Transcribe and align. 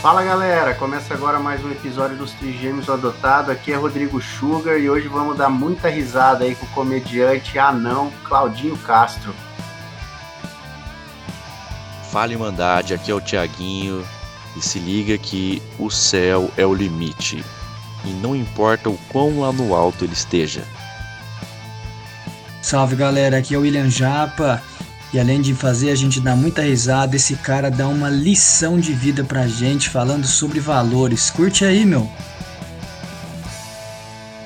Fala 0.00 0.22
galera, 0.22 0.74
começa 0.74 1.12
agora 1.12 1.38
mais 1.38 1.62
um 1.62 1.70
episódio 1.70 2.16
dos 2.16 2.32
Trigêmeos 2.32 2.88
Adotado. 2.88 3.52
Aqui 3.52 3.70
é 3.70 3.76
Rodrigo 3.76 4.18
Sugar 4.18 4.78
e 4.78 4.88
hoje 4.88 5.08
vamos 5.08 5.36
dar 5.36 5.50
muita 5.50 5.90
risada 5.90 6.44
aí 6.44 6.54
com 6.54 6.64
o 6.64 6.70
comediante 6.70 7.58
anão 7.58 8.10
Claudinho 8.24 8.78
Castro. 8.78 9.34
Fala 12.10 12.32
Irmandade, 12.32 12.94
aqui 12.94 13.10
é 13.10 13.14
o 13.14 13.20
Tiaguinho 13.20 14.02
e 14.56 14.62
se 14.62 14.78
liga 14.78 15.18
que 15.18 15.62
o 15.78 15.90
céu 15.90 16.50
é 16.56 16.64
o 16.64 16.72
limite 16.72 17.44
e 18.02 18.08
não 18.08 18.34
importa 18.34 18.88
o 18.88 18.98
quão 19.10 19.40
lá 19.40 19.52
no 19.52 19.74
alto 19.74 20.06
ele 20.06 20.14
esteja. 20.14 20.64
Salve 22.62 22.96
galera, 22.96 23.36
aqui 23.36 23.54
é 23.54 23.58
o 23.58 23.60
William 23.60 23.90
Japa 23.90 24.62
e 25.12 25.18
além 25.18 25.40
de 25.40 25.54
fazer 25.54 25.90
a 25.90 25.94
gente 25.94 26.20
dar 26.20 26.36
muita 26.36 26.62
risada, 26.62 27.16
esse 27.16 27.34
cara 27.36 27.68
dá 27.68 27.88
uma 27.88 28.08
lição 28.08 28.78
de 28.78 28.92
vida 28.92 29.24
pra 29.24 29.48
gente 29.48 29.90
falando 29.90 30.24
sobre 30.24 30.60
valores. 30.60 31.30
Curte 31.30 31.64
aí, 31.64 31.84
meu. 31.84 32.08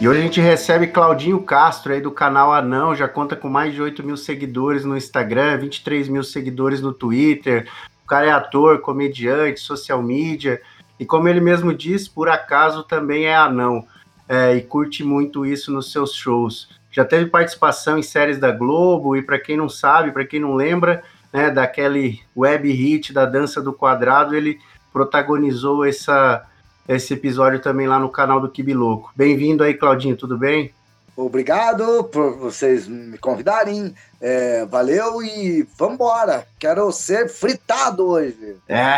E 0.01 0.09
hoje 0.09 0.21
a 0.21 0.23
gente 0.23 0.41
recebe 0.41 0.87
Claudinho 0.87 1.41
Castro 1.43 1.93
aí 1.93 2.01
do 2.01 2.11
canal 2.11 2.53
Anão, 2.53 2.95
já 2.95 3.07
conta 3.07 3.37
com 3.37 3.49
mais 3.49 3.75
de 3.75 3.83
8 3.83 4.03
mil 4.03 4.17
seguidores 4.17 4.85
no 4.85 4.97
Instagram, 4.97 5.59
23 5.59 6.09
mil 6.09 6.25
seguidores 6.25 6.81
no 6.81 6.93
Twitter. 6.93 7.69
O 8.03 8.07
cara 8.07 8.27
é 8.27 8.31
ator, 8.31 8.81
comediante, 8.81 9.61
social 9.61 10.03
media. 10.03 10.61
E 10.99 11.05
como 11.05 11.29
ele 11.29 11.41
mesmo 11.41 11.75
diz, 11.75 12.09
por 12.09 12.29
acaso 12.29 12.83
também 12.85 13.27
é 13.27 13.37
anão. 13.37 13.87
É, 14.27 14.55
e 14.57 14.63
curte 14.63 15.05
muito 15.05 15.45
isso 15.45 15.71
nos 15.71 15.93
seus 15.93 16.15
shows 16.15 16.69
já 16.95 17.05
teve 17.05 17.27
participação 17.27 17.99
em 17.99 18.03
séries 18.03 18.39
da 18.39 18.53
Globo, 18.53 19.17
e 19.17 19.23
para 19.23 19.39
quem 19.39 19.57
não 19.57 19.69
sabe, 19.69 20.13
para 20.13 20.25
quem 20.25 20.39
não 20.39 20.55
lembra, 20.55 21.03
né, 21.33 21.51
daquele 21.51 22.21
web 22.37 22.71
hit 22.71 23.13
da 23.13 23.27
Dança 23.27 23.61
do 23.61 23.73
Quadrado, 23.73 24.37
ele 24.37 24.61
protagonizou 24.93 25.85
essa, 25.85 26.45
esse 26.89 27.15
episódio 27.15 27.59
também 27.59 27.89
lá 27.89 27.99
no 27.99 28.09
canal 28.09 28.41
do 28.41 28.49
Kibiloco. 28.49 29.13
Bem-vindo 29.17 29.65
aí, 29.65 29.75
Claudinho, 29.75 30.17
tudo 30.17 30.39
bem? 30.39 30.73
Obrigado 31.17 32.05
por 32.05 32.37
vocês 32.37 32.89
me 32.89 33.19
convidarem. 33.19 33.95
É, 34.21 34.65
valeu 34.65 35.23
e 35.23 35.67
vambora. 35.77 36.47
Quero 36.59 36.91
ser 36.91 37.29
fritado 37.29 38.09
hoje. 38.09 38.57
É. 38.69 38.97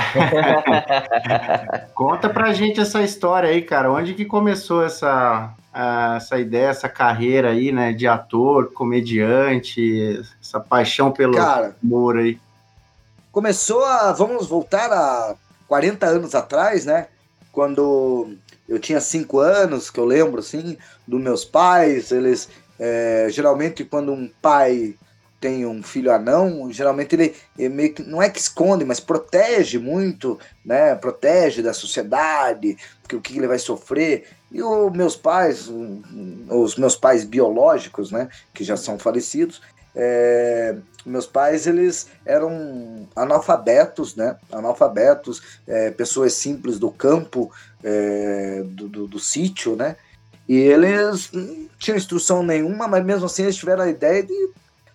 Conta 1.95 2.29
pra 2.29 2.55
gente 2.55 2.81
essa 2.81 3.03
história 3.03 3.51
aí, 3.51 3.61
cara. 3.61 3.93
Onde 3.93 4.15
que 4.15 4.25
começou 4.25 4.83
essa, 4.83 5.53
essa 6.17 6.39
ideia, 6.39 6.69
essa 6.69 6.89
carreira 6.89 7.51
aí, 7.51 7.71
né, 7.71 7.93
de 7.93 8.07
ator, 8.07 8.73
comediante, 8.73 10.23
essa 10.41 10.59
paixão 10.59 11.13
pelo 11.13 11.35
Cara, 11.35 11.77
humor 11.83 12.17
aí? 12.17 12.39
Começou 13.31 13.85
a, 13.85 14.13
vamos 14.13 14.47
voltar 14.47 14.91
a 14.91 15.35
40 15.69 16.07
anos 16.07 16.35
atrás, 16.35 16.87
né, 16.87 17.09
quando 17.53 18.35
eu 18.67 18.79
tinha 18.79 19.01
5 19.01 19.39
anos, 19.39 19.91
que 19.91 20.01
eu 20.01 20.07
lembro, 20.07 20.41
assim, 20.41 20.79
dos 21.07 21.21
meus 21.21 21.45
pais, 21.45 22.11
eles, 22.11 22.49
é, 22.79 23.29
geralmente 23.31 23.85
quando 23.85 24.13
um 24.13 24.31
pai 24.41 24.95
tem 25.41 25.67
um 25.67 25.83
filho 25.83 26.13
anão, 26.13 26.73
geralmente 26.73 27.15
ele, 27.15 27.35
ele 27.59 27.75
meio 27.75 27.95
que, 27.95 28.03
não 28.03 28.23
é 28.23 28.31
que 28.31 28.39
esconde, 28.39 28.85
mas 28.85 29.01
protege 29.01 29.79
muito, 29.79 30.39
né? 30.65 30.95
Protege 30.95 31.63
da 31.63 31.75
sociedade, 31.75 32.77
porque 33.03 33.17
o 33.17 33.21
que 33.21 33.37
ele 33.37 33.47
vai 33.47 33.59
sofrer. 33.59 34.25
E 34.51 34.63
os 34.63 34.93
meus 34.93 35.17
pais, 35.17 35.71
os 36.49 36.77
meus 36.77 36.97
pais 36.97 37.25
biológicos, 37.25 38.11
né, 38.11 38.29
que 38.55 38.65
já 38.65 38.77
são 38.77 38.99
falecidos, 38.99 39.61
é, 39.95 40.77
meus 41.07 41.27
pais 41.27 41.67
eles 41.67 42.09
eram 42.25 43.09
analfabetos, 43.15 44.15
né? 44.15 44.37
Analfabetos, 44.53 45.43
é, 45.67 45.91
pessoas 45.91 46.35
simples 46.35 46.79
do 46.79 46.91
campo, 46.91 47.51
é, 47.83 48.63
do, 48.67 48.89
do, 48.89 49.07
do, 49.07 49.19
sítio, 49.19 49.75
né? 49.75 49.97
E 50.49 50.57
eles 50.57 51.31
não 51.33 51.69
tinham 51.79 51.97
instrução 51.97 52.43
nenhuma, 52.43 52.87
mas 52.87 53.05
mesmo 53.05 53.27
assim 53.27 53.45
eles 53.45 53.57
tiveram 53.57 53.85
a 53.85 53.89
ideia 53.89 54.23
de 54.23 54.51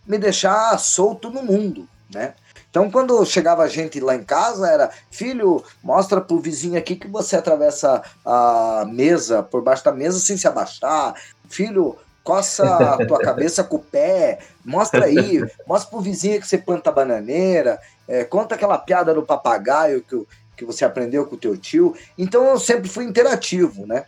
me 0.06 0.18
deixar 0.18 0.78
solto 0.80 1.30
no 1.30 1.44
mundo, 1.44 1.88
né? 2.14 2.34
Então, 2.72 2.90
quando 2.90 3.26
chegava 3.26 3.68
gente 3.68 4.00
lá 4.00 4.16
em 4.16 4.24
casa, 4.24 4.66
era 4.66 4.90
filho, 5.12 5.62
mostra 5.84 6.22
pro 6.22 6.40
vizinho 6.40 6.78
aqui 6.78 6.96
que 6.96 7.08
você 7.08 7.36
atravessa 7.36 8.02
a 8.26 8.86
mesa, 8.90 9.44
por 9.44 9.62
baixo 9.62 9.84
da 9.84 9.92
mesa, 9.92 10.20
sem 10.20 10.38
se 10.38 10.48
abaixar. 10.48 11.14
Filho, 11.50 11.98
coça 12.24 12.64
a 12.64 13.06
tua 13.06 13.20
cabeça 13.24 13.62
com 13.62 13.76
o 13.76 13.84
pé, 13.84 14.40
mostra 14.64 15.06
aí, 15.06 15.46
mostra 15.68 15.90
pro 15.90 16.00
vizinho 16.00 16.40
que 16.40 16.48
você 16.48 16.58
planta 16.58 16.94
bananeira, 16.94 17.78
é, 18.08 18.24
conta 18.24 18.56
aquela 18.56 18.78
piada 18.78 19.14
do 19.14 19.24
papagaio 19.24 20.02
que, 20.02 20.26
que 20.56 20.64
você 20.64 20.86
aprendeu 20.86 21.26
com 21.26 21.36
o 21.36 21.40
teu 21.40 21.58
tio. 21.58 21.94
Então, 22.18 22.46
eu 22.46 22.58
sempre 22.58 22.90
fui 22.90 23.04
interativo, 23.04 23.86
né? 23.86 24.06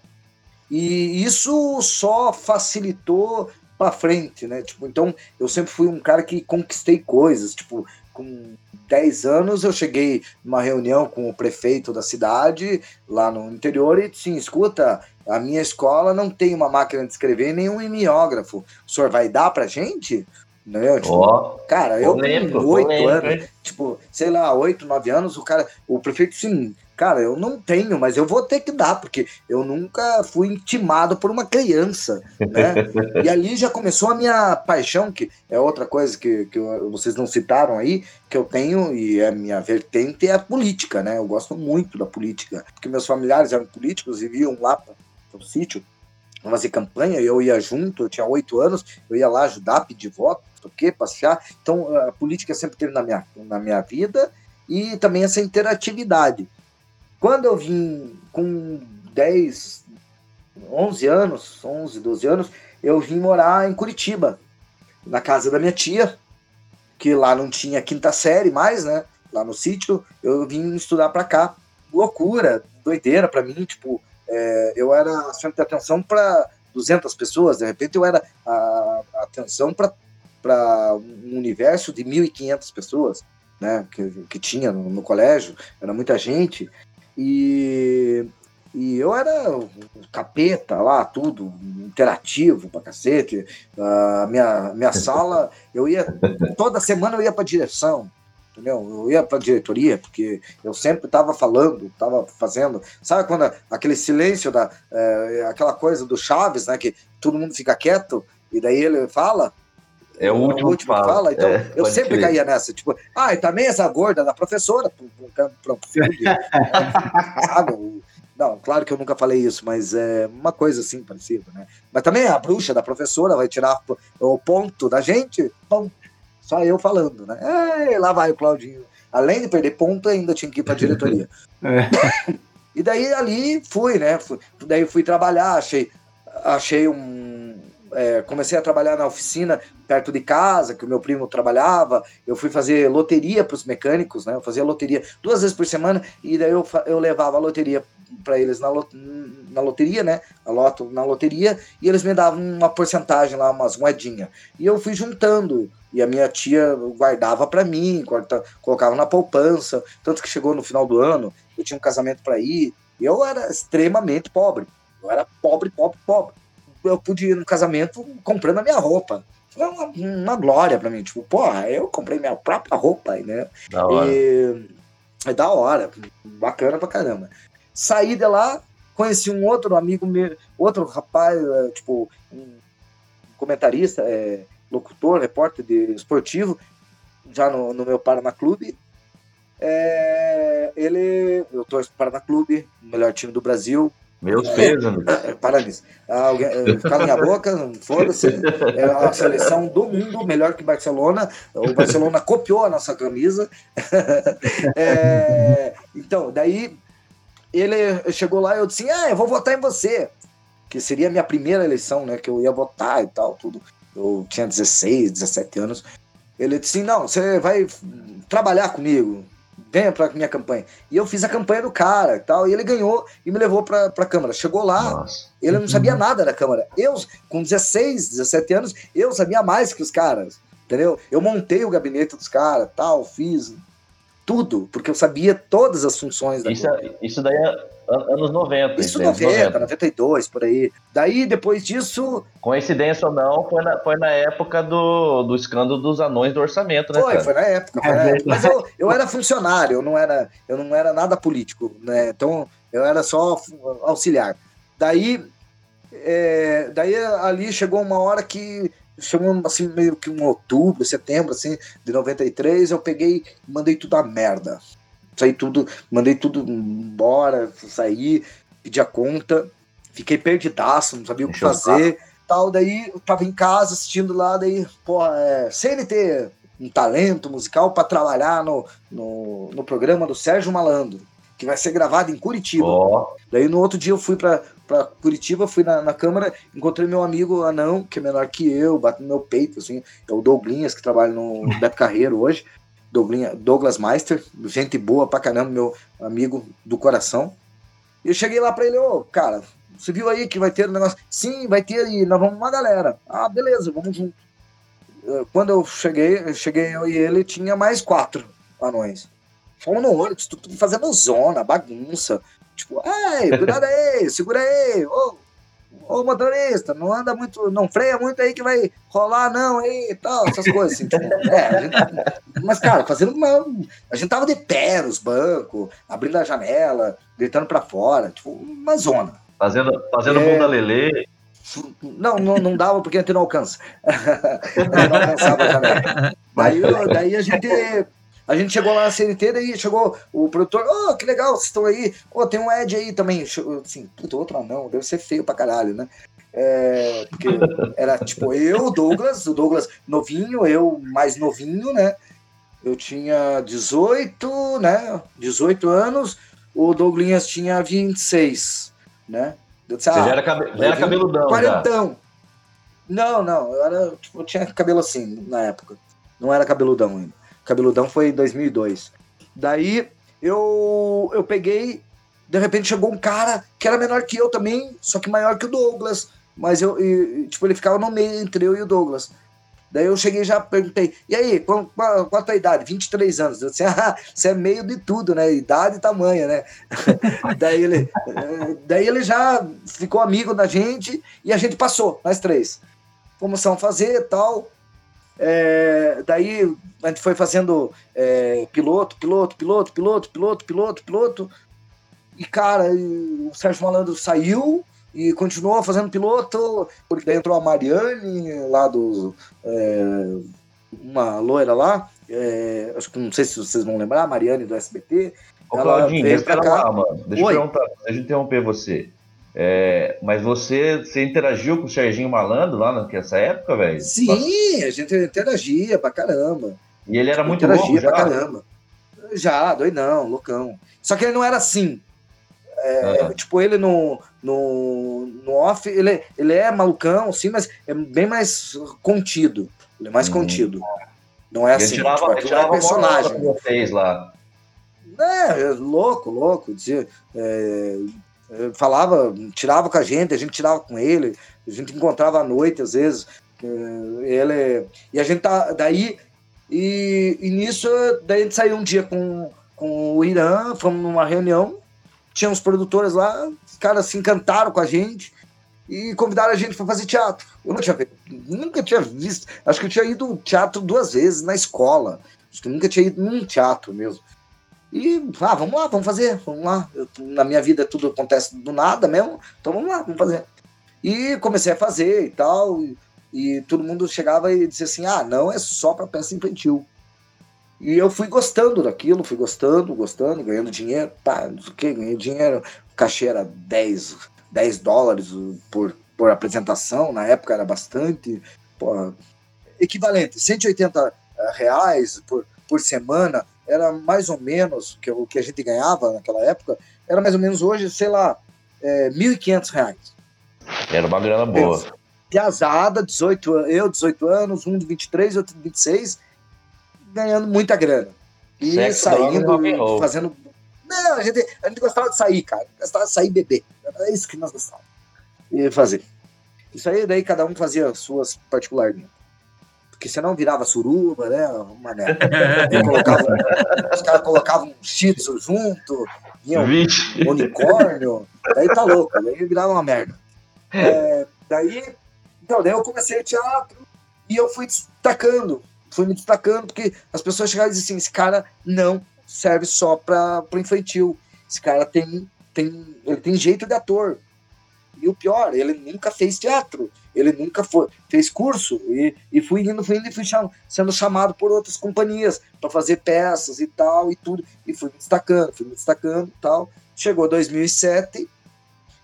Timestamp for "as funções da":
235.84-236.52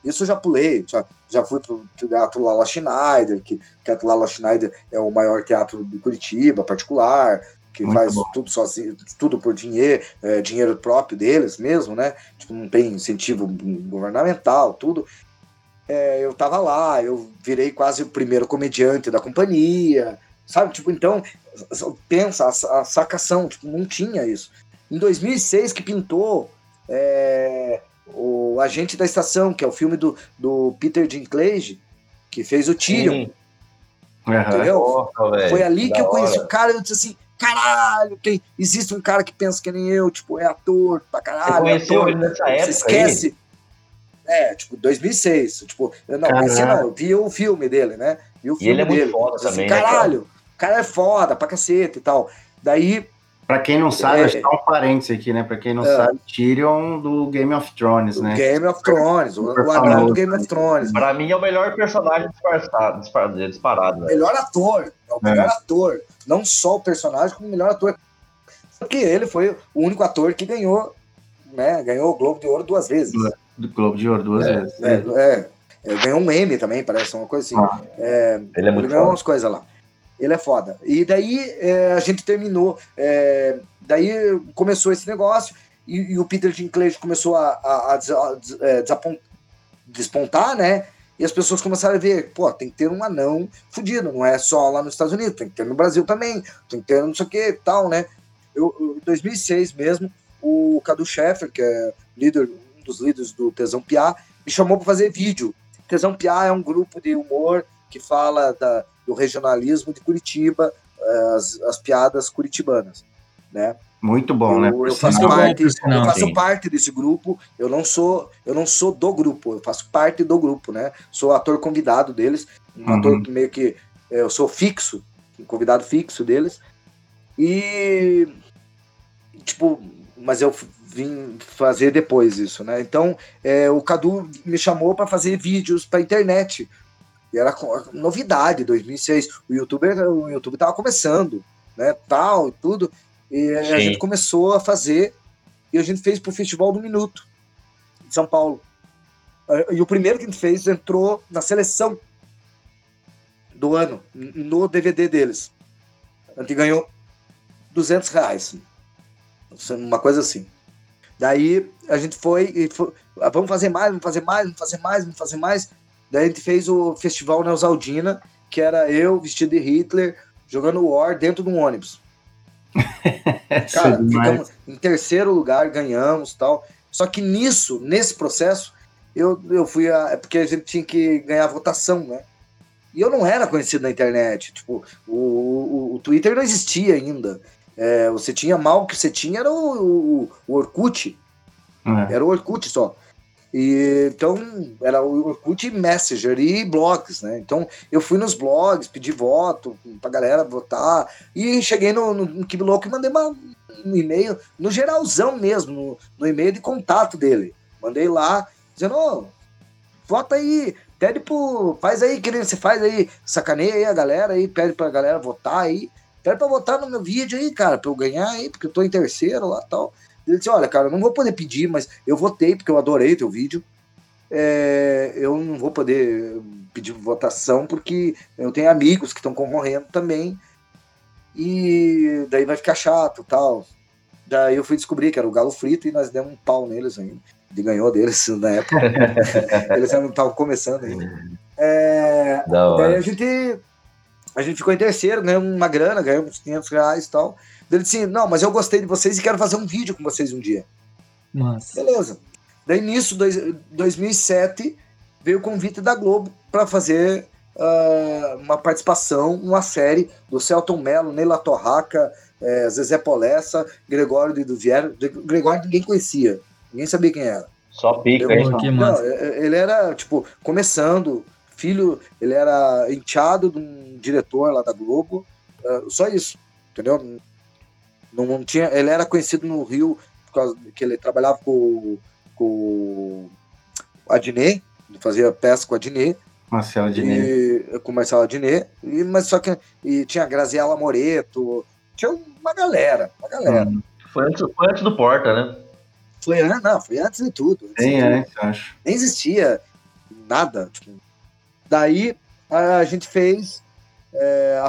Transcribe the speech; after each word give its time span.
isso 0.04 0.24
eu 0.24 0.28
já 0.28 0.36
pulei, 0.36 0.86
já, 0.88 1.06
já 1.30 1.44
fui 1.44 1.60
para 1.60 1.74
o 1.74 1.86
Teatro 1.98 2.44
Lala 2.44 2.66
Schneider, 2.66 3.42
que, 3.42 3.60
que 3.84 3.92
o 3.92 4.08
Lala 4.08 4.28
Schneider 4.28 4.74
é 4.92 5.00
o 5.00 5.12
maior 5.12 5.44
teatro 5.44 5.84
de 5.84 5.98
Curitiba, 5.98 6.64
particular, 6.64 7.42
que 7.74 7.84
Muito 7.84 7.98
faz 7.98 8.16
bom. 8.16 8.24
tudo 8.34 8.50
sozinho, 8.50 8.96
tudo 9.18 9.40
por 9.40 9.54
dinheiro, 9.54 10.04
é, 10.22 10.42
dinheiro 10.42 10.76
próprio 10.78 11.18
deles 11.18 11.58
mesmo, 11.58 11.96
né? 11.96 12.14
Tipo, 12.38 12.54
não 12.54 12.70
tem 12.70 12.88
incentivo 12.88 13.48
governamental, 13.48 14.74
tudo 14.74 15.06
é, 15.90 16.24
eu 16.24 16.36
tava 16.36 16.60
lá, 16.60 17.02
eu 17.02 17.32
virei 17.44 17.72
quase 17.72 18.04
o 18.04 18.08
primeiro 18.08 18.46
comediante 18.48 19.10
da 19.10 19.20
companhia, 19.20 20.20
sabe? 20.46 20.72
Tipo, 20.72 20.92
então, 20.92 21.24
pensa, 22.08 22.46
a, 22.46 22.80
a 22.80 22.86
sacação, 22.86 23.48
tipo, 23.48 23.66
não 23.66 23.84
tinha 23.86 24.24
isso. 24.24 24.52
Em 24.92 25.00
2006 25.00 25.74
que 25.74 25.82
pintou 25.82 26.52
é, 26.88 27.82
o 28.14 28.60
Agente 28.62 28.96
da 28.96 29.04
Estação, 29.04 29.52
que 29.52 29.66
é 29.66 29.68
o 29.68 29.72
filme 29.72 29.98
do, 29.98 30.16
do 30.38 30.76
Peter 30.80 31.08
Dinklage, 31.08 31.80
que 32.30 32.44
fez 32.44 32.70
o 32.70 32.76
Tyrion. 32.76 33.28
Entendeu? 34.28 35.10
Foi 35.50 35.64
ali 35.64 35.92
que 35.92 36.00
eu 36.00 36.06
conheci 36.06 36.38
o 36.38 36.48
cara, 36.48 36.72
eu 36.72 36.82
disse 36.82 36.94
assim, 36.94 37.18
caralho, 37.36 38.16
tem, 38.22 38.40
existe 38.60 38.94
um 38.94 39.02
cara 39.02 39.24
que 39.24 39.34
pensa 39.34 39.60
que 39.60 39.72
nem 39.72 39.88
eu, 39.88 40.12
tipo, 40.12 40.38
é 40.38 40.46
ator 40.46 41.02
pra 41.12 41.20
caralho. 41.20 41.54
Você 41.54 41.62
conheceu 41.62 42.02
ator, 42.02 42.10
ele 42.10 42.20
nessa 42.20 42.48
época 42.48 42.70
esquece. 42.70 43.28
Aí? 43.28 43.49
É, 44.30 44.54
tipo, 44.54 44.78
2006. 44.78 45.64
Tipo, 45.68 45.92
eu 46.08 46.20
não, 46.20 46.30
conheci 46.30 46.64
não, 46.64 46.82
eu 46.82 46.92
vi 46.92 47.16
o 47.16 47.30
filme 47.32 47.68
dele, 47.68 47.98
né? 47.98 48.20
Vi 48.44 48.52
o 48.52 48.56
filme 48.56 48.72
e 48.72 48.74
ele 48.74 48.82
é 48.84 48.86
dele. 48.86 49.06
muito 49.06 49.12
foda 49.12 49.36
assim, 49.36 49.50
também, 49.50 49.70
né, 49.70 49.82
Caralho, 49.82 50.22
o 50.22 50.58
cara 50.58 50.80
é 50.80 50.84
foda 50.84 51.36
pra 51.36 51.48
cacete 51.48 51.98
e 51.98 52.02
tal. 52.02 52.30
Daí... 52.62 53.10
Pra 53.48 53.58
quem 53.58 53.80
não 53.80 53.90
sabe, 53.90 54.20
é, 54.20 54.26
acho 54.26 54.38
que 54.38 54.44
tá 54.44 54.50
um 54.52 54.64
parênteses 54.64 55.18
aqui, 55.18 55.34
né? 55.34 55.42
Pra 55.42 55.58
quem 55.58 55.74
não 55.74 55.84
é, 55.84 55.96
sabe, 55.96 56.20
Tyrion 56.28 57.00
do 57.00 57.26
Game 57.32 57.52
of 57.52 57.74
Thrones, 57.76 58.22
né? 58.22 58.36
Game 58.36 58.64
of 58.68 58.84
Thrones, 58.84 59.40
o, 59.40 59.46
o 59.46 59.72
anão 59.72 60.06
do 60.06 60.14
Game 60.14 60.32
of 60.32 60.46
Thrones. 60.46 60.92
Pra 60.92 61.16
mim 61.16 61.32
é 61.32 61.36
o 61.36 61.42
melhor 61.42 61.74
personagem 61.74 62.30
disfarçado, 62.30 63.00
disparado. 63.00 63.48
disparado 63.48 64.02
né? 64.02 64.06
Melhor 64.06 64.36
ator, 64.36 64.94
é 65.10 65.14
o 65.14 65.20
melhor 65.20 65.46
é. 65.46 65.48
ator. 65.48 66.00
Não 66.28 66.46
só 66.46 66.76
o 66.76 66.80
personagem, 66.80 67.36
como 67.36 67.48
o 67.48 67.52
melhor 67.52 67.72
ator. 67.72 67.98
Porque 68.78 68.98
ele 68.98 69.26
foi 69.26 69.58
o 69.74 69.84
único 69.84 70.04
ator 70.04 70.36
que 70.36 70.46
ganhou, 70.46 70.96
né? 71.52 71.82
Ganhou 71.82 72.12
o 72.12 72.16
Globo 72.16 72.40
de 72.40 72.46
Ouro 72.46 72.64
duas 72.64 72.88
vezes. 72.88 73.16
É 73.16 73.49
do 73.60 73.68
Globo 73.70 73.98
de 73.98 74.10
Ouro 74.10 74.24
duas 74.24 74.48
é, 74.48 74.60
vezes. 74.60 74.82
É, 74.82 74.94
é, 74.94 75.50
é, 75.84 75.96
ganhou 75.96 76.20
um 76.20 76.32
M 76.32 76.58
também, 76.58 76.84
parece 76.84 77.16
uma 77.16 77.28
coisa 77.28 77.46
assim. 77.46 77.58
Ah, 77.58 77.82
é, 77.98 78.42
ele 78.56 78.68
é 78.68 78.72
muito 78.72 78.86
ele 78.86 78.94
ganhou 78.94 79.10
umas 79.10 79.22
coisas 79.22 79.50
lá. 79.50 79.64
Ele 80.20 80.34
é 80.34 80.38
foda. 80.38 80.78
E 80.84 81.06
daí 81.06 81.40
é, 81.60 81.94
a 81.94 82.00
gente 82.00 82.24
terminou. 82.24 82.78
É, 82.98 83.60
daí 83.82 84.40
começou 84.54 84.92
esse 84.92 85.08
negócio 85.08 85.56
e, 85.88 86.14
e 86.14 86.20
o 86.20 86.26
Peter 86.26 86.52
Dinklage 86.52 86.98
começou 86.98 87.36
a, 87.36 87.50
a, 87.50 87.96
a, 87.96 88.38
é, 88.62 88.84
despontar, 89.88 90.56
né? 90.56 90.88
E 91.18 91.26
as 91.26 91.32
pessoas 91.32 91.62
começaram 91.62 91.96
a 91.96 92.00
ver, 92.00 92.32
pô, 92.34 92.52
tem 92.54 92.70
que 92.70 92.78
ter 92.78 92.90
um 92.90 93.04
anão 93.04 93.50
fudido, 93.70 94.12
não 94.12 94.26
é 94.26 94.38
só 94.38 94.70
lá 94.70 94.82
nos 94.82 94.94
Estados 94.94 95.12
Unidos, 95.12 95.36
tem 95.36 95.50
que 95.50 95.56
ter 95.56 95.66
no 95.66 95.76
Brasil 95.76 96.06
também, 96.06 96.42
tem 96.70 96.80
que 96.80 96.88
ter 96.88 97.04
não 97.04 97.14
sei 97.14 97.26
o 97.26 97.30
que 97.30 97.60
tal, 97.64 97.90
né? 97.90 98.06
Eu, 98.56 98.74
em 98.80 99.06
2006 99.06 99.74
mesmo, 99.74 100.10
o 100.42 100.82
Cadu 100.84 101.06
Scheffer, 101.06 101.52
que 101.52 101.62
é 101.62 101.94
líder, 102.18 102.50
dos 102.90 103.00
líderes 103.00 103.32
do 103.32 103.52
Tesão 103.52 103.82
Piá, 103.82 104.16
me 104.46 104.52
chamou 104.52 104.78
para 104.78 104.86
fazer 104.86 105.12
vídeo. 105.12 105.54
Tesão 105.88 106.14
Piá 106.14 106.46
é 106.46 106.52
um 106.52 106.62
grupo 106.62 107.00
de 107.00 107.16
humor 107.16 107.66
que 107.90 108.00
fala 108.00 108.52
da, 108.54 108.84
do 109.06 109.14
regionalismo 109.14 109.94
de 109.94 110.02
Curitiba, 110.02 110.74
eh, 111.00 111.34
as, 111.36 111.62
as 111.62 111.78
piadas 111.78 112.30
curitibanas, 112.30 113.06
né? 113.52 113.76
Muito 114.02 114.34
bom, 114.34 114.54
eu, 114.54 114.60
né? 114.62 114.70
Eu 114.70 114.96
faço, 114.96 115.20
parte, 115.20 115.64
eu 115.64 116.06
faço 116.06 116.34
parte 116.34 116.70
desse 116.70 116.90
grupo. 116.90 117.38
Eu 117.58 117.68
não 117.68 117.84
sou, 117.84 118.32
eu 118.46 118.54
não 118.54 118.66
sou 118.66 118.94
do 118.94 119.14
grupo. 119.14 119.54
Eu 119.54 119.60
faço 119.60 119.90
parte 119.92 120.24
do 120.24 120.40
grupo, 120.40 120.72
né? 120.72 120.94
Sou 121.12 121.34
ator 121.34 121.60
convidado 121.60 122.14
deles, 122.14 122.48
um 122.78 122.86
uhum. 122.86 122.98
ator 122.98 123.22
que 123.22 123.32
meio 123.32 123.50
que 123.50 123.76
eh, 124.10 124.22
eu 124.22 124.30
sou 124.30 124.48
fixo, 124.48 125.04
um 125.40 125.44
convidado 125.44 125.84
fixo 125.84 126.24
deles. 126.24 126.62
E 127.38 128.28
tipo, 129.44 129.82
mas 130.18 130.42
eu 130.42 130.54
vim 130.92 131.38
fazer 131.40 131.92
depois 131.92 132.40
isso, 132.40 132.64
né? 132.64 132.82
Então, 132.82 133.18
é, 133.44 133.70
o 133.70 133.82
Cadu 133.82 134.30
me 134.44 134.58
chamou 134.58 134.96
para 134.96 135.06
fazer 135.06 135.38
vídeos 135.38 135.86
para 135.86 136.02
internet. 136.02 136.68
E 137.32 137.38
era 137.38 137.56
novidade, 137.94 138.64
2006. 138.64 139.28
O 139.48 139.54
YouTube, 139.54 139.88
o 139.88 140.30
YouTube 140.30 140.58
tava 140.58 140.74
começando, 140.74 141.44
né? 141.78 141.96
Tal 142.08 142.50
e 142.50 142.52
tudo. 142.54 142.92
E 143.30 143.48
Sim. 143.48 143.56
a 143.56 143.80
gente 143.80 143.98
começou 144.00 144.54
a 144.54 144.60
fazer 144.60 145.14
e 145.72 145.78
a 145.78 145.84
gente 145.84 146.02
fez 146.02 146.18
pro 146.18 146.32
Festival 146.32 146.72
do 146.72 146.82
Minuto 146.82 147.24
de 148.08 148.14
São 148.14 148.26
Paulo. 148.26 148.60
E 149.72 149.80
o 149.82 149.86
primeiro 149.86 150.18
que 150.18 150.26
a 150.26 150.28
gente 150.28 150.40
fez 150.40 150.68
entrou 150.68 151.24
na 151.30 151.42
seleção 151.42 152.00
do 153.54 153.76
ano, 153.76 154.02
no 154.14 154.68
DVD 154.68 155.08
deles. 155.08 155.52
A 156.36 156.42
gente 156.42 156.56
ganhou 156.56 156.90
200 157.72 158.10
reais. 158.10 158.56
Uma 159.72 160.00
coisa 160.00 160.22
assim. 160.22 160.48
Daí 161.20 161.70
a 161.90 161.98
gente 161.98 162.18
foi 162.18 162.52
e 162.56 162.70
foi, 162.70 162.94
ah, 163.20 163.30
vamos 163.30 163.50
fazer 163.50 163.68
mais, 163.68 163.88
vamos 163.88 164.04
fazer 164.04 164.22
mais, 164.22 164.44
vamos 164.46 164.58
fazer 164.58 164.78
mais, 164.78 165.04
vamos 165.04 165.18
fazer 165.18 165.38
mais. 165.38 165.70
Daí 166.10 166.24
a 166.24 166.28
gente 166.28 166.40
fez 166.40 166.70
o 166.70 166.96
festival 166.96 167.44
Neusaldina, 167.44 168.22
que 168.50 168.62
era 168.62 168.90
eu 168.90 169.20
vestido 169.20 169.52
de 169.52 169.60
Hitler 169.60 170.18
jogando 170.48 170.88
War 170.88 171.20
dentro 171.20 171.44
de 171.44 171.50
um 171.50 171.60
ônibus. 171.60 172.02
Cara, 173.74 173.98
ficamos 173.98 174.50
em 174.68 174.76
terceiro 174.78 175.34
lugar, 175.34 175.70
ganhamos 175.70 176.34
tal. 176.34 176.66
Só 176.90 177.06
que 177.06 177.22
nisso, 177.22 177.80
nesse 177.82 178.16
processo, 178.16 178.74
eu, 179.16 179.40
eu 179.50 179.66
fui 179.66 179.92
a. 179.92 180.12
É 180.12 180.18
porque 180.18 180.38
a 180.38 180.46
gente 180.46 180.64
tinha 180.64 180.84
que 180.84 181.20
ganhar 181.20 181.48
votação, 181.48 182.00
né? 182.00 182.22
E 182.94 183.02
eu 183.02 183.10
não 183.10 183.26
era 183.26 183.46
conhecido 183.46 183.84
na 183.84 183.92
internet. 183.92 184.54
Tipo, 184.54 184.84
o, 185.08 185.16
o, 185.16 185.96
o 185.96 186.00
Twitter 186.00 186.36
não 186.36 186.42
existia 186.42 186.96
ainda. 186.96 187.40
É, 187.82 188.10
você 188.10 188.34
tinha 188.34 188.58
mal 188.58 188.86
que 188.86 188.94
você 188.94 189.10
tinha 189.10 189.40
era 189.40 189.50
o, 189.50 190.24
o, 190.26 190.32
o 190.46 190.56
Orkut. 190.56 191.18
É. 191.86 192.14
Era 192.14 192.26
o 192.26 192.28
Orkut 192.28 192.68
só. 192.68 192.94
E, 193.54 194.12
então, 194.14 194.36
era 194.82 195.02
o 195.02 195.30
Orkut 195.30 195.72
Messenger 195.72 196.38
e 196.38 196.66
blogs, 196.66 197.22
né? 197.22 197.40
Então, 197.40 197.66
eu 197.90 198.02
fui 198.02 198.18
nos 198.18 198.34
blogs, 198.34 198.90
pedi 198.90 199.14
voto 199.14 199.80
pra 200.02 200.12
galera 200.12 200.44
votar, 200.44 201.08
e 201.34 201.62
cheguei 201.62 201.94
no, 201.94 202.14
no, 202.14 202.26
no 202.26 202.46
Kibiloco 202.46 202.86
e 202.86 202.92
mandei 202.92 203.10
uma, 203.10 203.30
um 203.86 203.96
e-mail, 203.96 204.38
no 204.60 204.70
geralzão 204.70 205.38
mesmo, 205.38 205.72
no, 205.72 205.98
no 206.20 206.28
e-mail 206.28 206.52
de 206.52 206.60
contato 206.60 207.16
dele. 207.16 207.56
Mandei 207.82 208.10
lá, 208.10 208.46
dizendo, 208.76 208.96
oh, 208.96 209.24
vota 210.06 210.36
aí, 210.36 210.76
pede 211.00 211.22
pro. 211.22 211.78
Faz 211.82 212.04
aí, 212.04 212.20
que 212.20 212.30
você 212.30 212.58
faz 212.58 212.84
aí, 212.84 213.10
sacaneia 213.26 213.74
aí 213.74 213.86
a 213.86 213.94
galera 213.94 214.34
aí, 214.34 214.50
pede 214.50 214.74
pra 214.74 214.90
galera 214.90 215.18
votar 215.18 215.60
aí. 215.60 215.90
Pede 216.24 216.38
pra 216.38 216.48
votar 216.48 216.80
no 216.80 216.90
meu 216.90 217.02
vídeo 217.02 217.38
aí, 217.38 217.52
cara, 217.52 217.78
pra 217.78 217.90
eu 217.90 217.96
ganhar 217.96 218.30
aí, 218.30 218.50
porque 218.50 218.68
eu 218.68 218.72
tô 218.72 218.84
em 218.84 218.90
terceiro 218.90 219.48
lá 219.48 219.62
e 219.66 219.70
tal. 219.70 219.94
Ele 220.28 220.38
disse: 220.38 220.50
Olha, 220.50 220.68
cara, 220.68 220.88
eu 220.88 220.92
não 220.92 221.00
vou 221.00 221.12
poder 221.12 221.32
pedir, 221.32 221.68
mas 221.68 221.90
eu 222.06 222.18
votei 222.18 222.56
porque 222.56 222.72
eu 222.72 222.78
adorei 222.78 223.16
teu 223.16 223.30
vídeo. 223.30 223.64
É, 224.32 225.14
eu 225.16 225.38
não 225.38 225.58
vou 225.58 225.72
poder 225.72 226.40
pedir 226.74 226.92
votação 226.92 227.66
porque 227.66 228.16
eu 228.38 228.52
tenho 228.52 228.70
amigos 228.70 229.12
que 229.12 229.20
estão 229.20 229.34
concorrendo 229.34 229.86
também. 229.92 230.38
E 231.36 232.28
daí 232.30 232.46
vai 232.46 232.58
ficar 232.58 232.76
chato 232.76 233.26
tal. 233.28 233.66
Daí 234.28 234.56
eu 234.56 234.64
fui 234.64 234.76
descobrir 234.76 235.12
que 235.12 235.18
era 235.18 235.28
o 235.28 235.32
Galo 235.32 235.52
Frito 235.52 235.88
e 235.88 235.92
nós 235.92 236.10
demos 236.10 236.34
um 236.34 236.38
pau 236.38 236.68
neles 236.68 237.00
ainda. 237.00 237.18
Ele 237.52 237.64
ganhou 237.64 237.92
deles 237.92 238.28
na 238.38 238.52
época. 238.52 238.78
Eles 239.76 239.92
não 239.92 240.10
estavam 240.10 240.34
começando 240.34 240.84
ainda. 240.84 241.12
É, 241.58 242.44
daí 242.48 242.96
a 242.96 243.02
gente, 243.02 243.60
a 244.40 244.42
gente 244.42 244.58
ficou 244.58 244.74
em 244.74 244.78
terceiro, 244.78 245.22
ganhamos 245.22 245.54
uma 245.54 245.68
grana, 245.68 246.02
ganhamos 246.02 246.40
500 246.40 246.70
reais 246.70 247.06
e 247.06 247.12
tal. 247.12 247.38
Ele 247.70 247.84
disse: 247.84 248.08
Não, 248.08 248.28
mas 248.28 248.42
eu 248.42 248.52
gostei 248.52 248.80
de 248.80 248.86
vocês 248.86 249.18
e 249.18 249.22
quero 249.22 249.38
fazer 249.38 249.58
um 249.58 249.66
vídeo 249.66 249.94
com 249.94 250.04
vocês 250.04 250.32
um 250.32 250.40
dia. 250.40 250.64
Nossa. 251.34 251.76
Beleza. 251.76 252.18
Daí 252.66 252.80
nisso, 252.80 253.16
dois, 253.16 253.36
2007, 253.72 254.78
veio 255.22 255.40
o 255.40 255.42
convite 255.42 255.82
da 255.82 255.94
Globo 255.94 256.32
para 256.52 256.66
fazer 256.66 257.26
uh, 257.56 258.38
uma 258.38 258.58
participação, 258.58 259.34
uma 259.34 259.62
série 259.62 260.10
do 260.30 260.40
Celton 260.40 260.78
Mello, 260.78 261.12
Neila 261.12 261.38
Torraca, 261.38 262.12
é, 262.42 262.70
Zezé 262.70 262.98
Polessa, 262.98 263.66
Gregório 263.88 264.34
de 264.34 264.44
Duvier. 264.44 264.92
Gregório 265.26 265.64
ninguém 265.64 265.84
conhecia, 265.84 266.40
ninguém 266.72 266.88
sabia 266.88 267.12
quem 267.12 267.24
era. 267.24 267.48
Só 267.70 267.94
pica, 268.00 268.34
hein? 268.34 268.50
Não, 268.74 268.96
é, 268.96 269.08
é, 269.08 269.46
ele 269.46 269.56
era, 269.56 269.94
tipo, 269.94 270.26
começando, 270.44 271.24
filho, 271.60 272.00
ele 272.22 272.34
era 272.34 272.88
enteado 272.90 273.52
de 273.52 273.58
um 273.60 273.98
diretor 274.00 274.52
lá 274.52 274.62
da 274.62 274.72
Globo, 274.72 275.26
uh, 275.64 275.90
só 275.92 276.08
isso, 276.08 276.38
entendeu? 276.72 277.20
Não, 278.14 278.26
não, 278.26 278.44
tinha, 278.44 278.70
ele 278.74 278.90
era 278.90 279.06
conhecido 279.06 279.46
no 279.46 279.64
Rio 279.64 279.98
por 280.28 280.34
causa 280.34 280.58
que 280.74 280.84
ele 280.84 280.98
trabalhava 280.98 281.38
com, 281.44 281.98
com 282.36 282.46
o 282.46 283.30
Adnet, 284.10 284.64
fazia 285.00 285.32
peça 285.32 285.68
com 285.68 285.76
a 285.76 285.78
Adnet. 285.78 286.18
Marcelo 286.50 286.88
Adnet. 286.88 287.80
Com 287.84 287.92
Marcelo 287.92 288.24
Adnet. 288.24 288.68
E, 288.84 289.04
mas 289.04 289.28
só 289.28 289.40
que 289.40 289.58
e 289.84 290.06
tinha 290.06 290.26
Graziela 290.26 290.78
Moreto, 290.78 291.66
tinha 291.96 292.12
uma 292.12 292.54
galera, 292.54 293.12
uma 293.20 293.30
galera. 293.30 293.70
Hum. 293.70 293.82
Foi, 294.12 294.26
antes, 294.26 294.40
foi 294.40 294.70
antes 294.70 294.82
do 294.82 294.96
Porta, 294.96 295.34
né? 295.34 295.56
Foi, 296.22 296.42
não, 296.42 296.82
foi 296.82 297.00
antes 297.00 297.24
de 297.24 297.32
tudo. 297.32 297.66
Antes 297.72 297.86
Sim, 297.86 298.02
é, 298.02 298.26
acho. 298.38 298.76
Nem 298.84 298.96
existia 298.96 299.62
nada. 300.28 300.70
Tipo, 300.72 300.92
daí 301.70 302.18
a 302.50 302.84
gente 302.84 303.08
fez. 303.08 303.62
É, 304.12 304.60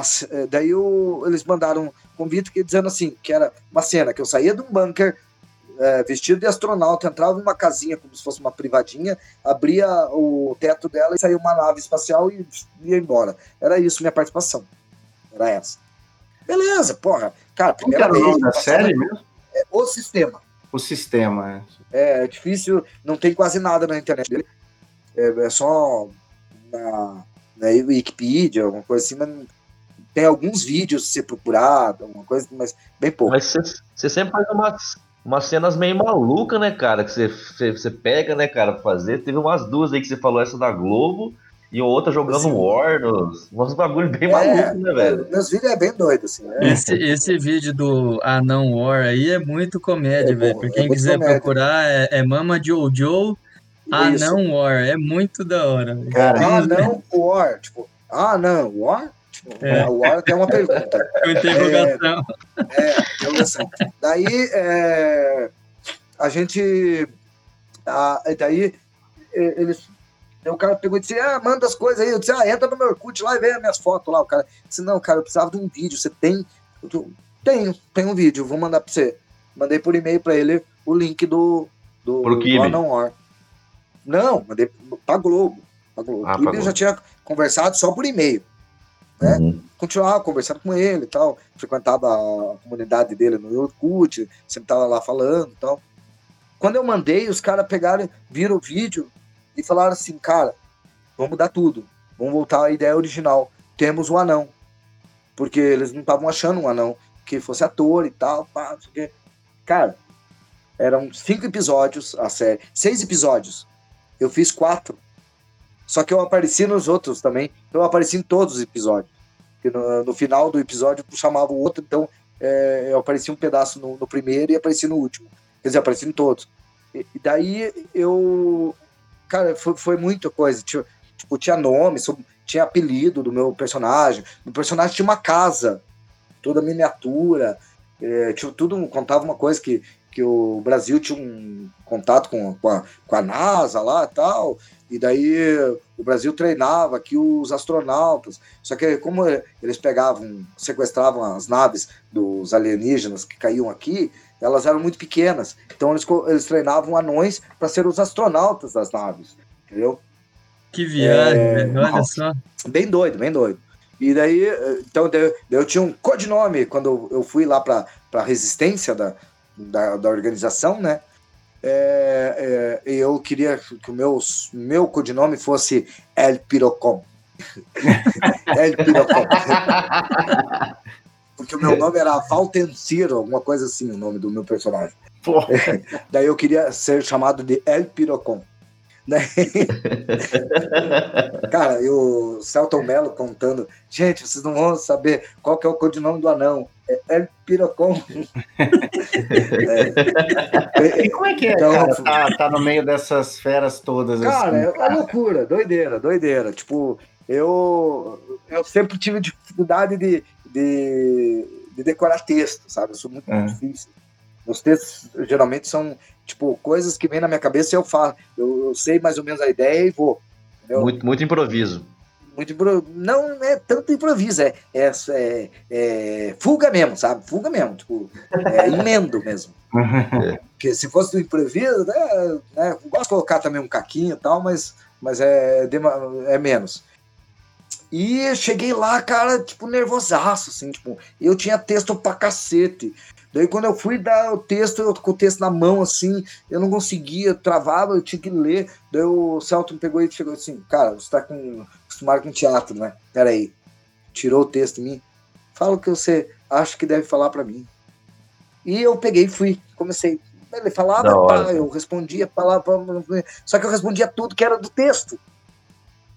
daí 0.49 0.73
o, 0.73 1.23
eles 1.25 1.43
mandaram 1.43 1.91
convite 2.15 2.51
que, 2.51 2.63
dizendo 2.63 2.87
assim, 2.87 3.17
que 3.23 3.33
era 3.33 3.51
uma 3.71 3.81
cena 3.81 4.13
que 4.13 4.21
eu 4.21 4.25
saía 4.25 4.53
de 4.53 4.61
um 4.61 4.71
bunker 4.71 5.17
é, 5.79 6.03
vestido 6.03 6.39
de 6.39 6.45
astronauta, 6.45 7.07
entrava 7.07 7.33
numa 7.33 7.55
casinha 7.55 7.97
como 7.97 8.15
se 8.15 8.23
fosse 8.23 8.39
uma 8.39 8.51
privadinha, 8.51 9.17
abria 9.43 9.87
o 10.11 10.55
teto 10.59 10.87
dela 10.87 11.15
e 11.15 11.19
saía 11.19 11.35
uma 11.37 11.55
nave 11.55 11.79
espacial 11.79 12.31
e 12.31 12.45
ia 12.83 12.97
embora. 12.97 13.35
Era 13.59 13.79
isso 13.79 14.03
minha 14.03 14.11
participação. 14.11 14.63
Era 15.33 15.49
essa. 15.49 15.79
Beleza, 16.45 16.93
porra. 16.93 17.33
Cara, 17.55 17.73
primeira 17.73 18.07
Como 18.07 18.23
vez. 18.23 18.39
da 18.39 18.51
série 18.51 18.95
mesmo? 18.95 19.19
É, 19.55 19.63
o 19.71 19.85
sistema. 19.87 20.39
O 20.71 20.77
sistema, 20.77 21.63
é. 21.91 22.23
É 22.23 22.27
difícil, 22.27 22.85
não 23.03 23.17
tem 23.17 23.33
quase 23.33 23.59
nada 23.59 23.87
na 23.87 23.97
internet 23.97 24.29
dele. 24.29 24.45
É, 25.17 25.45
é 25.45 25.49
só 25.49 26.07
na, 26.71 27.23
na 27.57 27.67
Wikipedia, 27.67 28.63
alguma 28.63 28.83
coisa 28.83 29.05
assim, 29.05 29.15
mas 29.15 29.29
tem 30.13 30.25
alguns 30.25 30.63
vídeos 30.63 31.07
se 31.07 31.23
procurar, 31.23 31.95
alguma 31.99 32.23
coisa, 32.23 32.47
mas 32.51 32.75
bem 32.99 33.11
pouco. 33.11 33.33
Mas 33.33 33.53
você 33.95 34.09
sempre 34.09 34.31
faz 34.31 34.49
umas, 34.49 34.97
umas 35.23 35.45
cenas 35.45 35.77
meio 35.77 35.95
malucas, 35.95 36.59
né, 36.59 36.71
cara? 36.71 37.03
Que 37.03 37.11
você, 37.11 37.71
você, 37.71 37.89
pega, 37.89 38.35
né, 38.35 38.47
cara, 38.47 38.73
pra 38.73 38.81
fazer. 38.81 39.19
Teve 39.23 39.37
umas 39.37 39.69
duas 39.69 39.93
aí 39.93 40.01
que 40.01 40.07
você 40.07 40.17
falou, 40.17 40.41
essa 40.41 40.57
da 40.57 40.71
Globo 40.71 41.33
e 41.71 41.81
outra 41.81 42.11
jogando 42.11 42.35
assim, 42.35 42.51
War, 42.51 42.99
uns 43.53 43.73
bagulho 43.73 44.09
bem 44.09 44.29
é, 44.29 44.31
maluco, 44.31 44.79
né, 44.79 44.93
velho? 44.93 45.27
Meus 45.31 45.49
vídeos 45.49 45.71
é 45.71 45.77
bem 45.77 45.93
doido, 45.93 46.25
assim. 46.25 46.43
Né? 46.43 46.57
Esse, 46.73 46.93
esse 46.95 47.37
vídeo 47.37 47.73
do 47.73 48.19
Anão 48.23 48.73
War 48.73 49.03
aí 49.03 49.29
é 49.29 49.39
muito 49.39 49.79
comédia, 49.79 50.33
é 50.33 50.35
velho. 50.35 50.59
Pra 50.59 50.69
quem 50.69 50.85
é 50.85 50.89
quiser 50.89 51.13
comédia. 51.13 51.39
procurar, 51.39 51.85
é, 51.89 52.09
é 52.11 52.23
Mama 52.23 52.61
Jojo 52.61 53.37
Anão 53.91 54.53
War. 54.53 54.85
É 54.85 54.95
muito 54.95 55.43
da 55.43 55.65
hora. 55.67 55.97
Cara, 56.11 56.57
Anão 56.57 57.03
War, 57.11 57.59
tipo, 57.59 57.89
Anão 58.09 58.71
War? 58.75 59.11
É. 59.59 59.85
O 59.85 59.99
War 59.99 60.21
tem 60.21 60.35
uma 60.35 60.47
pergunta. 60.47 61.09
interrogação. 61.25 62.25
É, 62.57 62.81
é, 62.81 63.05
interrogação. 63.15 63.69
Daí, 63.99 64.49
é, 64.53 65.49
a 66.17 66.29
gente. 66.29 67.07
A, 67.85 68.21
daí, 68.37 68.73
eles. 69.33 69.89
O 70.45 70.57
cara 70.57 70.75
pegou 70.75 70.97
e 70.97 71.01
disse: 71.01 71.19
Ah, 71.19 71.39
manda 71.43 71.65
as 71.65 71.75
coisas 71.75 72.05
aí. 72.05 72.11
Eu 72.11 72.19
disse: 72.19 72.31
Ah, 72.31 72.47
entra 72.47 72.67
no 72.67 72.77
meu 72.77 72.89
Orkut 72.89 73.21
lá 73.23 73.35
e 73.35 73.39
vê 73.39 73.51
as 73.51 73.59
minhas 73.59 73.77
fotos 73.77 74.11
lá. 74.13 74.21
O 74.21 74.25
cara 74.25 74.45
disse: 74.67 74.81
Não, 74.81 74.99
cara, 74.99 75.19
eu 75.19 75.23
precisava 75.23 75.51
de 75.51 75.57
um 75.57 75.67
vídeo. 75.67 75.97
Você 75.97 76.09
tem? 76.09 76.45
Eu, 76.81 77.11
tenho, 77.43 77.75
tenho 77.93 78.09
um 78.09 78.15
vídeo, 78.15 78.45
vou 78.45 78.57
mandar 78.57 78.81
pra 78.81 78.91
você. 78.91 79.15
Mandei 79.55 79.79
por 79.79 79.95
e-mail 79.95 80.19
pra 80.19 80.35
ele 80.35 80.63
o 80.85 80.95
link 80.95 81.25
do. 81.25 81.67
Do, 82.03 82.23
do 82.23 82.61
Anon 82.63 82.87
War. 82.87 83.13
Não, 84.05 84.43
mandei 84.47 84.71
pra 85.05 85.17
Globo. 85.17 85.61
Pra 85.93 86.03
Globo. 86.03 86.25
Ah, 86.25 86.37
eu 86.53 86.61
já 86.61 86.73
tinha 86.73 86.97
conversado 87.23 87.77
só 87.77 87.91
por 87.91 88.05
e-mail 88.05 88.43
né? 89.21 89.37
Uhum. 89.37 89.61
Continuava 89.77 90.19
conversando 90.23 90.59
com 90.59 90.73
ele 90.73 91.03
e 91.03 91.07
tal, 91.07 91.37
frequentava 91.55 92.07
a 92.07 92.57
comunidade 92.63 93.15
dele 93.15 93.37
no 93.37 93.61
Orkut, 93.61 94.27
sempre 94.47 94.67
tava 94.67 94.85
lá 94.85 94.99
falando 94.99 95.51
e 95.51 95.55
tal. 95.55 95.81
Quando 96.59 96.75
eu 96.75 96.83
mandei, 96.83 97.29
os 97.29 97.39
caras 97.39 97.67
pegaram, 97.67 98.09
viram 98.29 98.57
o 98.57 98.59
vídeo 98.59 99.09
e 99.55 99.63
falaram 99.63 99.93
assim, 99.93 100.17
cara, 100.17 100.53
vamos 101.17 101.31
mudar 101.31 101.49
tudo, 101.49 101.85
vamos 102.17 102.33
voltar 102.33 102.65
à 102.65 102.71
ideia 102.71 102.95
original, 102.95 103.51
temos 103.77 104.09
o 104.09 104.17
anão. 104.17 104.49
Porque 105.35 105.59
eles 105.59 105.91
não 105.91 106.01
estavam 106.01 106.27
achando 106.27 106.59
um 106.59 106.67
anão 106.67 106.95
que 107.25 107.39
fosse 107.39 107.63
ator 107.63 108.05
e 108.05 108.11
tal, 108.11 108.45
pá, 108.53 108.77
quê. 108.93 109.11
Cara, 109.65 109.95
eram 110.77 111.11
cinco 111.13 111.45
episódios 111.45 112.15
a 112.15 112.29
série, 112.29 112.59
seis 112.73 113.01
episódios. 113.01 113.67
Eu 114.21 114.29
fiz 114.29 114.51
quatro. 114.51 114.97
Só 115.87 116.03
que 116.03 116.13
eu 116.13 116.21
apareci 116.21 116.67
nos 116.67 116.87
outros 116.87 117.19
também. 117.19 117.49
Eu 117.73 117.83
apareci 117.83 118.15
em 118.15 118.21
todos 118.21 118.55
os 118.55 118.61
episódios. 118.61 119.11
No, 119.63 120.03
no, 120.03 120.13
final 120.13 120.51
do 120.51 120.59
episódio 120.59 121.03
chamava 121.13 121.51
o 121.51 121.59
outro, 121.59 121.83
então 121.85 122.07
é, 122.39 122.89
eu 122.91 122.99
apareci 122.99 123.29
um 123.29 123.35
pedaço 123.35 123.79
no, 123.79 123.97
no, 123.97 124.07
primeiro 124.07 124.51
e 124.51 124.55
apareci 124.55 124.87
no 124.87 124.95
último. 124.95 125.27
Quer 125.61 125.69
dizer, 125.69 125.79
apareci 125.79 126.07
em 126.07 126.11
todos. 126.11 126.47
E, 126.93 127.05
e 127.15 127.19
daí 127.19 127.73
eu. 127.93 128.75
Cara, 129.27 129.55
foi, 129.55 129.75
foi 129.75 129.97
muita 129.97 130.29
coisa. 130.29 130.61
Tinha, 130.63 130.85
tipo, 131.17 131.37
tinha 131.37 131.57
nome, 131.57 131.99
tinha 132.45 132.63
apelido 132.63 133.23
do 133.23 133.31
meu 133.31 133.53
personagem. 133.53 134.23
O 134.45 134.51
personagem 134.51 134.95
tinha 134.95 135.03
uma 135.03 135.17
casa, 135.17 135.81
toda 136.43 136.61
miniatura. 136.61 137.57
É, 137.99 138.33
tinha 138.33 138.51
tudo, 138.51 138.87
contava 138.87 139.23
uma 139.23 139.35
coisa 139.35 139.59
que 139.59 139.83
que 140.11 140.21
o 140.21 140.61
Brasil 140.63 140.99
tinha 140.99 141.17
um 141.17 141.69
contato 141.85 142.29
com, 142.29 142.53
com, 142.55 142.69
a, 142.69 142.83
com 143.07 143.15
a 143.15 143.21
NASA 143.21 143.81
lá 143.81 144.03
e 144.03 144.13
tal, 144.13 144.57
e 144.89 144.99
daí 144.99 145.57
o 145.97 146.03
Brasil 146.03 146.33
treinava 146.33 146.97
aqui 146.97 147.15
os 147.17 147.51
astronautas. 147.51 148.41
Só 148.61 148.75
que 148.75 148.97
como 148.97 149.23
eles 149.63 149.77
pegavam, 149.77 150.45
sequestravam 150.57 151.23
as 151.23 151.47
naves 151.47 151.87
dos 152.11 152.53
alienígenas 152.53 153.23
que 153.23 153.37
caíam 153.37 153.69
aqui, 153.69 154.11
elas 154.41 154.65
eram 154.65 154.79
muito 154.79 154.97
pequenas. 154.97 155.55
Então 155.73 155.91
eles, 155.91 156.05
eles 156.27 156.45
treinavam 156.45 156.97
anões 156.97 157.41
para 157.57 157.69
ser 157.69 157.87
os 157.87 157.99
astronautas 157.99 158.73
das 158.73 158.91
naves, 158.91 159.37
entendeu? 159.65 159.97
Que 160.73 160.85
viagem, 160.85 161.41
é... 161.41 161.71
olha 161.77 162.03
só. 162.03 162.33
Bem 162.67 162.87
doido, 162.87 163.17
bem 163.17 163.31
doido. 163.31 163.59
E 163.99 164.13
daí, 164.13 164.47
então 164.79 165.07
daí, 165.07 165.31
eu 165.49 165.63
tinha 165.63 165.81
um 165.81 165.93
codinome 166.01 166.65
quando 166.65 167.07
eu 167.11 167.23
fui 167.23 167.45
lá 167.45 167.61
para 167.61 167.85
a 168.13 168.23
resistência 168.23 168.95
da, 168.95 169.15
da, 169.55 169.97
da 169.97 170.09
organização, 170.09 170.79
né? 170.79 171.01
É, 171.63 172.81
é, 172.85 172.91
eu 172.91 173.19
queria 173.19 173.59
que 173.83 173.91
o 173.91 173.93
meu, 173.93 174.19
meu 174.51 174.87
codinome 174.87 175.37
fosse 175.37 175.87
El 176.15 176.39
Pirocom. 176.39 177.03
El 178.57 178.75
Pirocom. 178.77 179.25
Porque 181.37 181.55
o 181.55 181.59
meu 181.59 181.75
nome 181.75 181.97
era 181.97 182.19
Valtenciro, 182.19 183.17
alguma 183.17 183.41
coisa 183.41 183.65
assim, 183.65 183.89
o 183.91 183.97
nome 183.97 184.19
do 184.19 184.29
meu 184.29 184.43
personagem. 184.43 184.95
Daí 186.09 186.25
eu 186.25 186.35
queria 186.35 186.71
ser 186.71 187.03
chamado 187.03 187.43
de 187.43 187.61
El 187.65 187.85
Pirocom. 187.85 188.43
Né? 189.07 189.19
Cara, 191.51 191.81
e 191.81 191.89
o 191.89 192.39
Celton 192.41 192.83
Mello 192.83 193.11
contando, 193.11 193.67
gente, 193.89 194.27
vocês 194.27 194.43
não 194.43 194.53
vão 194.53 194.75
saber 194.75 195.23
qual 195.41 195.57
que 195.57 195.65
é 195.65 195.69
o 195.69 195.73
codinome 195.73 196.21
do 196.21 196.29
anão. 196.29 196.67
É 196.89 197.17
El 197.17 197.27
Pirocom. 197.45 198.01
é. 198.59 199.91
E 201.05 201.09
como 201.09 201.25
é 201.25 201.33
que 201.35 201.47
é, 201.47 201.53
então, 201.53 201.71
cara, 201.71 201.95
tá, 201.95 202.37
tá, 202.37 202.49
no 202.49 202.59
meio 202.59 202.85
dessas 202.85 203.39
feras 203.39 203.79
todas? 203.79 204.19
Cara, 204.19 204.49
assim, 204.49 204.65
é 204.65 204.69
uma 204.69 204.95
loucura, 204.95 205.45
doideira, 205.45 205.97
doideira. 205.99 206.51
Tipo, 206.51 206.99
eu, 207.27 208.39
eu 208.49 208.63
sempre 208.63 208.97
tive 208.97 209.19
dificuldade 209.19 209.97
de, 209.97 210.23
de, 210.45 211.45
de 211.75 211.83
decorar 211.83 212.19
texto, 212.19 212.63
sabe? 212.67 212.93
Eu 212.93 212.97
sou 212.97 213.11
muito 213.11 213.31
é. 213.31 213.45
difícil. 213.45 213.89
Os 214.45 214.61
textos 214.61 215.09
geralmente 215.27 215.67
são 215.67 215.97
tipo 216.25 216.59
coisas 216.61 216.97
que 216.97 217.07
vêm 217.07 217.19
na 217.19 217.27
minha 217.27 217.39
cabeça 217.39 217.75
e 217.75 217.77
eu 217.77 217.83
faço. 217.83 218.15
Eu, 218.37 218.67
eu 218.67 218.75
sei 218.75 218.99
mais 218.99 219.17
ou 219.17 219.23
menos 219.23 219.41
a 219.41 219.49
ideia 219.49 219.87
e 219.87 219.91
vou. 219.91 220.21
Muito, 220.69 221.05
muito 221.05 221.23
improviso. 221.23 221.85
Muito 222.35 222.53
impro... 222.53 222.85
Não 222.95 223.43
é 223.43 223.57
tanto 223.57 223.91
improviso, 223.91 224.41
é, 224.41 224.53
é, 224.73 224.91
é, 225.09 225.49
é, 225.69 226.35
fuga 226.39 226.71
mesmo, 226.71 226.95
sabe? 226.95 227.27
Fuga 227.27 227.49
mesmo, 227.49 227.75
tipo, 227.75 228.09
é 228.31 228.67
emendo 228.71 229.19
mesmo. 229.23 229.53
Porque 230.53 230.73
se 230.73 230.89
fosse 230.89 231.11
do 231.11 231.19
improviso, 231.19 231.85
né, 231.85 232.39
né, 232.55 232.77
gosto 232.85 233.03
de 233.03 233.09
colocar 233.09 233.39
também 233.39 233.61
um 233.61 233.67
caquinho 233.67 234.15
e 234.15 234.19
tal, 234.19 234.41
mas, 234.41 234.73
mas 235.01 235.19
é, 235.19 235.69
é 236.27 236.37
menos. 236.37 236.83
E 237.91 238.33
cheguei 238.35 238.71
lá, 238.71 239.01
cara, 239.01 239.43
tipo, 239.43 239.67
nervosaço, 239.67 240.49
assim, 240.49 240.71
tipo, 240.71 240.97
eu 241.19 241.35
tinha 241.35 241.57
texto 241.57 241.93
pra 241.93 242.15
cacete. 242.15 242.95
Daí 243.33 243.47
quando 243.47 243.65
eu 243.65 243.75
fui 243.75 243.97
dar 243.97 244.33
o 244.33 244.37
texto, 244.37 244.81
eu 244.81 244.93
com 244.93 245.11
o 245.11 245.17
texto 245.17 245.39
na 245.39 245.49
mão, 245.49 245.81
assim, 245.81 246.23
eu 246.49 246.59
não 246.59 246.69
conseguia, 246.69 247.33
travava, 247.33 247.93
eu 247.93 248.01
tinha 248.01 248.21
que 248.21 248.29
ler. 248.29 248.69
Daí 248.91 249.03
o 249.03 249.39
Celton 249.39 249.77
pegou 249.77 250.01
e 250.01 250.11
chegou 250.11 250.33
assim, 250.33 250.61
cara, 250.69 250.91
você 250.91 251.09
tá 251.09 251.21
com, 251.21 251.65
acostumado 251.85 252.23
com 252.23 252.31
teatro, 252.31 252.75
né? 252.75 252.93
Peraí. 253.13 253.53
Tirou 254.13 254.41
o 254.41 254.45
texto 254.45 254.75
de 254.75 254.81
mim. 254.81 255.01
Fala 255.53 255.75
o 255.75 255.79
que 255.79 255.89
você 255.89 256.29
acha 256.49 256.77
que 256.77 256.85
deve 256.85 257.03
falar 257.03 257.29
para 257.29 257.43
mim. 257.43 257.65
E 258.65 258.81
eu 258.81 258.97
peguei 258.97 259.25
e 259.25 259.29
fui, 259.29 259.59
comecei. 259.75 260.19
Ele 260.51 260.69
falava, 260.69 261.09
pá, 261.27 261.53
eu 261.53 261.69
respondia, 261.69 262.29
falava, 262.35 262.63
só 263.45 263.57
que 263.57 263.65
eu 263.65 263.69
respondia 263.69 264.07
tudo 264.07 264.35
que 264.35 264.43
era 264.43 264.57
do 264.57 264.69
texto. 264.69 265.17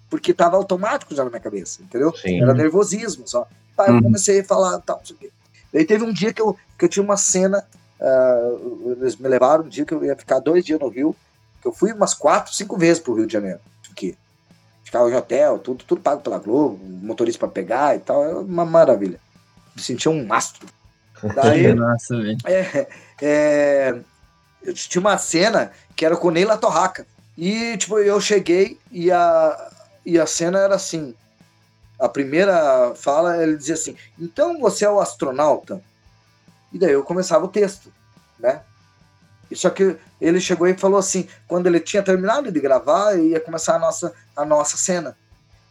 Porque 0.09 0.33
tava 0.33 0.57
automático 0.57 1.15
já 1.15 1.23
na 1.23 1.29
minha 1.29 1.41
cabeça, 1.41 1.81
entendeu? 1.81 2.13
Sim. 2.15 2.41
Era 2.41 2.53
nervosismo 2.53 3.25
só. 3.25 3.47
Pá, 3.75 3.87
eu 3.87 3.93
uhum. 3.93 4.03
comecei 4.03 4.41
a 4.41 4.43
falar 4.43 4.79
tal, 4.79 4.97
não 4.97 5.05
sei 5.05 5.15
o 5.15 5.19
quê. 5.19 5.31
Daí 5.71 5.85
teve 5.85 6.03
um 6.03 6.13
dia 6.13 6.33
que 6.33 6.41
eu, 6.41 6.57
que 6.77 6.85
eu 6.85 6.89
tinha 6.89 7.03
uma 7.03 7.17
cena, 7.17 7.65
uh, 7.99 8.91
eles 8.99 9.15
me 9.15 9.27
levaram 9.27 9.63
um 9.63 9.69
dia 9.69 9.85
que 9.85 9.93
eu 9.93 10.03
ia 10.03 10.15
ficar 10.15 10.39
dois 10.39 10.63
dias 10.63 10.79
no 10.79 10.89
Rio, 10.89 11.15
que 11.61 11.67
eu 11.67 11.73
fui 11.73 11.91
umas 11.91 12.13
quatro, 12.13 12.53
cinco 12.53 12.77
vezes 12.77 13.01
pro 13.01 13.13
Rio 13.13 13.27
de 13.27 13.33
Janeiro. 13.33 13.59
Aqui. 13.91 14.17
Ficava 14.83 15.09
em 15.09 15.15
hotel, 15.15 15.59
tudo, 15.59 15.83
tudo 15.83 16.01
pago 16.01 16.21
pela 16.21 16.37
Globo, 16.37 16.79
motorista 16.83 17.39
para 17.39 17.49
pegar 17.49 17.95
e 17.95 17.99
tal, 17.99 18.23
é 18.23 18.35
uma 18.35 18.65
maravilha. 18.65 19.19
Me 19.75 19.81
sentia 19.81 20.11
um 20.11 20.25
mastro. 20.25 20.67
Daí, 21.35 21.73
Nossa, 21.73 22.15
é, 22.45 22.87
é, 23.21 23.99
eu 24.63 24.73
tinha 24.73 24.99
uma 24.99 25.17
cena 25.17 25.71
que 25.95 26.05
era 26.05 26.15
com 26.15 26.27
o 26.27 26.31
Neila 26.31 26.57
Torraca. 26.57 27.05
E, 27.37 27.75
tipo, 27.77 27.99
eu 27.99 28.19
cheguei 28.21 28.79
e 28.91 29.11
a, 29.11 29.71
e 30.05 30.19
a 30.19 30.25
cena 30.25 30.59
era 30.59 30.75
assim: 30.75 31.13
a 31.99 32.07
primeira 32.07 32.93
fala, 32.95 33.41
ele 33.41 33.57
dizia 33.57 33.75
assim: 33.75 33.95
então 34.19 34.59
você 34.59 34.85
é 34.85 34.89
o 34.89 34.99
astronauta? 34.99 35.81
E 36.75 36.77
daí 36.77 36.91
eu 36.91 37.03
começava 37.03 37.45
o 37.45 37.47
texto, 37.47 37.89
né? 38.37 38.59
E 39.49 39.55
só 39.55 39.69
que 39.69 39.95
ele 40.19 40.41
chegou 40.41 40.67
e 40.67 40.73
falou 40.73 40.99
assim: 40.99 41.25
quando 41.47 41.67
ele 41.67 41.79
tinha 41.79 42.03
terminado 42.03 42.51
de 42.51 42.59
gravar, 42.59 43.17
ia 43.17 43.39
começar 43.39 43.77
a 43.77 43.79
nossa, 43.79 44.13
a 44.35 44.43
nossa 44.43 44.75
cena. 44.75 45.15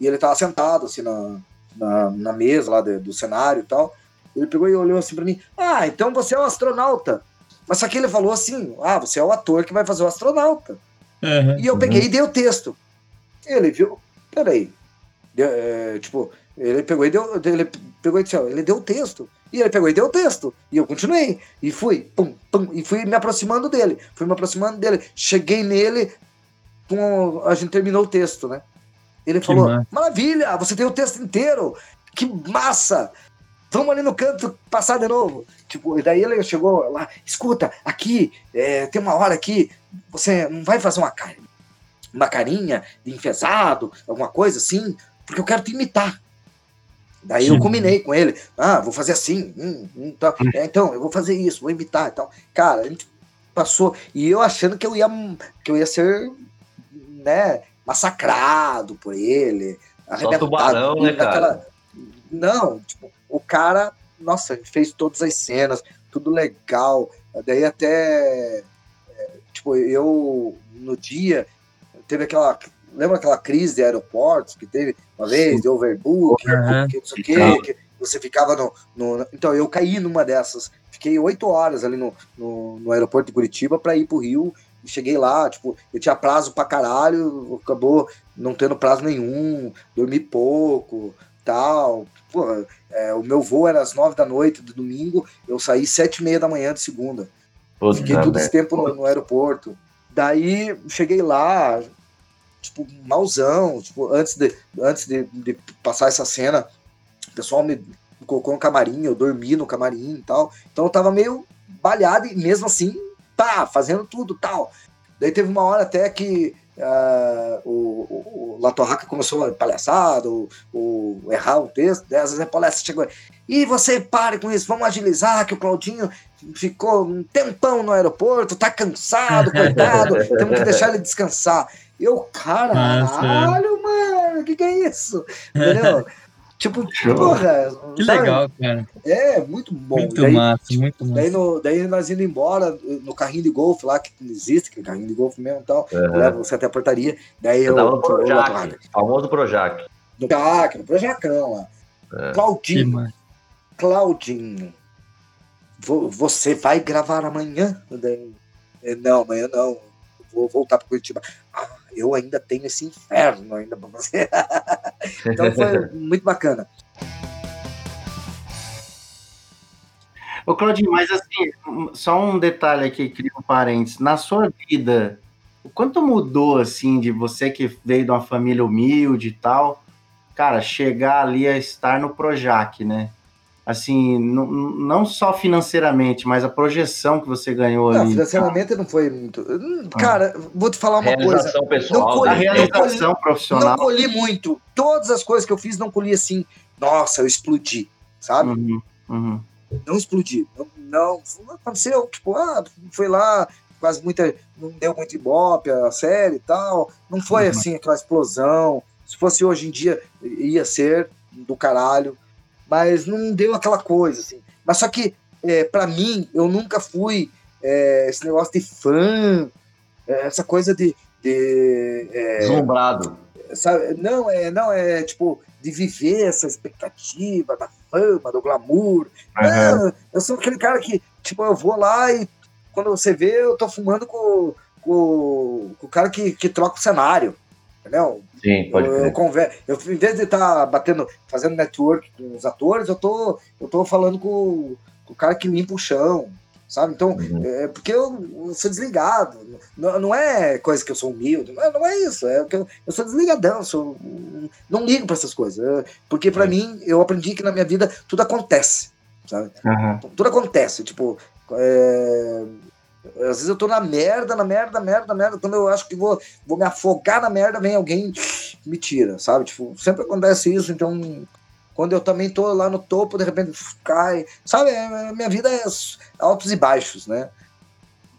E 0.00 0.06
ele 0.06 0.14
estava 0.14 0.34
sentado 0.34 0.86
assim 0.86 1.02
na, 1.02 1.36
na, 1.76 2.10
na 2.10 2.32
mesa 2.32 2.70
lá 2.70 2.80
do, 2.80 2.98
do 2.98 3.12
cenário 3.12 3.60
e 3.60 3.66
tal. 3.66 3.94
Ele 4.34 4.46
pegou 4.46 4.66
e 4.66 4.74
olhou 4.74 4.96
assim 4.96 5.14
para 5.14 5.26
mim: 5.26 5.38
ah, 5.58 5.86
então 5.86 6.10
você 6.10 6.34
é 6.34 6.38
o 6.38 6.42
astronauta. 6.42 7.20
Mas 7.68 7.76
só 7.76 7.86
que 7.86 7.98
ele 7.98 8.08
falou 8.08 8.32
assim: 8.32 8.74
ah, 8.82 8.98
você 8.98 9.20
é 9.20 9.22
o 9.22 9.30
ator 9.30 9.62
que 9.62 9.74
vai 9.74 9.84
fazer 9.84 10.04
o 10.04 10.06
astronauta. 10.06 10.78
Uhum, 11.22 11.58
e 11.58 11.66
eu 11.66 11.76
peguei 11.76 12.00
uhum. 12.00 12.06
e 12.06 12.08
dei 12.08 12.22
o 12.22 12.28
texto. 12.28 12.74
Ele 13.44 13.70
viu: 13.70 13.98
peraí, 14.30 14.72
Deu, 15.34 15.48
é, 15.50 15.98
tipo, 15.98 16.30
ele 16.56 16.82
pegou 16.82 17.04
e 17.04 17.10
deu. 17.10 17.42
Ele 17.44 17.68
pegou 18.00 18.20
e 18.20 18.22
disse, 18.22 18.36
ó, 18.36 18.46
ele 18.46 18.62
deu 18.62 18.76
o 18.76 18.80
texto. 18.80 19.28
E 19.54 19.60
ele 19.60 19.70
pegou 19.70 19.88
e 19.88 19.92
deu 19.92 20.06
o 20.06 20.10
texto. 20.10 20.52
E 20.72 20.78
eu 20.78 20.84
continuei. 20.84 21.38
E 21.62 21.70
fui, 21.70 22.10
pum, 22.16 22.34
pum, 22.50 22.70
e 22.72 22.84
fui 22.84 23.04
me 23.04 23.14
aproximando 23.14 23.68
dele. 23.68 23.96
Fui 24.16 24.26
me 24.26 24.32
aproximando 24.32 24.78
dele. 24.78 25.00
Cheguei 25.14 25.62
nele, 25.62 26.12
com, 26.88 27.40
a 27.44 27.54
gente 27.54 27.70
terminou 27.70 28.02
o 28.02 28.06
texto, 28.08 28.48
né? 28.48 28.60
Ele 29.24 29.38
que 29.38 29.46
falou: 29.46 29.68
massa. 29.68 29.86
Maravilha, 29.92 30.56
você 30.56 30.74
tem 30.74 30.84
o 30.84 30.90
texto 30.90 31.22
inteiro. 31.22 31.76
Que 32.16 32.26
massa! 32.50 33.12
Vamos 33.70 33.90
ali 33.90 34.02
no 34.02 34.12
canto 34.12 34.58
passar 34.68 34.98
de 34.98 35.06
novo. 35.06 35.46
Tipo, 35.68 35.96
e 36.00 36.02
daí 36.02 36.24
ele 36.24 36.42
chegou 36.42 36.90
lá, 36.90 37.08
escuta, 37.24 37.72
aqui, 37.84 38.32
é, 38.52 38.86
tem 38.86 39.00
uma 39.00 39.14
hora 39.14 39.34
aqui, 39.34 39.70
você 40.10 40.48
não 40.48 40.64
vai 40.64 40.80
fazer 40.80 41.00
uma, 41.00 41.12
uma 42.12 42.28
carinha 42.28 42.84
de 43.04 43.12
enfesado, 43.12 43.92
alguma 44.06 44.28
coisa 44.28 44.58
assim? 44.58 44.96
porque 45.26 45.40
eu 45.40 45.44
quero 45.44 45.62
te 45.62 45.72
imitar. 45.72 46.20
Daí 47.24 47.46
Sim. 47.46 47.54
eu 47.54 47.58
combinei 47.58 48.00
com 48.00 48.14
ele, 48.14 48.38
ah, 48.56 48.80
vou 48.80 48.92
fazer 48.92 49.12
assim, 49.12 49.54
hum, 49.56 49.88
hum, 49.96 50.16
tá. 50.18 50.34
é, 50.54 50.64
então, 50.64 50.92
eu 50.92 51.00
vou 51.00 51.10
fazer 51.10 51.34
isso, 51.34 51.62
vou 51.62 51.70
imitar 51.70 52.08
e 52.08 52.10
tal. 52.10 52.30
Cara, 52.52 52.82
a 52.82 52.88
gente 52.88 53.08
passou, 53.54 53.96
e 54.14 54.28
eu 54.28 54.42
achando 54.42 54.76
que 54.76 54.86
eu 54.86 54.94
ia, 54.94 55.08
que 55.64 55.70
eu 55.70 55.76
ia 55.76 55.86
ser, 55.86 56.30
né, 56.92 57.62
massacrado 57.86 58.94
por 58.96 59.14
ele, 59.14 59.78
arrebentado. 60.06 60.46
Tubarão, 60.46 61.02
né, 61.02 61.12
cara? 61.14 61.66
Não, 62.30 62.80
tipo, 62.80 63.10
o 63.28 63.40
cara, 63.40 63.92
nossa, 64.20 64.58
fez 64.62 64.92
todas 64.92 65.22
as 65.22 65.34
cenas, 65.34 65.82
tudo 66.10 66.30
legal, 66.30 67.10
daí 67.46 67.64
até, 67.64 68.62
é, 69.16 69.30
tipo, 69.52 69.76
eu, 69.76 70.58
no 70.74 70.94
dia, 70.94 71.46
teve 72.06 72.24
aquela, 72.24 72.58
lembra 72.94 73.16
aquela 73.16 73.38
crise 73.38 73.76
de 73.76 73.84
aeroportos 73.84 74.54
que 74.54 74.66
teve 74.66 74.96
uma 75.18 75.28
vez, 75.28 75.60
de 75.60 75.68
overbook, 75.68 76.44
uhum. 76.48 76.88
que 76.88 76.98
não 76.98 77.04
sei 77.04 77.22
o 77.22 77.24
quê, 77.24 77.60
que 77.62 77.76
você 77.98 78.20
ficava 78.20 78.56
no, 78.56 78.72
no, 78.96 79.26
Então, 79.32 79.54
eu 79.54 79.68
caí 79.68 79.98
numa 80.00 80.24
dessas. 80.24 80.70
Fiquei 80.90 81.18
oito 81.18 81.46
horas 81.48 81.84
ali 81.84 81.96
no, 81.96 82.14
no, 82.36 82.78
no 82.80 82.92
aeroporto 82.92 83.26
de 83.26 83.32
Curitiba 83.32 83.78
para 83.78 83.96
ir 83.96 84.06
pro 84.06 84.18
Rio. 84.18 84.54
E 84.82 84.88
cheguei 84.88 85.16
lá, 85.16 85.48
tipo, 85.48 85.76
eu 85.92 85.98
tinha 85.98 86.14
prazo 86.14 86.52
pra 86.52 86.64
caralho, 86.64 87.58
acabou 87.62 88.06
não 88.36 88.54
tendo 88.54 88.76
prazo 88.76 89.02
nenhum, 89.02 89.72
dormi 89.96 90.20
pouco, 90.20 91.14
tal. 91.42 92.06
Porra, 92.30 92.66
é, 92.90 93.14
o 93.14 93.22
meu 93.22 93.40
voo 93.40 93.66
era 93.66 93.80
às 93.80 93.94
nove 93.94 94.14
da 94.14 94.26
noite 94.26 94.60
do 94.60 94.74
domingo, 94.74 95.26
eu 95.48 95.58
saí 95.58 95.86
sete 95.86 96.18
e 96.18 96.24
meia 96.24 96.38
da 96.38 96.48
manhã 96.48 96.74
de 96.74 96.80
segunda. 96.80 97.28
Puta 97.78 97.98
Fiquei 97.98 98.20
todo 98.20 98.38
esse 98.38 98.50
tempo 98.50 98.76
no, 98.76 98.94
no 98.94 99.06
aeroporto. 99.06 99.76
Daí 100.10 100.76
cheguei 100.88 101.22
lá, 101.22 101.82
tipo, 102.64 102.86
malzão, 103.04 103.80
tipo, 103.80 104.12
antes 104.12 104.36
de, 104.36 104.54
antes 104.80 105.06
de, 105.06 105.24
de 105.24 105.54
passar 105.82 106.08
essa 106.08 106.24
cena, 106.24 106.66
o 107.28 107.32
pessoal 107.32 107.62
me 107.62 107.82
colocou 108.26 108.54
no 108.54 108.60
camarim, 108.60 109.04
eu 109.04 109.14
dormi 109.14 109.56
no 109.56 109.66
camarim 109.66 110.14
e 110.14 110.22
tal, 110.22 110.52
então 110.72 110.84
eu 110.84 110.90
tava 110.90 111.12
meio 111.12 111.46
balhado 111.82 112.26
e 112.26 112.34
mesmo 112.34 112.66
assim, 112.66 112.96
tá, 113.36 113.66
fazendo 113.66 114.04
tudo 114.04 114.34
tal. 114.34 114.72
Daí 115.20 115.30
teve 115.30 115.48
uma 115.48 115.62
hora 115.62 115.82
até 115.82 116.08
que 116.08 116.54
uh, 116.78 117.68
o, 117.68 118.56
o, 118.56 118.58
La 118.60 118.72
Torraca 118.72 119.06
começou 119.06 119.44
a 119.44 119.52
palhaçada, 119.52 120.28
o, 120.28 120.48
o 120.72 121.20
errar 121.30 121.58
o 121.58 121.68
texto, 121.68 122.06
daí 122.08 122.20
às 122.20 122.30
vezes 122.30 122.40
a 122.40 122.46
palestra 122.46 122.84
chegou 122.84 123.06
e 123.48 123.64
você 123.66 124.00
pare 124.00 124.38
com 124.38 124.50
isso, 124.50 124.66
vamos 124.66 124.86
agilizar, 124.86 125.46
que 125.46 125.52
o 125.52 125.58
Claudinho 125.58 126.10
ficou 126.54 127.04
um 127.04 127.22
tempão 127.22 127.82
no 127.82 127.92
aeroporto, 127.92 128.56
tá 128.56 128.70
cansado, 128.70 129.52
coitado, 129.52 130.14
temos 130.36 130.58
que 130.58 130.64
deixar 130.64 130.88
ele 130.88 130.98
descansar. 130.98 131.68
Eu, 132.04 132.20
caralho, 132.32 133.82
mano, 133.82 134.40
o 134.40 134.44
que, 134.44 134.54
que 134.54 134.62
é 134.62 134.88
isso? 134.88 135.24
Entendeu? 135.54 136.04
Tipo, 136.58 136.86
Show. 136.92 137.14
porra. 137.14 137.70
Que 137.96 138.04
sabe? 138.04 138.20
legal, 138.20 138.50
cara. 138.60 138.88
É, 139.04 139.40
muito 139.44 139.74
bom. 139.74 139.96
Muito 139.96 140.20
daí, 140.20 140.32
massa, 140.32 140.62
muito 140.70 141.04
massa. 141.04 141.14
Daí, 141.14 141.30
no, 141.30 141.60
daí 141.60 141.86
nós 141.86 142.10
indo 142.10 142.22
embora 142.22 142.78
no 143.02 143.14
carrinho 143.14 143.42
de 143.42 143.50
golfe 143.50 143.84
lá, 143.84 143.98
que 143.98 144.12
existe, 144.22 144.70
que 144.70 144.80
é 144.80 144.82
carrinho 144.82 145.08
de 145.08 145.14
golfe 145.14 145.40
mesmo 145.40 145.60
e 145.60 145.64
tal, 145.64 145.88
uhum. 145.92 146.16
leva 146.16 146.38
você 146.38 146.54
até 146.54 146.66
a 146.66 146.70
portaria. 146.70 147.16
Daí 147.40 147.64
eu. 147.64 147.74
No 147.74 148.00
Projac, 148.00 148.78
famoso 148.92 149.28
Projac. 149.28 149.84
No 150.18 150.28
Projac, 150.28 150.78
no 150.78 150.84
Projacão 150.84 151.54
lá. 151.54 151.66
É. 152.28 152.32
Claudinho. 152.32 153.12
Claudinho. 153.76 154.72
Você 155.80 156.54
vai 156.54 156.80
gravar 156.80 157.24
amanhã? 157.24 157.82
Daí, 157.90 158.32
não, 159.02 159.22
amanhã 159.22 159.48
não. 159.52 159.76
Vou 160.32 160.48
voltar 160.48 160.78
para 160.78 160.88
Curitiba. 160.88 161.20
Ah, 161.52 161.68
eu 161.96 162.14
ainda 162.14 162.38
tenho 162.40 162.66
esse 162.66 162.84
inferno 162.84 163.54
ainda 163.54 163.76
para 163.76 163.88
você. 163.88 164.28
então 165.26 165.52
foi 165.52 165.86
muito 165.94 166.24
bacana. 166.24 166.66
Ô, 170.46 170.54
Claudinho, 170.54 170.92
mas 170.92 171.10
assim, 171.10 171.50
só 171.94 172.22
um 172.22 172.38
detalhe 172.38 172.84
aqui, 172.84 173.08
cria 173.08 173.30
um 173.38 173.42
parênteses. 173.42 173.98
Na 173.98 174.16
sua 174.16 174.52
vida, 174.68 175.18
o 175.62 175.70
quanto 175.70 176.02
mudou, 176.02 176.58
assim, 176.58 177.00
de 177.00 177.10
você 177.10 177.50
que 177.50 177.78
veio 177.82 178.04
de 178.04 178.10
uma 178.10 178.20
família 178.20 178.62
humilde 178.62 179.28
e 179.28 179.32
tal, 179.32 179.82
cara, 180.34 180.60
chegar 180.60 181.22
ali 181.22 181.48
a 181.48 181.56
estar 181.56 181.98
no 181.98 182.10
Projac, 182.10 182.84
né? 182.84 183.10
Assim, 183.64 184.18
não, 184.18 184.46
não 184.46 185.06
só 185.06 185.32
financeiramente, 185.32 186.28
mas 186.28 186.44
a 186.44 186.48
projeção 186.48 187.20
que 187.20 187.26
você 187.26 187.54
ganhou 187.54 187.92
não, 187.92 188.02
ali. 188.02 188.10
Financeiramente 188.12 188.74
não 188.74 188.84
foi 188.84 189.08
muito. 189.08 189.40
Hum, 189.40 189.88
cara, 189.98 190.34
vou 190.54 190.70
te 190.70 190.76
falar 190.76 190.98
uma 190.98 191.10
realização 191.10 191.66
coisa. 191.66 191.66
Pessoal, 191.68 192.08
não 192.08 192.18
colhi, 192.18 192.28
a 192.28 192.34
realização 192.34 193.08
não 193.08 193.14
colhi, 193.14 193.22
profissional. 193.22 193.68
Não 193.68 193.76
colhi 193.76 194.08
muito. 194.08 194.60
Todas 194.74 195.10
as 195.10 195.22
coisas 195.22 195.46
que 195.46 195.52
eu 195.52 195.58
fiz 195.58 195.78
não 195.78 195.90
colhi 195.90 196.12
assim, 196.12 196.44
nossa, 196.78 197.22
eu 197.22 197.26
explodi, 197.26 197.88
sabe? 198.20 198.50
Uhum, 198.50 198.82
uhum. 199.08 199.40
Não 199.86 199.96
explodi. 199.96 200.46
Não, 200.58 200.66
não, 200.76 201.22
aconteceu, 201.54 202.06
tipo, 202.12 202.36
ah, 202.36 202.62
foi 202.92 203.08
lá, 203.08 203.48
quase 203.80 204.02
muita. 204.04 204.34
Não 204.58 204.70
deu 204.70 204.94
muito 204.94 205.14
ibope 205.16 205.70
a 205.70 205.90
série 205.90 206.36
e 206.36 206.40
tal. 206.40 206.90
Não 207.10 207.20
foi 207.20 207.44
uhum. 207.44 207.50
assim 207.50 207.74
aquela 207.74 207.94
explosão. 207.94 208.82
Se 209.06 209.16
fosse 209.16 209.42
hoje 209.44 209.68
em 209.68 209.70
dia, 209.70 210.02
ia 210.22 210.64
ser 210.64 211.08
do 211.32 211.56
caralho 211.56 212.16
mas 212.74 213.06
não 213.06 213.32
deu 213.32 213.54
aquela 213.54 213.78
coisa, 213.78 214.20
assim. 214.20 214.42
Mas 214.64 214.78
só 214.78 214.88
que, 214.88 215.14
é, 215.44 215.62
para 215.62 215.86
mim, 215.86 216.28
eu 216.34 216.48
nunca 216.48 216.80
fui 216.80 217.30
é, 217.62 218.08
esse 218.08 218.24
negócio 218.24 218.52
de 218.52 218.60
fã, 218.60 219.48
é, 220.08 220.26
essa 220.26 220.42
coisa 220.42 220.74
de. 220.74 220.92
de 221.22 222.08
é, 222.12 222.38
Deslumbrado. 222.40 223.16
Sabe? 223.52 223.94
Não, 223.94 224.28
é, 224.28 224.50
não, 224.50 224.72
é 224.72 225.04
tipo, 225.04 225.40
de 225.62 225.70
viver 225.70 226.26
essa 226.26 226.48
expectativa 226.48 227.56
da 227.56 227.68
fama, 227.92 228.32
do 228.32 228.42
glamour. 228.42 229.06
Uhum. 229.40 229.76
Não, 229.76 229.92
eu 230.12 230.20
sou 230.20 230.34
aquele 230.34 230.58
cara 230.58 230.80
que, 230.80 231.00
tipo, 231.22 231.44
eu 231.44 231.54
vou 231.54 231.78
lá 231.78 232.12
e 232.12 232.28
quando 232.72 232.90
você 232.90 233.14
vê, 233.14 233.40
eu 233.40 233.56
tô 233.56 233.68
fumando 233.68 234.04
com, 234.04 234.52
com, 234.82 235.76
com 235.78 235.86
o 235.86 235.88
cara 235.88 236.10
que, 236.10 236.32
que 236.32 236.48
troca 236.48 236.76
o 236.76 236.82
cenário. 236.82 237.36
Entendeu? 237.84 238.22
Sim, 238.42 238.70
pode 238.70 238.86
eu, 238.86 239.04
eu, 239.04 239.12
conver... 239.12 239.58
eu 239.68 239.74
Em 239.76 239.96
vez 239.96 240.16
de 240.16 240.22
estar 240.22 240.38
tá 240.38 240.66
batendo, 240.66 241.06
fazendo 241.28 241.54
network 241.54 242.10
com 242.16 242.34
os 242.34 242.46
atores, 242.46 242.88
eu 242.88 242.94
tô, 242.94 243.38
eu 243.60 243.68
tô 243.68 243.84
falando 243.84 244.18
com, 244.18 244.74
com 245.04 245.12
o 245.12 245.16
cara 245.16 245.34
que 245.34 245.46
limpa 245.46 245.74
o 245.74 245.78
chão, 245.78 246.30
sabe? 246.66 246.94
Então, 246.94 247.10
uhum. 247.10 247.44
é 247.44 247.68
porque 247.68 247.92
eu, 247.92 248.26
eu, 248.46 248.54
sou 248.54 248.70
desligado. 248.70 249.38
Não, 249.76 250.00
não 250.00 250.14
é 250.14 250.56
coisa 250.58 250.82
que 250.82 250.90
eu 250.90 250.96
sou 250.96 251.10
humilde, 251.10 251.52
não 251.52 251.62
é, 251.62 251.70
não 251.70 251.86
é 251.86 251.98
isso. 251.98 252.26
É 252.26 252.42
que 252.44 252.56
eu, 252.56 252.66
eu 252.86 252.92
sou 252.92 253.04
desligadão, 253.04 253.62
sou, 253.62 253.98
não 254.70 254.86
ligo 254.86 255.06
para 255.06 255.14
essas 255.14 255.34
coisas. 255.34 255.62
É, 255.62 255.84
porque 256.08 256.30
para 256.30 256.44
uhum. 256.44 256.50
mim, 256.50 256.80
eu 256.86 257.02
aprendi 257.02 257.34
que 257.34 257.42
na 257.42 257.52
minha 257.52 257.66
vida 257.66 257.92
tudo 258.08 258.22
acontece, 258.22 258.88
sabe? 259.26 259.50
Uhum. 259.62 259.98
Tudo 260.16 260.28
acontece. 260.30 260.82
Tipo, 260.82 261.18
é, 261.52 262.44
às 263.16 263.36
vezes 263.36 263.48
eu 263.48 263.56
tô 263.56 263.66
na 263.66 263.80
merda, 263.80 264.34
na 264.34 264.44
merda, 264.44 264.80
merda, 264.80 265.14
merda. 265.14 265.38
Quando 265.38 265.54
eu 265.54 265.68
acho 265.68 265.88
que 265.88 265.94
vou, 265.94 266.20
vou 266.46 266.56
me 266.56 266.64
afogar 266.64 267.20
na 267.20 267.28
merda, 267.28 267.60
vem 267.60 267.74
alguém 267.74 268.12
me 268.64 268.76
tira, 268.76 269.18
sabe? 269.18 269.44
Tipo, 269.44 269.74
sempre 269.78 270.02
acontece 270.02 270.54
isso. 270.54 270.72
Então, 270.72 271.26
quando 271.74 271.92
eu 271.92 272.00
também 272.00 272.30
tô 272.30 272.52
lá 272.52 272.70
no 272.70 272.78
topo, 272.78 273.18
de 273.18 273.24
repente 273.24 273.58
cai. 273.84 274.24
Sabe? 274.44 274.70
É, 274.70 275.12
minha 275.12 275.28
vida 275.28 275.50
é 275.50 275.64
altos 276.18 276.50
e 276.50 276.56
baixos, 276.56 277.06
né? 277.06 277.28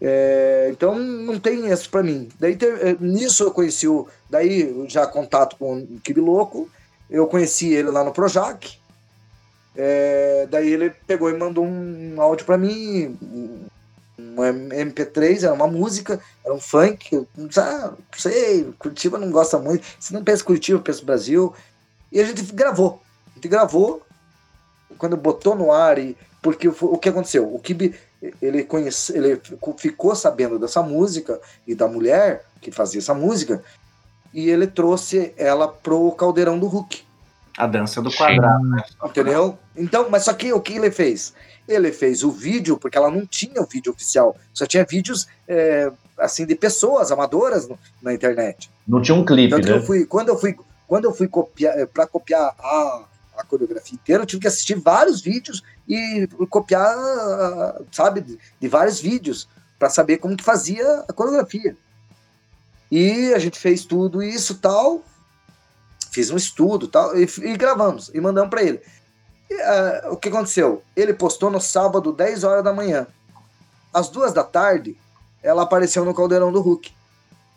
É, 0.01 0.67
então 0.71 0.95
não 0.95 1.39
tem 1.39 1.71
isso 1.71 1.89
para 1.89 2.03
mim. 2.03 2.29
Daí 2.39 2.55
ter, 2.55 2.85
é, 2.85 2.95
nisso 2.99 3.43
eu 3.43 3.51
conheci 3.51 3.87
o. 3.87 4.07
Daí 4.29 4.85
já 4.87 5.07
contato 5.07 5.55
com 5.55 5.77
o 5.77 5.99
Kibi 6.03 6.21
Louco. 6.21 6.69
Eu 7.09 7.27
conheci 7.27 7.73
ele 7.73 7.89
lá 7.89 8.03
no 8.03 8.11
Projac. 8.11 8.77
É, 9.75 10.47
daí 10.49 10.71
ele 10.71 10.89
pegou 11.07 11.29
e 11.29 11.37
mandou 11.37 11.65
um 11.65 12.15
áudio 12.17 12.45
para 12.45 12.57
mim, 12.57 13.17
um 14.17 14.35
MP3, 14.69 15.43
era 15.43 15.53
uma 15.53 15.67
música, 15.67 16.19
era 16.43 16.53
um 16.53 16.59
funk. 16.59 17.27
Ah, 17.57 17.91
não 17.91 18.19
sei, 18.19 18.73
Curitiba 18.79 19.17
não 19.17 19.31
gosta 19.31 19.57
muito. 19.59 19.85
Se 19.99 20.13
não 20.13 20.23
pensa 20.23 20.43
Curitiba, 20.43 20.79
pensa 20.79 21.03
Brasil. 21.03 21.53
E 22.11 22.19
a 22.19 22.25
gente 22.25 22.43
gravou. 22.53 23.01
A 23.31 23.35
gente 23.35 23.47
gravou. 23.47 24.01
Quando 24.97 25.17
botou 25.17 25.55
no 25.55 25.71
ar, 25.71 25.97
e, 25.99 26.17
porque 26.41 26.67
o 26.67 26.97
que 26.97 27.09
aconteceu? 27.09 27.53
O 27.53 27.59
Kibi, 27.59 27.93
ele, 28.41 28.63
conhece, 28.63 29.15
ele 29.17 29.41
ficou 29.77 30.15
sabendo 30.15 30.57
dessa 30.57 30.81
música 30.81 31.39
e 31.67 31.75
da 31.75 31.87
mulher 31.87 32.45
que 32.61 32.71
fazia 32.71 32.99
essa 32.99 33.13
música, 33.13 33.61
e 34.33 34.49
ele 34.49 34.67
trouxe 34.67 35.33
ela 35.37 35.67
pro 35.67 36.11
Caldeirão 36.13 36.57
do 36.57 36.67
Hulk. 36.67 37.03
A 37.57 37.67
dança 37.67 38.01
do 38.01 38.11
quadrado. 38.11 38.63
Né? 38.65 38.83
Entendeu? 39.03 39.57
Então, 39.75 40.09
mas 40.09 40.23
só 40.23 40.33
que 40.33 40.51
o 40.51 40.59
que 40.59 40.73
ele 40.73 40.91
fez? 40.91 41.33
Ele 41.67 41.91
fez 41.91 42.23
o 42.23 42.31
vídeo, 42.31 42.77
porque 42.77 42.97
ela 42.97 43.09
não 43.09 43.25
tinha 43.25 43.61
o 43.61 43.65
vídeo 43.65 43.91
oficial, 43.91 44.37
só 44.53 44.65
tinha 44.65 44.85
vídeos 44.85 45.27
é, 45.47 45.91
assim 46.17 46.45
de 46.45 46.55
pessoas 46.55 47.11
amadoras 47.11 47.67
no, 47.67 47.77
na 48.01 48.13
internet. 48.13 48.69
Não 48.87 49.01
tinha 49.01 49.15
um 49.15 49.25
clipe, 49.25 49.49
Tanto 49.49 49.67
né? 49.67 49.77
Eu 49.77 49.83
fui, 49.83 50.05
quando 50.05 50.29
eu 50.29 50.37
fui, 50.37 50.55
quando 50.87 51.05
eu 51.05 51.13
fui 51.13 51.27
copiar, 51.27 51.77
é, 51.77 51.85
para 51.85 52.05
copiar 52.05 52.53
a, 52.59 53.03
a 53.37 53.43
coreografia 53.43 53.95
inteira, 53.95 54.23
eu 54.23 54.27
tive 54.27 54.41
que 54.41 54.47
assistir 54.47 54.75
vários 54.75 55.21
vídeos 55.21 55.63
e 55.87 56.27
copiar, 56.49 56.95
sabe, 57.91 58.21
de, 58.21 58.39
de 58.59 58.67
vários 58.67 58.99
vídeos 58.99 59.47
para 59.77 59.89
saber 59.89 60.17
como 60.17 60.37
que 60.37 60.43
fazia 60.43 61.03
a 61.07 61.13
coreografia. 61.13 61.75
E 62.91 63.33
a 63.33 63.39
gente 63.39 63.59
fez 63.59 63.83
tudo 63.83 64.21
isso 64.21 64.55
tal, 64.55 65.03
fiz 66.11 66.31
um 66.31 66.37
estudo 66.37 66.87
tal 66.87 67.17
e, 67.17 67.27
e 67.41 67.57
gravamos 67.57 68.09
e 68.13 68.21
mandamos 68.21 68.49
para 68.49 68.63
ele. 68.63 68.79
Uh, 69.51 70.13
o 70.13 70.17
que 70.17 70.29
aconteceu? 70.29 70.83
Ele 70.95 71.13
postou 71.13 71.49
no 71.49 71.61
sábado, 71.61 72.11
10 72.11 72.43
horas 72.43 72.63
da 72.63 72.73
manhã. 72.73 73.07
Às 73.93 74.09
duas 74.09 74.33
da 74.33 74.43
tarde, 74.43 74.97
ela 75.41 75.63
apareceu 75.63 76.03
no 76.03 76.13
caldeirão 76.13 76.51
do 76.51 76.61
Hulk. 76.61 76.91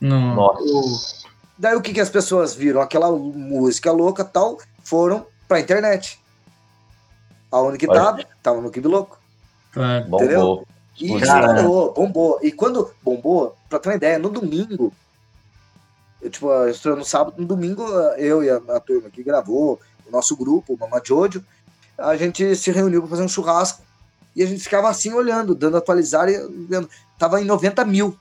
Nossa. 0.00 1.26
Daí 1.58 1.74
o 1.74 1.80
que, 1.80 1.92
que 1.92 2.00
as 2.00 2.10
pessoas 2.10 2.54
viram? 2.54 2.80
Aquela 2.80 3.10
música 3.10 3.90
louca 3.90 4.24
tal, 4.24 4.58
foram 4.84 5.26
pra 5.48 5.58
internet. 5.58 6.20
Aonde 7.50 7.78
que 7.78 7.88
Olha. 7.88 8.00
tava? 8.00 8.24
Tava 8.42 8.60
no 8.60 8.70
Kibi 8.70 8.88
Louco. 8.88 9.18
É. 9.76 10.00
Entendeu? 10.00 10.66
E 11.00 11.14
estourou, 11.14 11.92
bombou. 11.94 12.38
E 12.42 12.52
quando 12.52 12.90
bombou, 13.02 13.56
pra 13.68 13.78
ter 13.78 13.88
uma 13.88 13.94
ideia, 13.96 14.18
no 14.18 14.28
domingo, 14.28 14.92
eu, 16.20 16.30
tipo, 16.30 16.66
estreou 16.66 16.96
no 16.96 17.04
sábado, 17.04 17.34
no 17.38 17.46
domingo, 17.46 17.84
eu 18.16 18.42
e 18.42 18.50
a, 18.50 18.56
a 18.56 18.80
turma 18.80 19.08
que 19.08 19.22
gravou, 19.22 19.80
o 20.06 20.10
nosso 20.10 20.36
grupo, 20.36 20.74
o 20.74 20.78
Mama 20.78 21.00
Jojo, 21.04 21.44
a 21.98 22.16
gente 22.16 22.54
se 22.54 22.70
reuniu 22.70 23.02
para 23.02 23.10
fazer 23.10 23.22
um 23.24 23.28
churrasco 23.28 23.82
e 24.34 24.42
a 24.42 24.46
gente 24.46 24.62
ficava 24.62 24.88
assim 24.88 25.12
olhando, 25.12 25.54
dando 25.54 25.76
atualizar 25.76 26.28
e 26.28 26.38
vendo. 26.68 26.88
Tava 27.18 27.40
em 27.40 27.44
90 27.44 27.84
mil, 27.84 28.16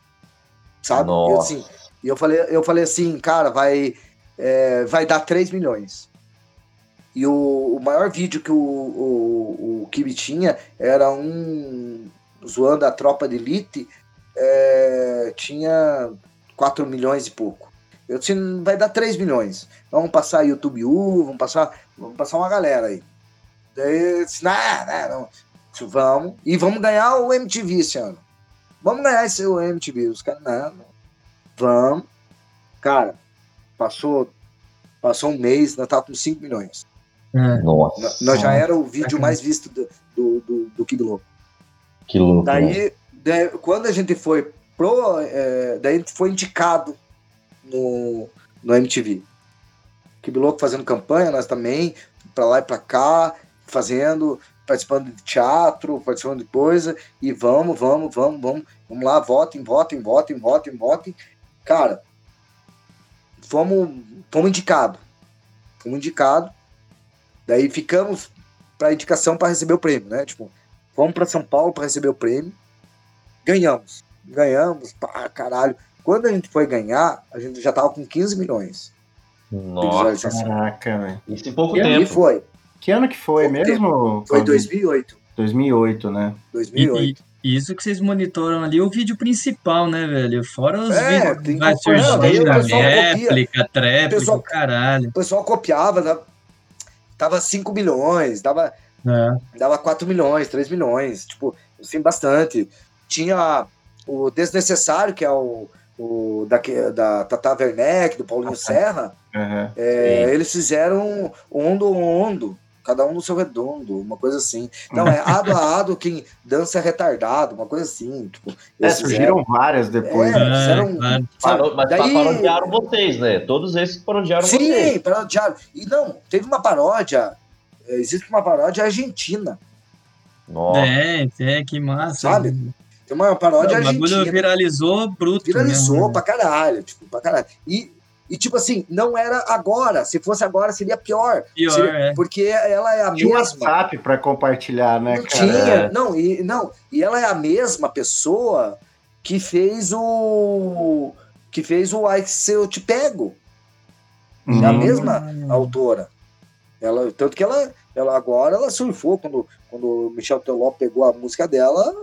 sabe? 0.81 1.11
E, 1.11 1.37
assim, 1.37 1.65
e 2.03 2.07
eu, 2.07 2.17
falei, 2.17 2.39
eu 2.49 2.63
falei 2.63 2.83
assim, 2.83 3.19
cara, 3.19 3.51
vai, 3.51 3.93
é, 4.37 4.83
vai 4.85 5.05
dar 5.05 5.19
3 5.19 5.51
milhões. 5.51 6.09
E 7.15 7.25
o, 7.27 7.77
o 7.77 7.79
maior 7.79 8.09
vídeo 8.11 8.41
que 8.41 8.51
o, 8.51 8.55
o, 8.55 9.83
o 9.83 9.89
Kibi 9.91 10.13
tinha 10.13 10.57
era 10.79 11.11
um 11.11 12.09
zoando 12.47 12.85
a 12.85 12.91
tropa 12.91 13.27
de 13.27 13.35
elite, 13.35 13.87
é, 14.35 15.33
tinha 15.35 16.11
4 16.55 16.85
milhões 16.85 17.27
e 17.27 17.31
pouco. 17.31 17.71
Eu 18.09 18.17
disse, 18.17 18.33
vai 18.63 18.77
dar 18.77 18.89
3 18.89 19.17
milhões. 19.17 19.67
Vamos 19.91 20.09
passar 20.09 20.43
YouTube 20.43 20.83
U, 20.83 21.25
vamos 21.25 21.37
passar, 21.37 21.77
vamos 21.97 22.15
passar 22.15 22.37
uma 22.37 22.49
galera 22.49 22.87
aí. 22.87 23.03
Daí 23.77 24.25
disse, 24.25 24.43
não, 24.43 24.51
não, 24.87 25.29
não, 25.79 25.87
vamos. 25.87 26.33
E 26.43 26.57
vamos 26.57 26.81
ganhar 26.81 27.15
o 27.17 27.31
MTV 27.31 27.75
esse 27.75 27.97
ano. 27.99 28.17
Vamos 28.81 29.03
ganhar 29.03 29.23
esse 29.25 29.45
o 29.45 29.61
MTV. 29.61 30.07
Os 30.07 30.21
caras, 30.23 30.41
não, 30.41 30.71
não, 30.73 30.85
vamos. 31.55 32.03
Cara, 32.81 33.13
passou, 33.77 34.29
passou 35.01 35.29
um 35.31 35.37
mês, 35.37 35.77
nós 35.77 35.87
tava 35.87 36.01
com 36.01 36.15
5 36.15 36.41
milhões. 36.41 36.87
É. 37.35 37.61
Nossa. 37.61 38.01
Nós- 38.01 38.21
Nós 38.21 38.41
já 38.41 38.51
era 38.53 38.75
o 38.75 38.83
vídeo 38.83 39.19
mais 39.19 39.39
visto 39.39 39.69
do, 39.69 39.87
do, 40.15 40.39
do, 40.41 40.71
do 40.77 40.85
Kid 40.85 41.03
Louco. 41.03 41.23
Que 42.07 42.17
louco. 42.17 42.45
né? 42.45 42.53
Daí, 42.61 42.93
daí, 43.13 43.49
quando 43.59 43.85
a 43.85 43.91
gente 43.91 44.15
foi 44.15 44.51
pro. 44.75 45.19
é, 45.19 45.77
daí 45.79 45.95
a 45.95 45.97
gente 45.99 46.13
foi 46.13 46.31
indicado 46.31 46.97
no, 47.63 48.27
no 48.63 48.73
MTV. 48.75 49.21
Kid 50.23 50.39
Louco 50.39 50.59
fazendo 50.59 50.83
campanha, 50.83 51.29
nós 51.29 51.45
também, 51.45 51.93
pra 52.33 52.45
lá 52.45 52.59
e 52.59 52.61
pra 52.63 52.77
cá, 52.77 53.35
fazendo, 53.67 54.39
participando 54.65 55.11
de 55.13 55.21
teatro, 55.23 56.01
participando 56.01 56.39
de 56.39 56.45
coisa, 56.45 56.95
e 57.21 57.31
vamos, 57.31 57.79
vamos, 57.79 58.13
vamos, 58.15 58.41
vamos, 58.41 58.63
vamos 58.89 59.03
lá, 59.03 59.19
votem, 59.19 59.63
votem, 59.63 60.01
votem, 60.01 60.37
votem, 60.37 60.75
votem. 60.75 61.15
Cara, 61.63 62.01
fomos, 63.41 63.89
fomos 64.31 64.49
indicados. 64.49 64.99
Fomos 65.79 65.97
indicados. 65.97 66.51
Daí 67.45 67.69
ficamos 67.69 68.29
pra 68.77 68.93
indicação 68.93 69.37
para 69.37 69.47
receber 69.49 69.73
o 69.73 69.79
prêmio, 69.79 70.09
né? 70.09 70.25
Tipo, 70.25 70.51
fomos 70.95 71.13
para 71.13 71.25
São 71.25 71.43
Paulo 71.43 71.71
para 71.71 71.83
receber 71.83 72.09
o 72.09 72.13
prêmio. 72.13 72.51
Ganhamos. 73.45 74.03
Ganhamos, 74.25 74.93
pá, 74.93 75.29
caralho. 75.29 75.75
Quando 76.03 76.25
a 76.25 76.31
gente 76.31 76.49
foi 76.49 76.65
ganhar, 76.65 77.23
a 77.33 77.39
gente 77.39 77.61
já 77.61 77.71
tava 77.71 77.89
com 77.89 78.05
15 78.05 78.37
milhões 78.37 78.93
Nossa. 79.51 80.29
Caraca, 80.29 80.97
velho. 80.97 81.21
Isso 81.27 81.47
em 81.47 81.53
pouco 81.53 81.77
E 81.77 81.79
E 81.79 81.83
tempo. 81.83 82.13
foi. 82.13 82.43
Que 82.79 82.91
ano 82.91 83.07
que 83.09 83.17
foi 83.17 83.43
Pouco 83.49 83.57
mesmo? 83.67 83.89
Foi 84.27 84.39
Claudinho? 84.41 84.45
2008. 84.57 85.17
2008, 85.35 86.11
né? 86.11 86.33
2008. 86.53 87.23
E, 87.43 87.49
e 87.49 87.55
isso 87.55 87.75
que 87.75 87.83
vocês 87.83 87.99
monitoram 87.99 88.63
ali, 88.63 88.81
o 88.81 88.89
vídeo 88.89 89.15
principal, 89.15 89.87
né, 89.89 90.07
velho? 90.07 90.43
Fora 90.43 90.79
os 90.81 90.95
É, 90.95 91.19
vídeos 91.33 91.43
tem 91.43 91.53
que 91.55 91.59
vai 91.59 91.75
que- 91.75 91.91
não, 91.91 92.19
daí 92.19 92.31
o 92.31 92.35
surgindo, 92.35 92.53
pessoal 92.53 92.81
réplica, 92.81 93.69
tréplica, 93.71 94.39
caralho. 94.39 95.09
O 95.09 95.13
pessoal 95.13 95.43
copiava, 95.43 96.01
né? 96.01 96.17
tava 97.17 97.41
5 97.41 97.73
milhões, 97.73 98.41
dava, 98.43 98.71
É. 99.05 99.57
dava 99.57 99.75
4 99.79 100.07
milhões, 100.07 100.47
3 100.49 100.69
milhões, 100.69 101.25
tipo, 101.25 101.55
assim, 101.81 101.99
bastante. 101.99 102.69
Tinha 103.07 103.65
o 104.05 104.29
Desnecessário, 104.29 105.15
que 105.15 105.25
é 105.25 105.31
o, 105.31 105.67
o 105.97 106.45
da, 106.47 106.57
da 106.91 107.23
Tata 107.25 107.55
Werneck, 107.63 108.17
do 108.19 108.23
Paulinho 108.23 108.55
Serra, 108.55 109.13
Aham. 109.35 109.71
É, 109.75 110.29
eles 110.31 110.51
fizeram 110.51 111.31
ondo 111.51 111.91
ondo, 111.91 112.55
cada 112.87 113.05
um 113.05 113.13
no 113.13 113.21
seu 113.21 113.35
redondo, 113.35 113.99
uma 113.99 114.15
coisa 114.15 114.37
assim. 114.37 114.69
Não, 114.93 115.05
é 115.09 115.21
ado 115.25 115.51
a 115.51 115.79
ado 115.79 115.97
quem 115.97 116.23
dança 116.45 116.79
é 116.79 116.81
retardado, 116.81 117.53
uma 117.53 117.65
coisa 117.65 117.83
assim. 117.83 118.29
Tipo, 118.29 118.53
É, 118.79 118.89
surgiram 118.89 119.43
várias 119.43 119.89
depois. 119.89 120.33
É, 120.33 120.39
né? 120.39 120.59
fizeram- 120.61 120.95
claro. 120.97 121.29
Parou, 121.41 121.75
mas 121.75 121.89
Daí- 121.89 122.13
parodiaram 122.13 122.69
vocês, 122.69 123.19
né? 123.19 123.39
Todos 123.41 123.75
esses 123.75 123.97
parodiaram 123.97 124.47
vocês. 124.47 124.93
Sim, 124.93 124.99
parodiaram. 124.99 125.55
E 125.75 125.85
não, 125.85 126.15
teve 126.29 126.45
uma 126.45 126.61
paródia, 126.61 127.33
é, 127.87 127.95
existe 127.95 128.29
uma 128.29 128.41
paródia 128.41 128.85
argentina, 128.85 129.59
Nossa. 130.47 130.79
É, 130.79 131.27
é, 131.41 131.63
que 131.65 131.77
massa. 131.79 132.21
Sabe? 132.21 132.51
tem 133.05 133.15
uma 133.15 133.27
Não, 133.29 133.35
paródia 133.37 133.79
o 133.79 133.83
bagulho 133.83 134.03
argentina. 134.03 134.31
viralizou 134.31 135.09
bruto. 135.11 135.45
Viralizou 135.45 135.95
mesmo, 135.95 136.07
né? 136.07 136.13
pra 136.13 136.21
caralho, 136.21 136.83
tipo, 136.83 137.05
pra 137.05 137.19
caralho. 137.21 137.45
E, 137.67 137.91
e 138.29 138.37
tipo 138.37 138.57
assim, 138.57 138.85
não 138.89 139.17
era 139.17 139.43
agora. 139.47 140.03
Se 140.05 140.19
fosse 140.19 140.43
agora, 140.43 140.71
seria 140.73 140.97
pior. 140.97 141.43
Pior, 141.55 141.71
Seria- 141.71 141.91
é. 141.91 142.13
Porque 142.13 142.43
ela 142.43 142.93
é 142.95 143.01
a 143.03 143.13
Tinha 143.13 143.35
mesma. 143.35 143.65
WhatsApp 143.69 143.97
pra 143.99 144.17
compartilhar, 144.17 144.99
né, 145.01 145.17
Não 145.17 145.23
cara? 145.23 145.35
tinha, 145.37 145.73
É. 145.73 145.91
não, 145.91 146.15
e, 146.15 146.43
não, 146.43 146.71
e 146.91 147.03
ela 147.03 147.19
é 147.19 147.25
a 147.25 147.33
mesma 147.35 147.89
pessoa 147.89 148.77
que 149.23 149.39
fez 149.39 149.91
o. 149.93 151.13
que 151.51 151.63
fez 151.63 151.91
o 151.93 152.05
Ai 152.05 152.23
Se 152.25 152.51
Eu 152.51 152.67
Te 152.67 152.79
Pego. 152.79 153.33
É 154.47 154.51
a 154.65 154.71
Uhum. 154.71 154.77
mesma 154.77 155.23
autora. 155.49 156.07
Ela, 156.79 157.11
tanto 157.11 157.35
que 157.35 157.43
ela, 157.43 157.71
ela 157.95 158.15
agora 158.15 158.55
ela 158.55 158.69
surfou 158.69 159.17
quando, 159.17 159.47
quando 159.69 159.85
o 159.87 160.09
Michel 160.11 160.39
Teló 160.39 160.71
pegou 160.71 161.03
a 161.03 161.11
música 161.13 161.47
dela. 161.47 161.93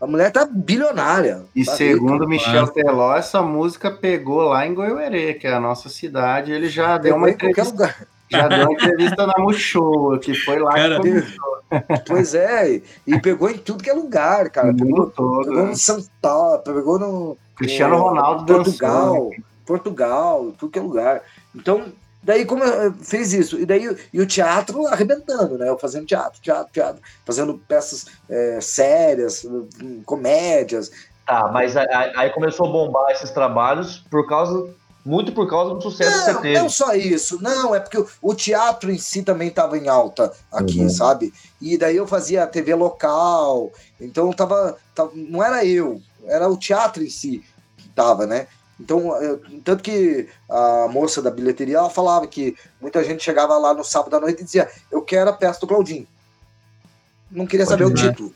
A 0.00 0.06
mulher 0.06 0.30
tá 0.30 0.48
bilionária. 0.50 1.44
E 1.54 1.64
tá 1.64 1.72
segundo 1.72 2.24
rica. 2.24 2.48
Michel 2.50 2.68
Teló, 2.68 3.16
essa 3.16 3.42
música 3.42 3.90
pegou 3.90 4.42
lá 4.42 4.66
em 4.66 4.74
Goiuerê, 4.74 5.34
que 5.34 5.46
é 5.46 5.52
a 5.52 5.60
nossa 5.60 5.88
cidade. 5.88 6.52
Ele 6.52 6.68
já 6.68 6.96
deu 6.98 7.14
Pegou 7.14 7.18
uma 7.18 7.30
em 7.30 7.36
qualquer 7.36 7.66
entrevista, 7.66 8.06
já 8.30 8.48
deu 8.48 8.64
uma 8.64 8.72
entrevista 8.74 9.26
na 9.26 9.34
Multishow, 9.38 10.18
que 10.18 10.34
foi 10.34 10.58
lá 10.58 10.72
Cara, 10.72 11.00
que 11.00 11.08
começou 11.08 11.58
Pois 12.06 12.34
é, 12.34 12.80
e, 13.06 13.20
pegou 13.20 13.50
em 13.50 13.58
tudo 13.58 13.82
que 13.82 13.90
é 13.90 13.92
lugar, 13.92 14.48
cara. 14.48 14.72
Pegou, 14.72 15.10
todo. 15.10 15.44
pegou 15.44 15.64
né? 15.64 15.70
no 15.70 15.76
São 15.76 16.02
Paulo, 16.22 16.58
pegou 16.60 16.98
no, 16.98 17.36
Cristiano 17.58 17.98
Ronaldo 17.98 18.46
Portugal, 18.46 19.14
dançando. 19.14 19.44
Portugal, 19.66 20.52
tudo 20.56 20.70
que 20.70 20.78
é 20.78 20.82
lugar. 20.82 21.22
Então, 21.54 21.92
daí 22.22 22.44
como 22.44 22.64
eu- 22.64 22.92
fez 22.94 23.32
isso? 23.32 23.58
E 23.58 23.64
daí 23.66 23.96
e 24.12 24.20
o 24.20 24.26
teatro 24.26 24.86
arrebentando, 24.86 25.56
né? 25.58 25.68
Eu 25.68 25.78
fazendo 25.78 26.06
teatro, 26.06 26.40
teatro, 26.40 26.72
teatro, 26.72 27.02
fazendo 27.24 27.58
peças 27.68 28.06
é, 28.28 28.58
sérias, 28.60 29.44
comédias. 30.04 30.90
Tá, 31.26 31.48
mas 31.52 31.76
aí, 31.76 32.30
começou 32.30 32.66
a 32.68 32.72
bombar 32.72 33.10
esses 33.10 33.30
trabalhos 33.30 33.98
por 34.10 34.26
causa. 34.26 34.68
Muito 35.04 35.32
por 35.32 35.48
causa 35.48 35.74
do 35.74 35.80
sucesso 35.80 36.10
que 36.10 36.16
Não, 36.18 36.24
você 36.34 36.42
teve. 36.42 36.58
não 36.58 36.68
só 36.68 36.92
isso, 36.94 37.40
não, 37.42 37.74
é 37.74 37.80
porque 37.80 37.96
o, 37.96 38.06
o 38.20 38.34
teatro 38.34 38.90
em 38.90 38.98
si 38.98 39.22
também 39.22 39.48
estava 39.48 39.78
em 39.78 39.88
alta 39.88 40.30
aqui, 40.52 40.80
Uhum. 40.82 40.90
sabe? 40.90 41.32
E 41.62 41.78
daí 41.78 41.96
eu 41.96 42.06
fazia 42.06 42.46
TV 42.46 42.74
local, 42.74 43.70
então 43.98 44.30
tava, 44.34 44.76
tava- 44.94 45.12
não 45.14 45.42
era 45.42 45.64
eu, 45.64 46.02
era 46.26 46.46
o 46.50 46.58
teatro 46.58 47.02
em 47.02 47.08
si 47.08 47.42
que 47.78 47.88
tava, 47.90 48.26
né? 48.26 48.48
Então, 48.80 49.20
eu- 49.22 49.40
tanto 49.64 49.82
que 49.82 50.28
a 50.48 50.86
moça 50.88 51.20
da 51.20 51.30
bilheteria 51.30 51.78
ela 51.78 51.90
falava 51.90 52.26
que 52.26 52.56
muita 52.80 53.02
gente 53.02 53.24
chegava 53.24 53.58
lá 53.58 53.74
no 53.74 53.82
sábado 53.84 54.14
à 54.16 54.20
noite 54.20 54.40
e 54.40 54.44
dizia: 54.44 54.70
Eu 54.90 55.02
quero 55.02 55.30
a 55.30 55.32
peça 55.32 55.60
do 55.60 55.66
Claudinho. 55.66 56.06
Não 57.30 57.46
queria 57.46 57.66
Pode 57.66 57.78
saber 57.78 57.90
o 57.90 57.94
crer. 57.94 58.10
título. 58.10 58.34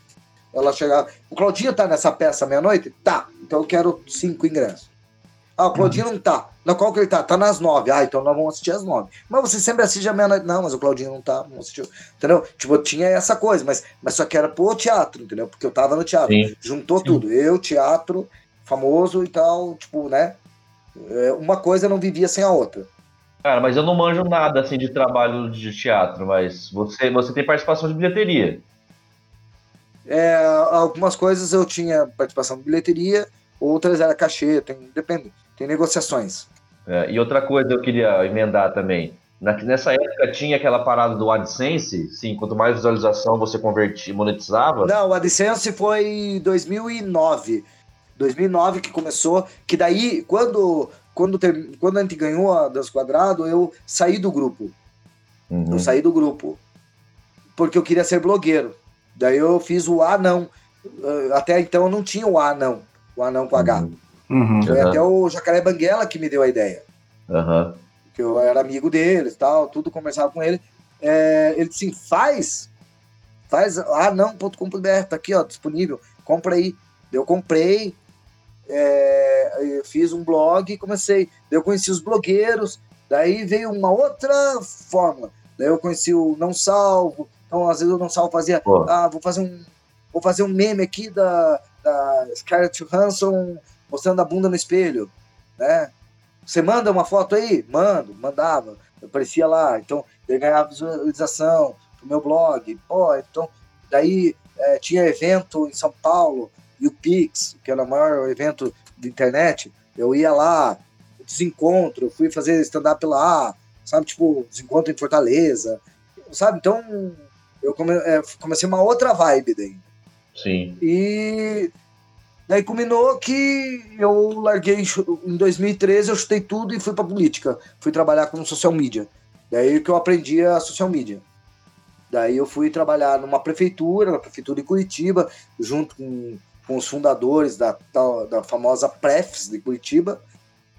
Ela 0.52 0.72
chegava: 0.72 1.08
O 1.30 1.36
Claudinho 1.36 1.72
tá 1.72 1.86
nessa 1.86 2.10
peça 2.12 2.44
meia-noite? 2.46 2.90
Tá, 3.02 3.28
então 3.42 3.60
eu 3.60 3.64
quero 3.66 4.02
cinco 4.08 4.46
ingressos. 4.46 4.90
Ah, 5.56 5.66
o 5.66 5.72
Claudinho 5.72 6.06
não 6.06 6.18
tá. 6.18 6.48
Na 6.64 6.74
qual 6.74 6.92
que 6.92 7.00
ele 7.00 7.06
tá? 7.06 7.22
Tá 7.22 7.36
nas 7.36 7.60
nove. 7.60 7.90
Ah, 7.90 8.02
então 8.04 8.22
nós 8.22 8.34
vamos 8.34 8.54
assistir 8.54 8.70
às 8.72 8.82
nove. 8.82 9.10
Mas 9.28 9.42
você 9.42 9.60
sempre 9.60 9.82
assiste 9.82 10.08
à 10.08 10.12
meia-noite. 10.12 10.46
Não, 10.46 10.62
mas 10.62 10.72
o 10.74 10.78
Claudinho 10.78 11.10
não 11.12 11.20
tá. 11.20 11.42
Vamos 11.42 11.58
assistir. 11.60 11.88
Entendeu? 12.16 12.44
Tipo, 12.56 12.78
tinha 12.78 13.06
essa 13.08 13.36
coisa, 13.36 13.64
mas, 13.64 13.84
mas 14.02 14.14
só 14.14 14.24
que 14.24 14.36
era 14.36 14.48
pro 14.48 14.74
teatro, 14.74 15.22
entendeu? 15.22 15.46
Porque 15.46 15.64
eu 15.66 15.70
tava 15.70 15.94
no 15.94 16.04
teatro. 16.04 16.34
Sim. 16.34 16.54
Juntou 16.60 16.98
Sim. 16.98 17.04
tudo. 17.04 17.30
Eu, 17.32 17.58
teatro, 17.58 18.28
famoso 18.76 19.22
e 19.22 19.28
tal, 19.28 19.74
tipo, 19.74 20.08
né? 20.08 20.34
É, 21.10 21.32
Uma 21.32 21.56
coisa 21.58 21.88
não 21.88 21.98
vivia 21.98 22.26
sem 22.28 22.42
a 22.42 22.50
outra. 22.50 22.86
Cara, 23.42 23.60
mas 23.60 23.76
eu 23.76 23.82
não 23.82 23.94
manjo 23.94 24.22
nada 24.24 24.60
assim 24.60 24.78
de 24.78 24.88
trabalho 24.88 25.50
de 25.50 25.72
teatro, 25.76 26.26
mas 26.26 26.70
você, 26.70 27.10
você 27.10 27.32
tem 27.32 27.44
participação 27.44 27.88
de 27.88 27.94
bilheteria. 27.94 28.60
É, 30.06 30.36
algumas 30.70 31.14
coisas 31.16 31.52
eu 31.52 31.64
tinha 31.64 32.06
participação 32.16 32.56
de 32.56 32.62
bilheteria, 32.64 33.26
outras 33.60 34.00
era 34.00 34.14
cachê, 34.14 34.60
tem, 34.60 34.90
depende, 34.94 35.32
tem 35.56 35.66
negociações. 35.66 36.46
É, 36.86 37.10
e 37.10 37.18
outra 37.18 37.40
coisa 37.42 37.72
eu 37.72 37.80
queria 37.80 38.24
emendar 38.24 38.72
também. 38.72 39.14
Na- 39.40 39.56
nessa 39.64 39.92
época 39.92 40.30
tinha 40.32 40.56
aquela 40.56 40.84
parada 40.84 41.16
do 41.16 41.30
AdSense, 41.30 42.08
sim, 42.10 42.36
quanto 42.36 42.54
mais 42.54 42.76
visualização 42.76 43.36
você 43.38 43.58
convertia, 43.58 44.14
monetizava. 44.14 44.86
Não, 44.86 45.08
o 45.08 45.14
AdSense 45.14 45.72
foi 45.72 46.40
2009. 46.44 47.64
2009 48.22 48.80
que 48.80 48.90
começou, 48.90 49.46
que 49.66 49.76
daí, 49.76 50.22
quando, 50.26 50.88
quando, 51.14 51.38
ter- 51.38 51.70
quando 51.78 51.98
a 51.98 52.02
gente 52.02 52.16
ganhou 52.16 52.52
a 52.52 52.68
Dança 52.68 52.90
Quadrado, 52.90 53.46
eu 53.46 53.72
saí 53.86 54.18
do 54.18 54.32
grupo. 54.32 54.70
Uhum. 55.50 55.72
Eu 55.72 55.78
saí 55.78 56.00
do 56.00 56.12
grupo. 56.12 56.58
Porque 57.54 57.76
eu 57.76 57.82
queria 57.82 58.04
ser 58.04 58.20
blogueiro. 58.20 58.74
Daí 59.14 59.36
eu 59.36 59.60
fiz 59.60 59.86
o 59.88 60.00
A 60.02 60.16
não. 60.16 60.48
Eh, 60.84 61.30
Até 61.34 61.60
então 61.60 61.84
eu 61.84 61.90
não 61.90 62.02
tinha 62.02 62.26
o 62.26 62.38
A 62.38 62.54
não. 62.54 62.80
O 63.14 63.22
A 63.22 63.30
não 63.30 63.46
com 63.46 63.56
H. 63.56 63.80
Uhum. 63.80 63.92
Uhum. 64.30 64.62
Foi 64.62 64.80
Aham. 64.80 64.88
até 64.88 65.00
o 65.02 65.28
Jacaré 65.28 65.60
Banguela 65.60 66.06
que 66.06 66.18
me 66.18 66.28
deu 66.30 66.40
a 66.42 66.48
ideia. 66.48 66.82
Aham. 67.28 67.74
Que 68.14 68.22
eu 68.22 68.40
era 68.40 68.60
amigo 68.60 68.88
deles 68.88 69.36
tal, 69.36 69.68
tudo, 69.68 69.90
conversava 69.90 70.30
com 70.32 70.42
ele. 70.42 70.60
É, 71.00 71.54
ele 71.56 71.68
disse 71.68 71.86
assim, 71.86 71.94
faz. 72.08 72.70
Faz 73.50 73.76
anão.com.br, 73.78 75.04
tá 75.08 75.16
aqui, 75.16 75.34
ó, 75.34 75.42
disponível. 75.42 76.00
Compra 76.24 76.54
aí. 76.54 76.74
Eu 77.12 77.24
comprei, 77.26 77.94
é, 78.74 79.78
eu 79.78 79.84
fiz 79.84 80.12
um 80.12 80.24
blog 80.24 80.72
e 80.72 80.78
comecei. 80.78 81.26
Daí 81.50 81.58
eu 81.58 81.62
conheci 81.62 81.90
os 81.90 82.00
blogueiros, 82.00 82.80
daí 83.08 83.44
veio 83.44 83.70
uma 83.70 83.90
outra 83.90 84.32
fórmula. 84.62 85.30
Daí 85.58 85.68
eu 85.68 85.78
conheci 85.78 86.14
o 86.14 86.34
Não 86.38 86.54
Salvo. 86.54 87.28
Então, 87.46 87.68
às 87.68 87.80
vezes 87.80 87.92
o 87.92 87.98
Não 87.98 88.08
Salvo 88.08 88.32
fazia, 88.32 88.60
Pô. 88.60 88.86
ah, 88.88 89.08
vou 89.08 89.20
fazer 89.20 89.42
um, 89.42 89.62
vou 90.10 90.22
fazer 90.22 90.42
um 90.42 90.48
meme 90.48 90.82
aqui 90.82 91.10
da, 91.10 91.60
da 91.84 92.28
Scarlett 92.34 92.82
Johansson 92.82 93.58
mostrando 93.90 94.20
a 94.20 94.24
bunda 94.24 94.48
no 94.48 94.56
espelho, 94.56 95.10
né? 95.58 95.90
Você 96.46 96.62
manda 96.62 96.90
uma 96.90 97.04
foto 97.04 97.34
aí? 97.34 97.64
Mando, 97.68 98.14
mandava. 98.14 98.76
Aparecia 99.04 99.46
lá, 99.46 99.78
então 99.78 100.04
eu 100.26 100.40
ganhava 100.40 100.70
visualização 100.70 101.76
pro 101.98 102.08
meu 102.08 102.20
blog. 102.20 102.80
Pô, 102.88 103.14
então, 103.14 103.48
daí 103.90 104.34
é, 104.58 104.78
tinha 104.78 105.04
evento 105.04 105.68
em 105.68 105.74
São 105.74 105.92
Paulo, 106.02 106.50
e 106.82 106.88
o 106.88 106.90
Pix, 106.90 107.56
que 107.64 107.70
era 107.70 107.84
o 107.84 107.88
maior 107.88 108.28
evento 108.28 108.74
de 108.98 109.08
internet, 109.08 109.72
eu 109.96 110.12
ia 110.16 110.32
lá, 110.32 110.76
desencontro, 111.24 112.10
fui 112.10 112.28
fazer 112.28 112.60
stand-up 112.62 113.06
lá, 113.06 113.54
sabe? 113.84 114.06
Tipo, 114.06 114.44
desencontro 114.50 114.92
em 114.92 114.96
Fortaleza, 114.96 115.80
sabe? 116.32 116.58
Então, 116.58 117.14
eu 117.62 117.72
come, 117.72 117.92
é, 117.92 118.20
comecei 118.40 118.68
uma 118.68 118.82
outra 118.82 119.12
vibe 119.12 119.54
daí. 119.54 119.76
Sim. 120.34 120.76
E 120.82 121.70
daí 122.48 122.64
culminou 122.64 123.16
que 123.18 123.84
eu 123.96 124.40
larguei 124.40 124.82
em 125.24 125.36
2013, 125.36 126.10
eu 126.10 126.16
chutei 126.16 126.40
tudo 126.40 126.74
e 126.74 126.80
fui 126.80 126.94
pra 126.94 127.04
política. 127.04 127.56
Fui 127.78 127.92
trabalhar 127.92 128.26
com 128.26 128.44
social 128.44 128.72
media. 128.72 129.06
Daí 129.48 129.78
que 129.78 129.90
eu 129.90 129.94
aprendi 129.94 130.42
a 130.42 130.58
social 130.58 130.88
media. 130.88 131.20
Daí 132.10 132.36
eu 132.36 132.44
fui 132.44 132.70
trabalhar 132.70 133.20
numa 133.20 133.38
prefeitura, 133.38 134.10
na 134.10 134.18
prefeitura 134.18 134.60
de 134.60 134.66
Curitiba, 134.66 135.30
junto 135.60 135.94
com, 135.94 136.36
com 136.66 136.76
os 136.76 136.86
fundadores 136.86 137.56
da, 137.56 137.76
da, 137.92 138.24
da 138.24 138.42
famosa 138.42 138.88
Prefs 138.88 139.48
de 139.48 139.58
Curitiba, 139.58 140.22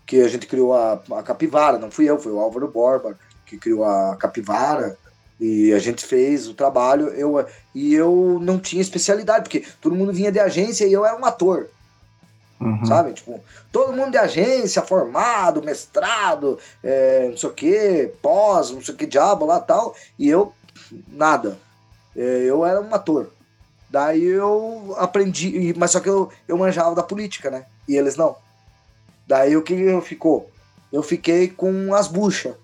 que 0.05 0.21
a 0.21 0.27
gente 0.27 0.47
criou 0.47 0.73
a, 0.73 1.01
a 1.11 1.23
Capivara, 1.23 1.77
não 1.77 1.91
fui 1.91 2.05
eu, 2.09 2.19
foi 2.19 2.31
o 2.31 2.39
Álvaro 2.39 2.67
Borba 2.67 3.17
que 3.45 3.57
criou 3.57 3.83
a 3.83 4.15
Capivara, 4.15 4.97
e 5.39 5.73
a 5.73 5.79
gente 5.79 6.05
fez 6.05 6.47
o 6.47 6.53
trabalho, 6.53 7.07
eu, 7.09 7.45
e 7.73 7.93
eu 7.93 8.39
não 8.41 8.59
tinha 8.59 8.81
especialidade, 8.81 9.43
porque 9.43 9.65
todo 9.81 9.95
mundo 9.95 10.13
vinha 10.13 10.31
de 10.31 10.39
agência 10.39 10.85
e 10.85 10.93
eu 10.93 11.05
era 11.05 11.17
um 11.17 11.25
ator. 11.25 11.69
Uhum. 12.59 12.85
Sabe? 12.85 13.13
Tipo, 13.13 13.43
todo 13.71 13.91
mundo 13.91 14.11
de 14.11 14.17
agência, 14.17 14.81
formado, 14.81 15.61
mestrado, 15.61 16.57
é, 16.81 17.27
não 17.29 17.37
sei 17.37 17.49
o 17.49 17.53
que, 17.53 18.13
pós, 18.21 18.71
não 18.71 18.81
sei 18.81 18.93
o 18.93 18.97
que 18.97 19.05
diabo 19.05 19.45
lá 19.45 19.59
tal, 19.59 19.95
e 20.17 20.29
eu, 20.29 20.53
nada. 21.07 21.57
É, 22.15 22.43
eu 22.45 22.65
era 22.65 22.79
um 22.79 22.93
ator. 22.93 23.29
Daí 23.93 24.23
eu 24.23 24.95
aprendi, 24.97 25.71
mas 25.77 25.91
só 25.91 25.99
que 25.99 26.09
eu, 26.09 26.31
eu 26.47 26.57
manjava 26.57 26.95
da 26.95 27.03
política, 27.03 27.51
né? 27.51 27.67
E 27.87 27.95
eles 27.95 28.15
não. 28.15 28.35
Daí 29.27 29.55
o 29.55 29.61
que 29.61 29.71
eu 29.71 30.01
ficou? 30.01 30.49
Eu 30.91 31.03
fiquei 31.03 31.47
com 31.47 31.93
as 31.93 32.07
buchas, 32.07 32.55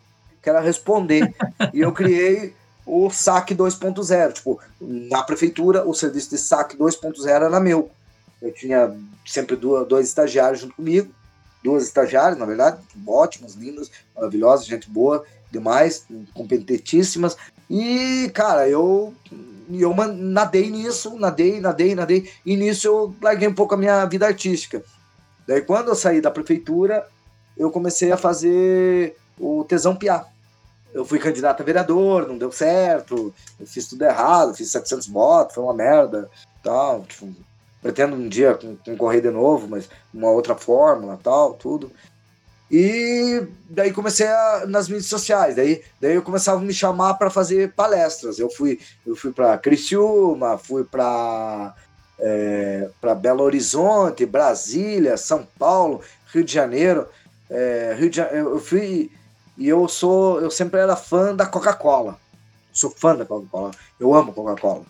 que 0.41 0.49
era 0.49 0.59
responder. 0.59 1.31
e 1.71 1.81
eu 1.81 1.91
criei 1.91 2.55
o 2.83 3.11
SAC 3.11 3.51
2.0. 3.51 4.33
Tipo, 4.33 4.59
na 4.81 5.21
prefeitura, 5.21 5.87
o 5.87 5.93
serviço 5.93 6.31
de 6.31 6.39
SAC 6.39 6.75
2.0 6.75 7.29
era 7.29 7.59
meu. 7.59 7.91
Eu 8.41 8.51
tinha 8.51 8.91
sempre 9.23 9.55
duas, 9.55 9.87
dois 9.87 10.07
estagiários 10.07 10.61
junto 10.61 10.77
comigo, 10.77 11.13
duas 11.63 11.83
estagiárias, 11.83 12.39
na 12.39 12.45
verdade, 12.47 12.81
ótimas, 13.05 13.53
lindas, 13.53 13.91
maravilhosas, 14.15 14.65
gente 14.65 14.89
boa, 14.89 15.23
demais, 15.51 16.05
competentíssimas. 16.33 17.37
E, 17.69 18.31
cara, 18.33 18.67
eu 18.67 19.13
eu 19.69 19.93
nadei 19.93 20.69
nisso, 20.69 21.17
nadei, 21.17 21.59
nadei, 21.59 21.93
nadei, 21.93 22.29
e 22.45 22.55
nisso 22.55 22.87
eu 22.87 23.15
larguei 23.21 23.47
um 23.47 23.53
pouco 23.53 23.75
a 23.75 23.77
minha 23.77 24.05
vida 24.05 24.25
artística. 24.25 24.83
Daí, 25.47 25.61
quando 25.61 25.89
eu 25.89 25.95
saí 25.95 26.21
da 26.21 26.31
prefeitura, 26.31 27.07
eu 27.57 27.69
comecei 27.69 28.11
a 28.11 28.17
fazer 28.17 29.15
o 29.39 29.63
Tesão 29.63 29.95
Piá 29.95 30.25
eu 30.93 31.05
fui 31.05 31.19
candidato 31.19 31.61
a 31.61 31.65
vereador, 31.65 32.27
não 32.27 32.37
deu 32.37 32.51
certo, 32.51 33.33
eu 33.59 33.65
fiz 33.65 33.87
tudo 33.87 34.03
errado, 34.03 34.55
fiz 34.55 34.71
700 34.71 35.07
votos, 35.07 35.55
foi 35.55 35.63
uma 35.63 35.73
merda, 35.73 36.29
tal, 36.63 37.03
tipo, 37.03 37.33
pretendo 37.81 38.15
um 38.15 38.27
dia 38.27 38.57
concorrer 38.83 39.21
de 39.21 39.29
novo, 39.29 39.67
mas 39.67 39.89
uma 40.13 40.29
outra 40.31 40.55
fórmula, 40.55 41.19
tal, 41.21 41.53
tudo. 41.53 41.91
E 42.71 43.47
daí 43.69 43.91
comecei 43.91 44.27
a, 44.27 44.65
nas 44.67 44.87
mídias 44.87 45.07
sociais, 45.07 45.55
daí, 45.55 45.81
daí 45.99 46.13
eu 46.13 46.21
começava 46.21 46.59
a 46.59 46.63
me 46.63 46.73
chamar 46.73 47.15
para 47.15 47.29
fazer 47.29 47.73
palestras. 47.73 48.37
Eu 48.37 48.49
fui, 48.49 48.79
eu 49.05 49.15
fui 49.15 49.31
para 49.31 49.57
Criciúma, 49.57 50.57
fui 50.57 50.83
para 50.83 51.73
é, 52.19 52.89
para 52.99 53.15
Belo 53.15 53.43
Horizonte, 53.43 54.25
Brasília, 54.25 55.17
São 55.17 55.47
Paulo, 55.57 56.01
Rio 56.33 56.43
de 56.43 56.53
Janeiro. 56.53 57.07
É, 57.49 57.95
Rio 57.97 58.09
de, 58.09 58.19
eu 58.19 58.59
fui 58.59 59.11
e 59.57 59.67
eu 59.67 59.87
sou, 59.87 60.39
eu 60.39 60.51
sempre 60.51 60.79
era 60.79 60.95
fã 60.95 61.35
da 61.35 61.45
Coca-Cola. 61.45 62.17
Sou 62.71 62.89
fã 62.91 63.15
da 63.15 63.25
Coca-Cola. 63.25 63.71
Eu 63.99 64.13
amo 64.13 64.31
Coca-Cola. 64.31 64.85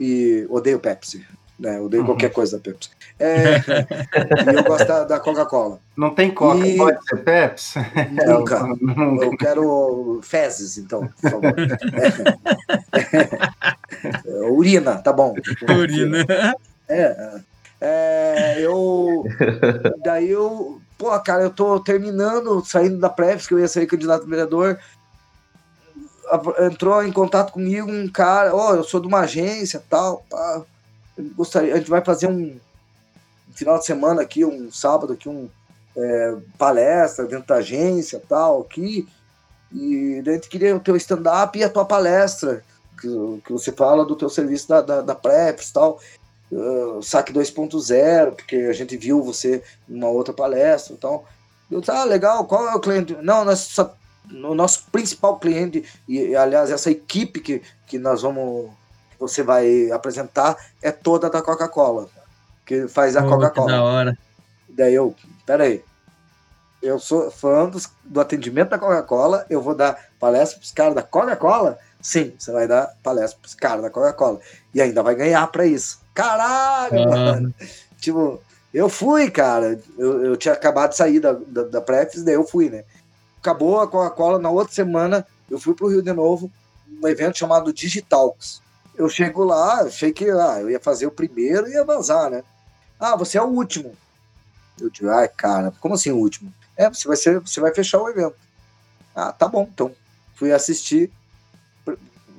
E 0.00 0.46
odeio 0.50 0.80
Pepsi. 0.80 1.24
Né? 1.58 1.80
Odeio 1.80 2.02
uhum. 2.02 2.08
qualquer 2.08 2.30
coisa 2.30 2.56
da 2.56 2.62
Pepsi. 2.62 2.90
É, 3.20 3.56
e 4.52 4.56
eu 4.56 4.64
gosto 4.64 4.86
da, 4.86 5.04
da 5.04 5.20
Coca-Cola. 5.20 5.78
Não 5.96 6.14
tem 6.14 6.30
Coca, 6.32 6.66
e... 6.66 6.76
pode 6.76 6.98
ser 7.04 7.16
Pepsi? 7.18 7.78
Nunca. 8.26 8.66
Eu 9.22 9.36
quero 9.36 10.20
fezes, 10.22 10.78
então, 10.78 11.08
por 11.20 11.30
favor. 11.30 11.54
É, 13.14 14.28
é, 14.28 14.50
urina, 14.50 14.96
tá 14.96 15.12
bom. 15.12 15.34
Urina. 15.78 16.26
É, 16.88 17.40
é, 17.80 18.56
eu. 18.60 19.24
Daí 20.04 20.30
eu 20.30 20.80
pô, 21.02 21.18
cara, 21.18 21.42
eu 21.42 21.50
tô 21.50 21.80
terminando, 21.80 22.64
saindo 22.64 22.96
da 22.98 23.08
Preps, 23.08 23.48
que 23.48 23.54
eu 23.54 23.58
ia 23.58 23.66
ser 23.66 23.86
candidato 23.86 24.22
a 24.24 24.28
vereador. 24.28 24.78
Entrou 26.60 27.02
em 27.02 27.12
contato 27.12 27.52
comigo 27.52 27.90
um 27.90 28.08
cara, 28.08 28.54
ó, 28.54 28.70
oh, 28.70 28.74
eu 28.76 28.84
sou 28.84 29.00
de 29.00 29.08
uma 29.08 29.20
agência 29.20 29.82
tal, 29.90 30.24
pá. 30.30 30.62
Gostaria, 31.36 31.74
a 31.74 31.78
gente 31.78 31.90
vai 31.90 32.04
fazer 32.04 32.26
um, 32.26 32.58
um 33.48 33.52
final 33.52 33.78
de 33.78 33.86
semana 33.86 34.22
aqui, 34.22 34.44
um 34.44 34.70
sábado 34.70 35.12
aqui, 35.12 35.28
um 35.28 35.48
é, 35.96 36.36
palestra 36.58 37.26
dentro 37.26 37.46
da 37.46 37.56
agência 37.56 38.22
tal, 38.28 38.62
aqui. 38.62 39.08
E 39.72 40.22
a 40.26 40.32
gente 40.32 40.48
queria 40.48 40.76
o 40.76 40.80
teu 40.80 40.96
stand-up 40.96 41.58
e 41.58 41.64
a 41.64 41.68
tua 41.68 41.84
palestra, 41.84 42.62
que, 43.00 43.08
que 43.44 43.52
você 43.52 43.72
fala 43.72 44.04
do 44.04 44.16
teu 44.16 44.28
serviço 44.28 44.68
da, 44.68 44.80
da, 44.80 45.00
da 45.00 45.14
Preps 45.14 45.70
tal 45.70 45.98
uh, 46.52 47.02
saque 47.02 47.32
2.0, 47.32 48.32
porque 48.32 48.56
a 48.56 48.72
gente 48.72 48.96
viu 48.96 49.22
você 49.22 49.62
numa 49.88 50.08
outra 50.08 50.34
palestra. 50.34 50.94
Então, 50.94 51.24
eu 51.70 51.80
tá 51.80 52.02
ah, 52.02 52.04
legal, 52.04 52.44
qual 52.44 52.68
é 52.68 52.74
o 52.74 52.80
cliente? 52.80 53.16
Não, 53.22 53.44
nossa, 53.44 53.94
o 54.30 54.54
nosso 54.54 54.84
principal 54.92 55.38
cliente, 55.38 55.84
e 56.06 56.36
aliás, 56.36 56.70
essa 56.70 56.90
equipe 56.90 57.40
que, 57.40 57.62
que 57.86 57.98
nós 57.98 58.22
vamos, 58.22 58.70
você 59.22 59.42
vai 59.42 59.90
apresentar, 59.90 60.56
é 60.82 60.90
toda 60.90 61.30
da 61.30 61.40
Coca-Cola, 61.40 62.08
que 62.66 62.88
faz 62.88 63.16
a 63.16 63.24
oh, 63.24 63.28
Coca-Cola. 63.28 63.70
Da 63.70 63.82
hora. 63.82 64.18
Daí 64.68 64.94
eu, 64.94 65.14
peraí, 65.46 65.82
eu 66.82 66.98
sou 66.98 67.30
fã 67.30 67.68
dos, 67.68 67.88
do 68.04 68.20
atendimento 68.20 68.70
da 68.70 68.78
Coca-Cola, 68.78 69.46
eu 69.48 69.62
vou 69.62 69.74
dar 69.74 69.96
palestra 70.18 70.58
para 70.58 70.64
os 70.64 70.72
caras 70.72 70.94
da 70.94 71.02
Coca-Cola? 71.02 71.78
Sim, 72.00 72.34
você 72.36 72.50
vai 72.50 72.66
dar 72.66 72.92
palestra 73.02 73.38
para 73.40 73.46
os 73.46 73.54
caras 73.54 73.82
da 73.82 73.90
Coca-Cola. 73.90 74.40
E 74.74 74.82
ainda 74.82 75.02
vai 75.02 75.14
ganhar 75.14 75.46
para 75.46 75.64
isso. 75.64 76.00
Caralho, 76.12 76.98
uhum. 76.98 77.10
mano. 77.10 77.54
Tipo, 77.98 78.40
eu 78.74 78.88
fui, 78.88 79.30
cara. 79.30 79.80
Eu, 79.96 80.24
eu 80.24 80.36
tinha 80.36 80.54
acabado 80.54 80.90
de 80.90 80.96
sair 80.96 81.20
da, 81.20 81.32
da, 81.32 81.62
da 81.62 81.80
Prefis, 81.80 82.24
daí 82.24 82.34
eu 82.34 82.44
fui, 82.44 82.68
né? 82.68 82.82
Acabou 83.38 83.80
a 83.80 83.86
Coca-Cola, 83.86 84.40
na 84.40 84.50
outra 84.50 84.74
semana 84.74 85.24
eu 85.48 85.60
fui 85.60 85.74
pro 85.74 85.88
Rio 85.88 86.02
de 86.02 86.12
novo, 86.12 86.50
um 87.02 87.06
evento 87.06 87.38
chamado 87.38 87.72
Digitalks. 87.72 88.61
Eu 88.94 89.08
chego 89.08 89.44
lá, 89.44 89.82
achei 89.82 90.12
que 90.12 90.28
ah, 90.30 90.60
eu 90.60 90.70
ia 90.70 90.80
fazer 90.80 91.06
o 91.06 91.10
primeiro 91.10 91.68
e 91.68 91.72
ia 91.72 91.84
vazar, 91.84 92.30
né? 92.30 92.44
Ah, 92.98 93.16
você 93.16 93.38
é 93.38 93.42
o 93.42 93.46
último. 93.46 93.96
Eu 94.80 94.90
digo, 94.90 95.08
ai, 95.10 95.28
cara, 95.28 95.72
como 95.80 95.94
assim 95.94 96.10
o 96.10 96.18
último? 96.18 96.52
É, 96.76 96.88
você 96.88 97.06
vai, 97.06 97.16
ser, 97.16 97.40
você 97.40 97.60
vai 97.60 97.74
fechar 97.74 98.00
o 98.00 98.08
evento. 98.08 98.36
Ah, 99.14 99.32
tá 99.32 99.48
bom, 99.48 99.68
então. 99.72 99.92
Fui 100.34 100.52
assistir. 100.52 101.10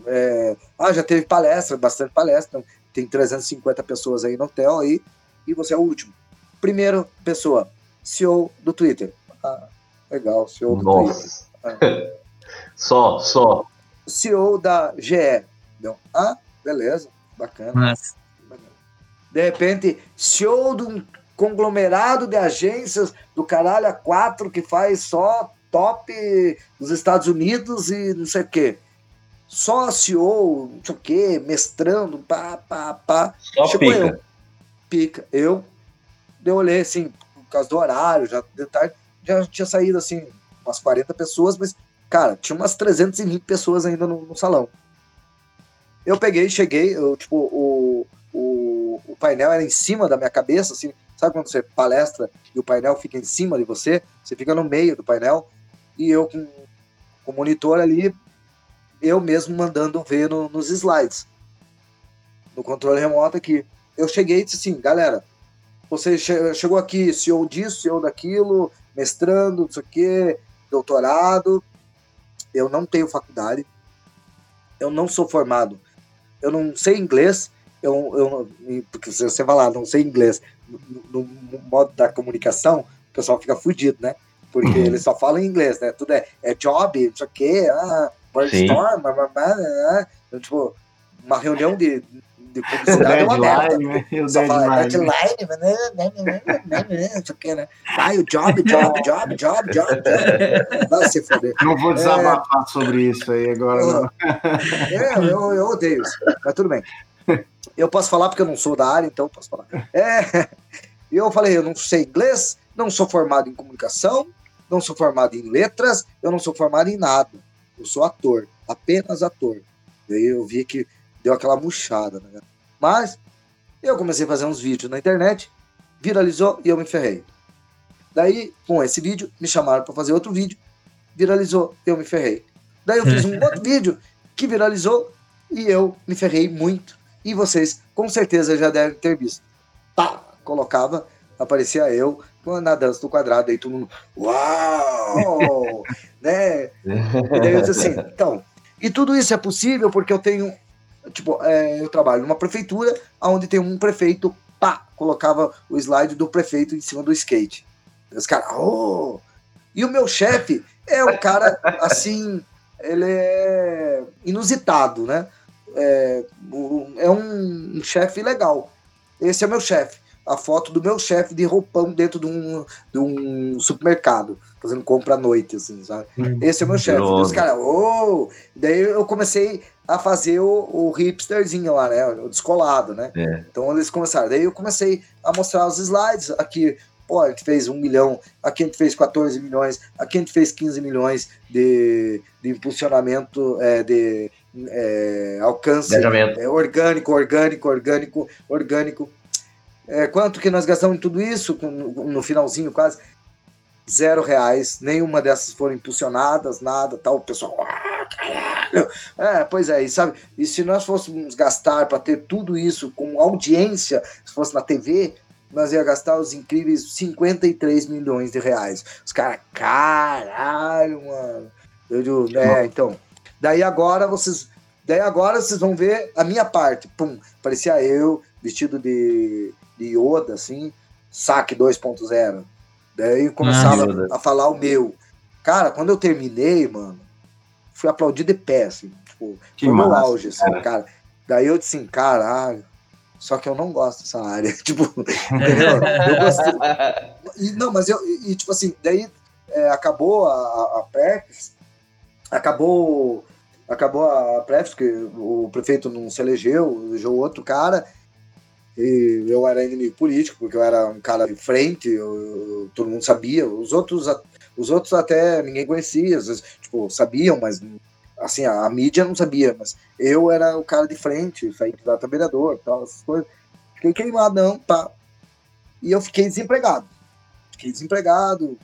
É, 0.05 0.55
ah, 0.77 0.91
já 0.91 1.03
teve 1.03 1.25
palestra, 1.25 1.77
bastante 1.77 2.11
palestra. 2.11 2.59
Então, 2.59 2.63
tem 2.93 3.07
350 3.07 3.81
pessoas 3.83 4.23
aí 4.23 4.37
no 4.37 4.45
hotel 4.45 4.79
aí, 4.79 5.01
e 5.47 5.53
você 5.53 5.73
é 5.73 5.77
o 5.77 5.81
último. 5.81 6.13
Primeira 6.61 7.03
pessoa, 7.23 7.67
CEO 8.03 8.51
do 8.59 8.71
Twitter. 8.71 9.13
Ah, 9.43 9.67
legal, 10.09 10.47
CEO 10.47 10.75
do 10.75 10.83
Nossa. 10.83 11.47
Twitter. 11.61 12.13
Ah. 12.13 12.17
só, 12.75 13.19
só. 13.19 13.65
CEO 14.07 14.57
da 14.57 14.93
GE. 14.97 15.43
Então, 15.83 15.97
ah, 16.13 16.37
beleza, 16.63 17.09
bacana. 17.37 17.73
Mas... 17.75 18.15
De 19.29 19.41
repente, 19.41 20.01
CEO 20.15 20.75
de 20.77 20.83
um 20.83 21.05
conglomerado 21.35 22.25
de 22.25 22.37
agências 22.37 23.13
do 23.35 23.43
caralho 23.43 23.87
a 23.87 23.91
quatro 23.91 24.49
que 24.49 24.61
faz 24.61 25.01
só 25.01 25.51
top 25.69 26.57
dos 26.79 26.89
Estados 26.89 27.27
Unidos 27.27 27.91
e 27.91 28.13
não 28.13 28.25
sei 28.25 28.43
o 28.43 28.47
quê 28.47 28.77
sócio 29.53 30.19
ou 30.19 30.67
não 30.67 30.83
sei 30.83 30.95
o 30.95 30.97
quê, 30.97 31.43
mestrando, 31.45 32.17
pá, 32.17 32.57
pá, 32.57 32.93
pá. 32.93 33.35
Só 33.37 33.67
Chegou 33.67 33.91
pica. 33.91 33.99
eu. 33.99 34.19
Pica. 34.89 35.25
Eu, 35.31 35.65
eu 36.43 36.55
olhei 36.55 36.81
assim, 36.81 37.13
por 37.35 37.45
causa 37.51 37.69
do 37.69 37.77
horário, 37.77 38.25
já 38.25 38.43
de 38.55 38.65
tarde, 38.65 38.95
já 39.23 39.45
tinha 39.45 39.65
saído 39.65 39.97
assim, 39.97 40.27
umas 40.65 40.79
40 40.79 41.13
pessoas, 41.13 41.57
mas, 41.57 41.75
cara, 42.09 42.35
tinha 42.35 42.55
umas 42.55 42.75
320 42.75 43.41
pessoas 43.43 43.85
ainda 43.85 44.07
no, 44.07 44.25
no 44.25 44.35
salão. 44.35 44.67
Eu 46.05 46.17
peguei, 46.17 46.49
cheguei, 46.49 46.95
eu, 46.95 47.15
tipo, 47.15 47.35
o, 47.35 48.07
o, 48.33 49.01
o 49.07 49.15
painel 49.15 49.51
era 49.51 49.63
em 49.63 49.69
cima 49.69 50.09
da 50.09 50.17
minha 50.17 50.29
cabeça, 50.29 50.73
assim, 50.73 50.93
sabe 51.15 51.33
quando 51.33 51.49
você 51.49 51.61
palestra 51.61 52.29
e 52.53 52.59
o 52.59 52.63
painel 52.63 52.95
fica 52.97 53.17
em 53.17 53.23
cima 53.23 53.57
de 53.57 53.63
você? 53.63 54.01
Você 54.23 54.35
fica 54.35 54.53
no 54.53 54.63
meio 54.63 54.95
do 54.95 55.03
painel, 55.03 55.49
e 55.97 56.09
eu 56.09 56.27
com, 56.27 56.45
com 57.23 57.31
o 57.31 57.35
monitor 57.35 57.79
ali, 57.79 58.13
eu 59.01 59.19
mesmo 59.19 59.55
mandando 59.55 60.03
ver 60.03 60.29
no, 60.29 60.49
nos 60.49 60.69
slides, 60.69 61.25
no 62.55 62.63
controle 62.63 62.99
remoto 62.99 63.37
aqui. 63.37 63.65
Eu 63.97 64.07
cheguei 64.07 64.39
e 64.39 64.43
disse 64.45 64.57
assim, 64.57 64.79
galera, 64.79 65.23
você 65.89 66.17
che 66.17 66.53
chegou 66.55 66.77
aqui, 66.77 67.13
CEO 67.13 67.47
disso, 67.47 67.81
CEO 67.81 68.01
daquilo, 68.01 68.71
mestrando, 68.95 69.63
não 69.63 69.71
sei 69.71 69.83
o 69.83 69.85
quê, 69.85 70.39
doutorado. 70.71 71.63
Eu 72.53 72.67
não 72.67 72.85
tenho 72.85 73.07
faculdade. 73.07 73.65
Eu 74.79 74.89
não 74.89 75.07
sou 75.07 75.27
formado. 75.27 75.79
Eu 76.43 76.51
não 76.51 76.75
sei 76.75 76.97
inglês. 76.97 77.49
Eu, 77.81 78.13
eu, 78.67 78.83
porque 78.91 79.11
se 79.11 79.23
você 79.23 79.43
falar, 79.43 79.71
não 79.71 79.85
sei 79.85 80.01
inglês, 80.01 80.41
no, 81.11 81.23
no 81.51 81.59
modo 81.69 81.91
da 81.93 82.07
comunicação, 82.09 82.81
o 82.81 83.13
pessoal 83.13 83.39
fica 83.39 83.55
fudido, 83.55 83.97
né? 83.99 84.15
Porque 84.51 84.79
uhum. 84.79 84.85
eles 84.85 85.01
só 85.01 85.17
falam 85.17 85.41
inglês, 85.41 85.79
né? 85.79 85.91
Tudo 85.91 86.13
é, 86.13 86.25
é 86.43 86.53
job, 86.53 87.07
não 87.07 87.15
sei 87.15 87.25
o 87.25 87.29
quê, 87.33 87.67
ah, 87.71 88.11
brainstorm, 88.33 89.01
blá, 89.01 89.11
blá, 89.11 89.27
blá, 89.27 89.55
né? 89.55 90.07
então, 90.27 90.39
tipo, 90.39 90.75
uma 91.25 91.37
reunião 91.37 91.75
de, 91.75 92.03
de 92.53 92.61
publicidade 92.61 93.21
é 93.21 93.23
uma 93.23 93.37
merda. 93.37 93.77
Né? 93.77 94.05
Só 94.27 94.45
fala 94.45 94.83
deadline, 94.83 95.09
não 97.15 97.25
sei 97.25 97.33
o 97.33 97.35
que, 97.35 97.55
né? 97.55 97.67
Ai, 97.97 98.17
o 98.19 98.25
job, 98.25 98.61
job, 98.63 99.01
job, 99.01 99.35
job, 99.35 99.71
job. 99.71 100.01
Vai 100.89 101.09
se 101.09 101.21
foder. 101.23 101.53
Não 101.61 101.75
vou 101.77 101.93
desabafar 101.93 102.63
é... 102.63 102.71
sobre 102.71 103.09
isso 103.09 103.31
aí 103.31 103.49
agora. 103.49 104.11
É, 104.91 105.17
eu, 105.17 105.53
eu 105.53 105.65
odeio 105.67 106.01
isso, 106.01 106.17
mas 106.43 106.53
tudo 106.53 106.69
bem. 106.69 106.83
Eu 107.75 107.89
posso 107.89 108.09
falar 108.09 108.29
porque 108.29 108.41
eu 108.41 108.45
não 108.45 108.55
sou 108.55 108.75
da 108.75 108.87
área, 108.87 109.07
então 109.07 109.27
posso 109.27 109.49
falar. 109.49 109.65
É, 109.93 110.47
eu 111.11 111.31
falei, 111.31 111.57
eu 111.57 111.63
não 111.63 111.75
sei 111.75 112.03
inglês, 112.03 112.57
não 112.75 112.89
sou 112.89 113.09
formado 113.09 113.49
em 113.49 113.55
comunicação, 113.55 114.27
não 114.69 114.79
sou 114.79 114.95
formado 114.95 115.35
em 115.35 115.49
letras, 115.49 116.05
eu 116.21 116.31
não 116.31 116.39
sou 116.39 116.53
formado 116.53 116.89
em 116.89 116.97
nada. 116.97 117.31
Eu 117.77 117.85
sou 117.85 118.03
ator, 118.03 118.47
apenas 118.67 119.23
ator. 119.23 119.57
Daí 120.07 120.25
eu 120.25 120.45
vi 120.45 120.63
que 120.63 120.85
deu 121.23 121.33
aquela 121.33 121.55
murchada, 121.55 122.19
né? 122.19 122.41
Mas 122.79 123.17
eu 123.81 123.97
comecei 123.97 124.25
a 124.25 124.27
fazer 124.27 124.45
uns 124.45 124.59
vídeos 124.59 124.91
na 124.91 124.99
internet, 124.99 125.49
viralizou 126.01 126.59
e 126.63 126.69
eu 126.69 126.77
me 126.77 126.85
ferrei. 126.85 127.23
Daí, 128.13 128.53
com 128.67 128.83
esse 128.83 129.01
vídeo, 129.01 129.31
me 129.39 129.47
chamaram 129.47 129.83
para 129.83 129.93
fazer 129.93 130.13
outro 130.13 130.31
vídeo, 130.31 130.57
viralizou 131.15 131.75
e 131.85 131.89
eu 131.89 131.97
me 131.97 132.03
ferrei. 132.03 132.45
Daí 132.85 132.99
eu 132.99 133.05
fiz 133.05 133.25
um 133.25 133.33
outro 133.41 133.61
vídeo 133.61 133.97
que 134.35 134.45
viralizou 134.45 135.11
e 135.49 135.67
eu 135.67 135.95
me 136.05 136.15
ferrei 136.15 136.49
muito. 136.49 136.97
E 137.23 137.33
vocês 137.33 137.81
com 137.95 138.07
certeza 138.09 138.57
já 138.57 138.69
devem 138.69 138.97
ter 138.97 139.17
visto. 139.17 139.41
Tá, 139.95 140.21
colocava, 140.43 141.07
aparecia 141.39 141.89
eu 141.89 142.21
na 142.61 142.75
dança 142.75 142.99
do 142.99 143.07
quadrado, 143.07 143.51
aí 143.51 143.57
todo 143.57 143.71
mundo, 143.71 143.89
uau! 144.17 145.83
né? 146.21 146.65
E 146.85 147.39
daí 147.39 147.53
eu 147.53 147.61
disse 147.61 147.87
assim, 147.87 147.99
então, 148.13 148.43
e 148.81 148.89
tudo 148.89 149.15
isso 149.15 149.33
é 149.33 149.37
possível 149.37 149.89
porque 149.89 150.11
eu 150.11 150.19
tenho, 150.19 150.53
tipo, 151.11 151.41
é, 151.43 151.79
eu 151.79 151.89
trabalho 151.89 152.21
numa 152.21 152.35
prefeitura 152.35 152.93
onde 153.21 153.47
tem 153.47 153.59
um 153.59 153.77
prefeito, 153.77 154.35
pá, 154.59 154.85
colocava 154.95 155.53
o 155.69 155.77
slide 155.77 156.15
do 156.15 156.27
prefeito 156.27 156.75
em 156.75 156.81
cima 156.81 157.03
do 157.03 157.11
skate. 157.11 157.65
E 158.11 158.17
os 158.17 158.27
caras, 158.27 158.47
oh! 158.57 159.19
E 159.75 159.83
o 159.83 159.89
meu 159.89 160.07
chefe 160.07 160.63
é 160.87 161.03
um 161.03 161.17
cara, 161.17 161.59
assim, 161.81 162.43
ele 162.79 163.05
é 163.09 164.03
inusitado, 164.23 165.05
né? 165.05 165.27
É, 165.75 166.23
é 166.97 167.09
um, 167.09 167.77
um 167.77 167.83
chefe 167.83 168.21
legal. 168.21 168.71
Esse 169.19 169.43
é 169.43 169.47
o 169.47 169.49
meu 169.49 169.59
chefe 169.59 170.02
a 170.25 170.37
foto 170.37 170.71
do 170.71 170.81
meu 170.81 170.97
chefe 170.97 171.33
de 171.33 171.43
roupão 171.43 171.91
dentro 171.91 172.19
de 172.19 172.25
um, 172.25 172.65
de 172.91 172.99
um 172.99 173.59
supermercado, 173.59 174.39
fazendo 174.61 174.83
compra 174.83 175.15
à 175.15 175.17
noite, 175.17 175.57
assim, 175.57 175.83
sabe? 175.83 176.07
Hum, 176.17 176.39
Esse 176.41 176.63
é 176.63 176.65
o 176.65 176.69
meu 176.69 176.77
chefe. 176.77 177.01
Os 177.01 177.31
caras, 177.31 177.57
oh! 177.59 178.29
Daí 178.55 178.79
eu 178.79 179.05
comecei 179.05 179.61
a 179.87 179.99
fazer 179.99 180.39
o, 180.39 180.69
o 180.71 180.91
hipsterzinho 180.91 181.73
lá, 181.73 181.89
né? 181.89 182.05
O 182.07 182.29
descolado, 182.29 182.93
né? 182.93 183.11
É. 183.15 183.43
Então 183.49 183.71
eles 183.71 183.89
começaram. 183.89 184.29
Daí 184.29 184.43
eu 184.43 184.51
comecei 184.51 185.03
a 185.23 185.31
mostrar 185.35 185.67
os 185.67 185.77
slides 185.77 186.31
aqui. 186.31 186.77
Pô, 187.05 187.21
a 187.21 187.29
gente 187.29 187.43
fez 187.43 187.67
um 187.67 187.75
milhão, 187.75 188.17
aqui 188.41 188.63
a 188.63 188.65
gente 188.65 188.77
fez 188.77 188.95
14 188.95 189.37
milhões, 189.41 189.81
aqui 189.99 190.17
a 190.17 190.21
gente 190.21 190.31
fez 190.31 190.53
15 190.53 190.79
milhões 190.79 191.29
de, 191.49 192.21
de 192.41 192.49
impulsionamento, 192.49 193.61
é, 193.61 193.83
de 193.83 194.31
é, 194.69 195.39
alcance 195.41 195.93
é, 195.93 196.47
orgânico, 196.47 197.11
orgânico, 197.11 197.69
orgânico, 197.69 198.29
orgânico. 198.47 199.09
É, 199.87 200.07
quanto 200.07 200.39
que 200.39 200.49
nós 200.49 200.65
gastamos 200.65 200.97
em 200.97 200.99
tudo 200.99 201.21
isso, 201.21 201.57
no 201.61 202.21
finalzinho 202.21 202.71
quase? 202.71 202.97
Zero 203.89 204.21
reais, 204.21 204.79
nenhuma 204.79 205.21
dessas 205.21 205.53
foram 205.53 205.75
impulsionadas, 205.75 206.61
nada, 206.61 206.97
tal. 206.97 207.17
O 207.17 207.21
pessoal, 207.21 207.57
ah, 207.59 208.07
caralho. 208.15 208.89
É, 209.17 209.43
pois 209.43 209.67
é, 209.69 209.83
e 209.83 209.89
sabe, 209.89 210.17
e 210.37 210.45
se 210.45 210.63
nós 210.63 210.85
fôssemos 210.85 211.35
gastar 211.35 211.85
para 211.87 211.99
ter 211.99 212.23
tudo 212.23 212.57
isso 212.57 212.91
com 212.91 213.19
audiência, 213.19 214.01
se 214.25 214.33
fosse 214.33 214.53
na 214.53 214.61
TV, 214.61 215.13
nós 215.51 215.71
ia 215.71 215.83
gastar 215.83 216.17
os 216.17 216.33
incríveis 216.33 216.93
53 216.93 217.87
milhões 217.87 218.31
de 218.31 218.39
reais. 218.39 218.83
Os 219.05 219.11
caras, 219.11 219.39
caralho, 219.53 221.05
mano. 221.05 221.51
Eu 221.89 222.01
digo, 222.01 222.37
é, 222.37 222.65
então. 222.65 222.97
Daí 223.39 223.61
agora 223.61 224.07
vocês. 224.07 224.49
Daí 224.85 224.99
agora 224.99 225.41
vocês 225.41 225.59
vão 225.59 225.75
ver 225.75 226.11
a 226.15 226.23
minha 226.23 226.43
parte. 226.43 226.87
Pum, 226.97 227.19
parecia 227.41 227.81
eu, 227.81 228.21
vestido 228.41 228.79
de 228.79 229.53
de 229.77 229.97
Yoda, 229.97 230.33
assim, 230.33 230.71
saque 231.11 231.55
2.0. 231.55 232.43
Daí 232.95 233.29
começava 233.31 233.85
ah, 234.11 234.15
a 234.15 234.19
falar 234.19 234.49
o 234.49 234.57
meu. 234.57 234.95
Cara, 235.43 235.71
quando 235.71 235.89
eu 235.89 235.97
terminei, 235.97 236.67
mano, 236.67 236.99
fui 237.73 237.89
aplaudido 237.89 238.31
de 238.31 238.39
pé, 238.39 238.65
assim, 238.65 238.91
tipo, 239.05 239.37
que 239.55 239.65
foi 239.65 239.75
meu 239.75 239.93
auge, 239.93 240.29
assim, 240.29 240.39
cara. 240.39 240.61
cara. 240.61 240.85
Daí 241.27 241.47
eu 241.47 241.57
disse 241.57 241.77
assim, 241.77 241.87
caralho, 241.87 242.63
só 243.17 243.37
que 243.37 243.47
eu 243.47 243.55
não 243.55 243.71
gosto 243.71 244.03
dessa 244.03 244.21
área, 244.21 244.51
tipo, 244.63 244.83
entendeu? 244.97 245.81
Eu 246.07 246.19
gostei. 246.19 246.53
E, 247.37 247.51
não, 247.53 247.71
mas 247.71 247.87
eu, 247.89 247.97
e, 248.25 248.35
tipo 248.35 248.51
assim, 248.51 248.75
daí 248.83 249.09
é, 249.49 249.69
acabou 249.69 250.27
a, 250.27 250.33
a, 250.33 250.79
a 250.79 250.83
Preps, 250.91 251.53
acabou, 252.29 253.23
acabou 253.67 254.09
a 254.09 254.41
Preps, 254.41 254.73
que 254.73 254.83
o 255.15 255.49
prefeito 255.51 255.89
não 255.89 256.09
se 256.09 256.21
elegeu, 256.21 256.87
elegeu 256.89 257.15
outro 257.15 257.43
cara, 257.43 257.85
e 258.77 259.25
eu 259.27 259.47
era 259.47 259.63
inimigo 259.63 259.95
político, 259.95 260.37
porque 260.39 260.57
eu 260.57 260.63
era 260.63 260.87
um 260.87 260.99
cara 260.99 261.27
de 261.27 261.35
frente, 261.35 261.89
eu, 261.89 262.69
todo 262.73 262.89
mundo 262.89 263.03
sabia. 263.03 263.47
Os 263.47 263.71
outros, 263.71 264.07
os 264.57 264.69
outros 264.69 264.93
até 264.93 265.43
ninguém 265.43 265.65
conhecia, 265.65 266.17
às 266.17 266.27
vezes, 266.27 266.43
tipo, 266.61 266.89
sabiam, 266.89 267.39
mas 267.39 267.61
assim, 268.17 268.45
a, 268.45 268.65
a 268.65 268.69
mídia 268.69 269.05
não 269.05 269.15
sabia, 269.15 269.55
mas 269.57 269.75
eu 269.99 270.31
era 270.31 270.57
o 270.57 270.63
cara 270.63 270.87
de 270.87 270.95
frente, 270.95 271.53
saí 271.53 271.73
da 271.85 271.97
vereador, 272.07 272.59
tal, 272.63 272.83
essas 272.83 273.03
coisas. 273.03 273.27
Fiquei 273.75 273.93
queimadão, 273.93 274.57
pá. 274.59 274.89
E 275.81 275.91
eu 275.91 276.01
fiquei 276.01 276.25
desempregado. 276.25 276.87
Fiquei 277.51 277.71
desempregado. 277.71 278.57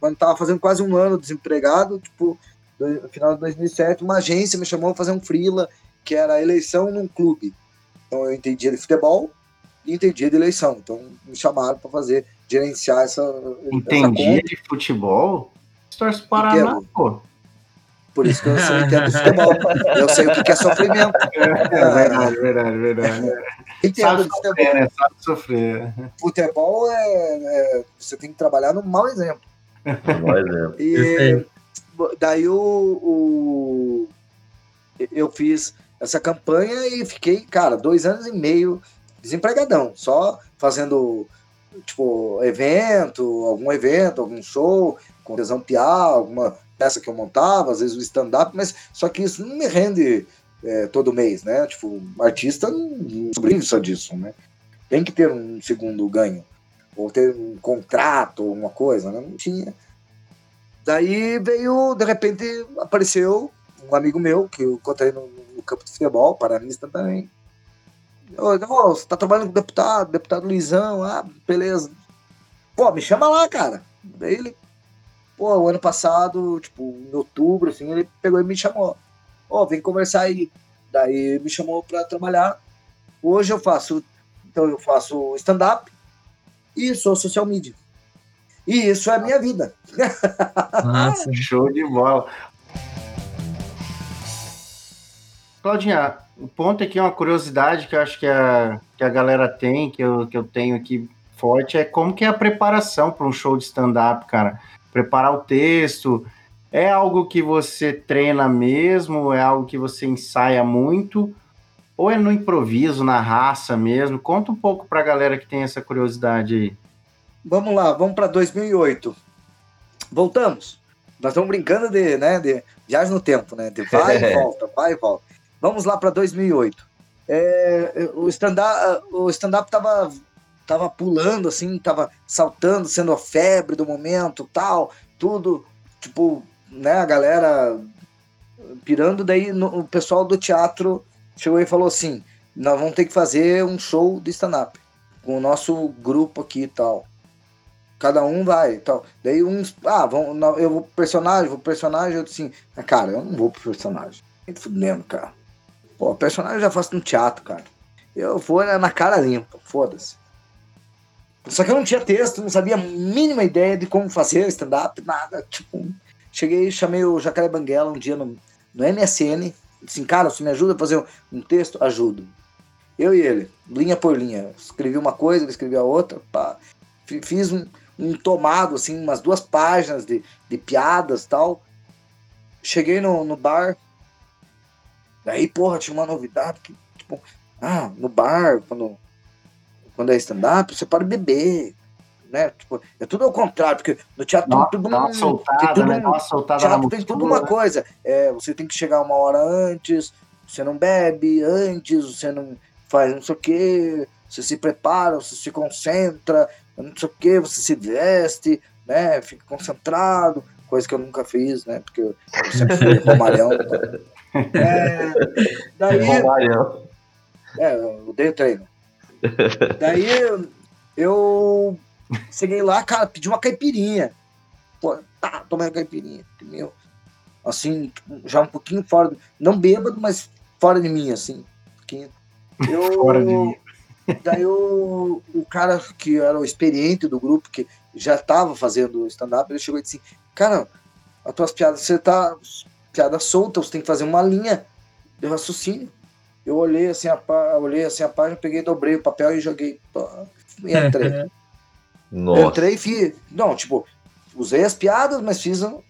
Quando 0.00 0.16
tava 0.16 0.36
fazendo 0.36 0.58
quase 0.58 0.82
um 0.82 0.96
ano 0.96 1.18
desempregado, 1.18 2.00
tipo, 2.00 2.38
no 2.80 3.08
final 3.08 3.34
de 3.34 3.40
2007, 3.40 4.02
uma 4.02 4.16
agência 4.16 4.58
me 4.58 4.66
chamou 4.66 4.90
para 4.90 5.04
fazer 5.04 5.12
um 5.12 5.20
freela, 5.20 5.68
que 6.04 6.14
era 6.14 6.42
eleição 6.42 6.90
num 6.90 7.06
clube. 7.06 7.54
Então 8.06 8.24
eu 8.24 8.32
entendia 8.32 8.70
de 8.70 8.76
futebol, 8.76 9.30
entendia 9.86 10.30
de 10.30 10.36
eleição. 10.36 10.76
Então 10.82 11.00
me 11.26 11.36
chamaram 11.36 11.78
para 11.78 11.90
fazer, 11.90 12.24
gerenciar 12.48 13.04
essa. 13.04 13.22
Entendia 13.72 14.38
essa 14.38 14.42
de 14.42 14.56
futebol? 14.68 15.52
Torce 15.98 16.22
Paraná, 16.22 16.80
pô. 16.94 17.20
Por 18.14 18.26
isso 18.26 18.42
que 18.42 18.48
eu 18.50 18.58
sou, 18.58 18.78
entendo 18.78 19.06
de 19.06 19.18
futebol. 19.18 19.52
Eu 19.96 20.08
sei 20.08 20.26
o 20.26 20.44
que 20.44 20.52
é 20.52 20.56
sofrimento. 20.56 21.16
É, 21.32 21.40
é 21.40 21.94
verdade, 21.94 22.36
verdade, 22.36 22.76
verdade. 22.76 23.32
Entendo 23.82 24.06
Sabe 24.06 24.22
de 24.22 24.28
futebol. 24.28 24.54
Sofrer, 24.54 24.74
né? 24.74 24.88
Sabe 24.98 25.14
sofrer. 25.18 25.94
Futebol 26.20 26.92
é, 26.92 26.94
é, 26.94 27.84
Você 27.98 28.16
tem 28.16 28.30
que 28.30 28.38
trabalhar 28.38 28.74
no 28.74 28.82
mau 28.82 29.08
exemplo. 29.08 29.40
Mau 29.84 30.38
exemplo. 30.38 30.76
E 30.78 31.44
daí 32.18 32.46
o, 32.46 32.54
o, 32.54 34.08
eu 35.10 35.30
fiz 35.30 35.74
essa 35.98 36.20
campanha 36.20 36.86
e 36.88 37.04
fiquei, 37.06 37.40
cara, 37.40 37.76
dois 37.76 38.04
anos 38.04 38.26
e 38.26 38.32
meio 38.32 38.82
desempregadão, 39.22 39.92
só 39.94 40.40
fazendo 40.58 41.26
tipo 41.86 42.42
evento, 42.42 43.22
algum 43.46 43.72
evento, 43.72 44.20
algum 44.20 44.42
show, 44.42 44.98
com 45.24 45.36
tesão 45.36 45.60
piar, 45.60 45.86
alguma 45.86 46.56
peça 46.76 47.00
que 47.00 47.08
eu 47.08 47.14
montava, 47.14 47.70
às 47.70 47.80
vezes 47.80 47.96
o 47.96 48.00
stand-up, 48.00 48.54
mas 48.54 48.74
só 48.92 49.08
que 49.08 49.22
isso 49.22 49.46
não 49.46 49.56
me 49.56 49.66
rende 49.66 50.26
é, 50.64 50.86
todo 50.88 51.12
mês, 51.12 51.44
né? 51.44 51.66
Tipo, 51.66 52.02
artista 52.20 52.70
não 52.70 53.30
sobrevive 53.34 53.64
só 53.64 53.78
disso, 53.78 54.16
né? 54.16 54.34
Tem 54.88 55.02
que 55.02 55.12
ter 55.12 55.30
um 55.30 55.62
segundo 55.62 56.06
ganho, 56.08 56.44
ou 56.96 57.10
ter 57.10 57.34
um 57.34 57.56
contrato, 57.56 58.42
alguma 58.42 58.70
coisa, 58.70 59.10
né? 59.10 59.20
Não 59.20 59.36
tinha. 59.36 59.72
Daí 60.84 61.38
veio, 61.38 61.94
de 61.94 62.04
repente, 62.04 62.66
apareceu 62.78 63.50
um 63.90 63.94
amigo 63.94 64.18
meu, 64.18 64.48
que 64.48 64.62
eu 64.62 64.74
encontrei 64.74 65.12
no, 65.12 65.28
no 65.56 65.62
campo 65.62 65.84
de 65.84 65.92
futebol, 65.92 66.34
paranista 66.34 66.88
também, 66.88 67.30
Ô, 68.38 68.88
você 68.88 69.06
tá 69.06 69.16
trabalhando 69.16 69.46
com 69.46 69.52
o 69.52 69.54
deputado, 69.54 70.12
deputado 70.12 70.46
Luizão, 70.46 71.02
ah, 71.02 71.24
beleza. 71.46 71.90
Pô, 72.74 72.90
me 72.92 73.00
chama 73.00 73.28
lá, 73.28 73.48
cara. 73.48 73.82
Daí 74.02 74.34
ele, 74.34 74.56
pô, 75.36 75.56
o 75.56 75.68
ano 75.68 75.78
passado, 75.78 76.58
tipo, 76.60 76.82
em 76.82 77.14
outubro, 77.14 77.70
assim, 77.70 77.90
ele 77.90 78.08
pegou 78.20 78.40
e 78.40 78.44
me 78.44 78.56
chamou. 78.56 78.96
Ó, 79.48 79.66
vem 79.66 79.80
conversar 79.80 80.22
aí. 80.22 80.50
Daí 80.90 81.38
me 81.38 81.50
chamou 81.50 81.82
pra 81.82 82.04
trabalhar. 82.04 82.60
Hoje 83.22 83.52
eu 83.52 83.58
faço, 83.58 84.02
então 84.46 84.64
eu 84.64 84.78
faço 84.78 85.34
stand-up, 85.36 85.90
e 86.76 86.94
sou 86.94 87.14
social 87.14 87.46
media. 87.46 87.74
E 88.66 88.88
isso 88.88 89.10
é 89.10 89.16
a 89.16 89.18
minha 89.18 89.38
vida. 89.38 89.74
Nossa. 90.84 91.32
Show 91.32 91.72
de 91.72 91.84
bola. 91.84 92.26
Claudinha, 95.62 96.16
o 96.36 96.48
ponto 96.48 96.82
aqui 96.82 96.98
é 96.98 97.02
uma 97.02 97.12
curiosidade 97.12 97.86
que 97.86 97.94
eu 97.94 98.00
acho 98.00 98.18
que 98.18 98.26
a, 98.26 98.80
que 98.96 99.04
a 99.04 99.08
galera 99.08 99.48
tem, 99.48 99.88
que 99.90 100.02
eu, 100.02 100.26
que 100.26 100.36
eu 100.36 100.42
tenho 100.42 100.74
aqui 100.74 101.08
forte, 101.36 101.78
é 101.78 101.84
como 101.84 102.14
que 102.14 102.24
é 102.24 102.28
a 102.28 102.32
preparação 102.32 103.12
para 103.12 103.26
um 103.26 103.32
show 103.32 103.56
de 103.56 103.64
stand-up, 103.64 104.26
cara. 104.26 104.60
Preparar 104.92 105.32
o 105.32 105.38
texto, 105.38 106.26
é 106.70 106.90
algo 106.90 107.26
que 107.26 107.40
você 107.40 107.92
treina 107.92 108.48
mesmo? 108.48 109.32
É 109.32 109.40
algo 109.40 109.66
que 109.66 109.78
você 109.78 110.06
ensaia 110.06 110.64
muito? 110.64 111.32
Ou 111.96 112.10
é 112.10 112.18
no 112.18 112.32
improviso, 112.32 113.04
na 113.04 113.20
raça 113.20 113.76
mesmo? 113.76 114.18
Conta 114.18 114.50
um 114.50 114.56
pouco 114.56 114.86
para 114.86 115.00
a 115.00 115.04
galera 115.04 115.38
que 115.38 115.46
tem 115.46 115.62
essa 115.62 115.80
curiosidade 115.80 116.54
aí. 116.54 116.76
Vamos 117.44 117.74
lá, 117.74 117.92
vamos 117.92 118.14
para 118.14 118.26
2008. 118.26 119.14
Voltamos. 120.10 120.80
Nós 121.20 121.30
estamos 121.30 121.48
brincando 121.48 121.88
de, 121.88 122.16
né, 122.16 122.40
de 122.40 122.62
viagem 122.88 123.12
no 123.12 123.20
tempo, 123.20 123.54
né? 123.54 123.70
De 123.70 123.82
vai 123.82 124.16
e 124.16 124.34
volta, 124.34 124.70
vai 124.74 124.92
e 124.92 124.96
volta. 124.96 125.31
Vamos 125.62 125.84
lá 125.84 125.96
para 125.96 126.10
2008. 126.10 126.84
É, 127.28 128.10
o 128.14 128.28
stand-up 128.28 129.06
o 129.12 129.30
stand 129.30 129.52
tava, 129.70 130.12
tava 130.66 130.90
pulando, 130.90 131.46
assim, 131.46 131.78
tava 131.78 132.10
saltando, 132.26 132.88
sendo 132.88 133.12
a 133.12 133.16
febre 133.16 133.76
do 133.76 133.86
momento, 133.86 134.50
tal, 134.52 134.90
tudo, 135.16 135.64
tipo, 136.00 136.42
né, 136.68 136.94
a 136.94 137.06
galera 137.06 137.80
pirando, 138.84 139.22
daí 139.22 139.52
no, 139.52 139.66
o 139.68 139.84
pessoal 139.84 140.24
do 140.24 140.36
teatro 140.36 141.04
chegou 141.36 141.60
e 141.60 141.66
falou 141.66 141.86
assim, 141.86 142.24
nós 142.56 142.76
vamos 142.76 142.96
ter 142.96 143.04
que 143.04 143.12
fazer 143.12 143.64
um 143.64 143.78
show 143.78 144.18
de 144.18 144.32
stand-up 144.32 144.80
com 145.22 145.36
o 145.36 145.40
nosso 145.40 145.88
grupo 146.00 146.40
aqui 146.40 146.62
e 146.62 146.68
tal. 146.68 147.06
Cada 148.00 148.24
um 148.24 148.44
vai 148.44 148.78
tal. 148.78 149.04
Daí 149.22 149.44
uns, 149.44 149.76
ah, 149.86 150.06
vão, 150.06 150.36
eu 150.58 150.70
vou 150.70 150.82
pro 150.82 150.90
personagem, 150.96 151.48
vou 151.48 151.58
pro 151.58 151.70
personagem, 151.70 152.18
eu 152.18 152.24
disse 152.24 152.42
assim, 152.42 152.82
cara, 152.82 153.12
eu 153.12 153.24
não 153.24 153.36
vou 153.36 153.48
pro 153.48 153.62
personagem. 153.62 154.20
Me 154.44 154.56
fudendo, 154.56 155.04
cara. 155.04 155.40
Pô, 156.02 156.16
personagem 156.16 156.56
eu 156.56 156.62
já 156.62 156.68
faço 156.68 156.96
no 156.96 157.00
teatro, 157.00 157.44
cara. 157.44 157.62
Eu 158.16 158.36
vou 158.36 158.64
na 158.76 158.90
cara 158.90 159.18
limpa, 159.18 159.56
foda-se. 159.62 160.16
Só 161.46 161.62
que 161.62 161.70
eu 161.70 161.76
não 161.76 161.84
tinha 161.84 162.00
texto, 162.00 162.42
não 162.42 162.48
sabia 162.48 162.74
a 162.74 162.76
mínima 162.76 163.44
ideia 163.44 163.76
de 163.78 163.86
como 163.86 164.10
fazer 164.10 164.48
stand-up, 164.48 165.00
nada. 165.02 165.46
Tipo, 165.48 165.86
cheguei, 166.32 166.72
chamei 166.72 167.04
o 167.04 167.20
Jacaré 167.20 167.48
Banguela 167.48 167.92
um 167.92 167.98
dia 168.00 168.16
no, 168.16 168.36
no 168.74 168.84
MSN. 168.84 169.52
Disse 169.80 170.04
cara, 170.04 170.28
você 170.28 170.42
me 170.42 170.50
ajuda 170.50 170.74
a 170.74 170.78
fazer 170.78 171.04
um 171.32 171.40
texto? 171.40 171.78
Ajudo. 171.80 172.26
Eu 172.98 173.14
e 173.14 173.20
ele, 173.20 173.48
linha 173.68 173.96
por 173.96 174.18
linha. 174.18 174.50
Escrevi 174.58 174.98
uma 174.98 175.12
coisa, 175.12 175.44
ele 175.44 175.76
a 175.76 175.84
outra. 175.84 176.20
Pá. 176.32 176.56
Fiz 177.06 177.52
um, 177.52 177.64
um 177.96 178.12
tomado, 178.14 178.74
assim, 178.74 179.00
umas 179.00 179.20
duas 179.20 179.38
páginas 179.38 180.04
de, 180.04 180.20
de 180.48 180.58
piadas 180.58 181.26
tal. 181.26 181.62
Cheguei 182.60 183.00
no, 183.00 183.22
no 183.22 183.36
bar, 183.36 183.76
Daí, 185.24 185.48
porra, 185.48 185.78
tinha 185.78 185.94
uma 185.94 186.06
novidade 186.06 186.60
que, 186.60 186.74
tipo, 186.96 187.20
ah, 187.60 187.90
no 187.96 188.08
bar, 188.08 188.60
quando, 188.68 188.96
quando 189.94 190.12
é 190.12 190.16
stand-up, 190.16 190.74
você 190.74 190.84
pode 190.84 191.04
beber. 191.04 191.74
Né? 192.28 192.50
Tipo, 192.58 192.80
é 192.98 193.04
tudo 193.04 193.24
ao 193.24 193.32
contrário, 193.32 193.76
porque 193.76 193.98
no 194.16 194.24
teatro 194.24 194.50
dá, 194.50 194.64
tudo 194.64 194.88
dá 194.88 194.98
uma 194.98 195.12
soltada, 195.12 195.58
tem 195.58 195.74
tudo, 195.74 195.86
né? 195.86 196.00
Dá 196.00 196.08
uma 196.08 196.20
soltada 196.20 196.60
teatro 196.60 196.88
tem 196.88 197.02
tudo 197.02 197.24
uma 197.24 197.46
coisa. 197.46 197.84
É, 198.02 198.32
você 198.32 198.54
tem 198.54 198.66
que 198.66 198.74
chegar 198.74 199.02
uma 199.02 199.14
hora 199.14 199.38
antes, 199.38 200.14
você 200.48 200.64
não 200.64 200.76
bebe 200.76 201.42
antes, 201.42 202.04
você 202.04 202.32
não 202.32 202.56
faz 202.88 203.14
não 203.14 203.22
sei 203.22 203.34
o 203.34 203.38
que, 203.38 204.08
você 204.28 204.42
se 204.42 204.56
prepara, 204.56 205.16
você 205.16 205.34
se 205.34 205.50
concentra, 205.50 206.48
não 206.76 206.92
sei 206.96 207.08
o 207.08 207.12
que, 207.20 207.38
você 207.38 207.60
se 207.60 207.74
veste, 207.74 208.60
né? 208.86 209.20
Fica 209.20 209.44
concentrado, 209.46 210.42
coisa 210.68 210.88
que 210.88 210.94
eu 210.94 210.98
nunca 210.98 211.24
fiz, 211.24 211.66
né? 211.66 211.80
Porque 211.80 212.00
eu 212.00 212.16
sempre 212.50 212.76
fui 212.76 212.94
romalhão. 213.04 213.50
É, 214.34 215.12
daí. 215.78 216.00
É, 217.58 217.74
eu 217.76 218.14
dei 218.16 218.28
o 218.28 218.32
treino. 218.32 218.66
Daí 219.78 220.06
eu 220.96 221.78
cheguei 222.30 222.62
lá, 222.62 222.82
cara, 222.82 223.06
pedi 223.06 223.28
uma 223.28 223.38
caipirinha. 223.38 224.12
Pô, 224.80 224.98
tá, 225.20 225.44
tomei 225.48 225.66
uma 225.68 225.72
caipirinha. 225.72 226.24
Meu, 226.42 226.72
assim, 227.44 227.92
já 228.24 228.40
um 228.40 228.46
pouquinho 228.46 228.82
fora. 228.82 229.12
Não 229.38 229.58
bêbado, 229.58 230.00
mas 230.00 230.28
fora 230.58 230.80
de 230.80 230.88
mim, 230.88 231.10
assim. 231.10 231.44
Um. 231.92 232.08
Eu, 232.70 232.92
fora 233.04 233.20
de 233.20 233.26
mim. 233.26 233.56
Daí 234.24 234.44
o, 234.44 235.22
o 235.34 235.44
cara 235.46 235.78
que 235.96 236.18
era 236.18 236.38
o 236.38 236.44
experiente 236.44 237.06
do 237.06 237.20
grupo, 237.20 237.50
que 237.50 237.66
já 237.94 238.14
estava 238.16 238.56
fazendo 238.56 239.06
stand-up, 239.06 239.50
ele 239.50 239.58
chegou 239.58 239.78
e 239.78 239.82
disse: 239.82 240.00
Cara, 240.34 240.66
as 241.24 241.34
tuas 241.34 241.52
piadas, 241.52 241.80
você 241.80 241.98
tá 241.98 242.34
piada 242.92 243.18
solta, 243.18 243.62
você 243.62 243.72
tem 243.72 243.80
que 243.80 243.86
fazer 243.86 244.04
uma 244.04 244.22
linha 244.22 244.64
de 245.18 245.26
raciocínio. 245.26 245.90
Eu 246.44 246.56
olhei 246.56 246.88
assim 246.88 247.08
a, 247.08 247.20
olhei 247.58 247.84
assim 247.84 248.02
a 248.02 248.08
página, 248.08 248.36
peguei, 248.36 248.62
dobrei 248.62 248.96
o 248.96 249.02
papel 249.02 249.36
e 249.36 249.40
joguei. 249.40 249.80
E 250.64 250.76
entrei. 250.76 251.30
Nossa. 252.10 252.42
Entrei 252.42 252.74
e 252.74 252.78
fiz. 252.78 253.14
Não, 253.30 253.54
tipo, 253.54 253.86
usei 254.34 254.64
as 254.64 254.74
piadas, 254.74 255.20
mas 255.22 255.40
fiz. 255.40 255.62
Um... 255.62 255.80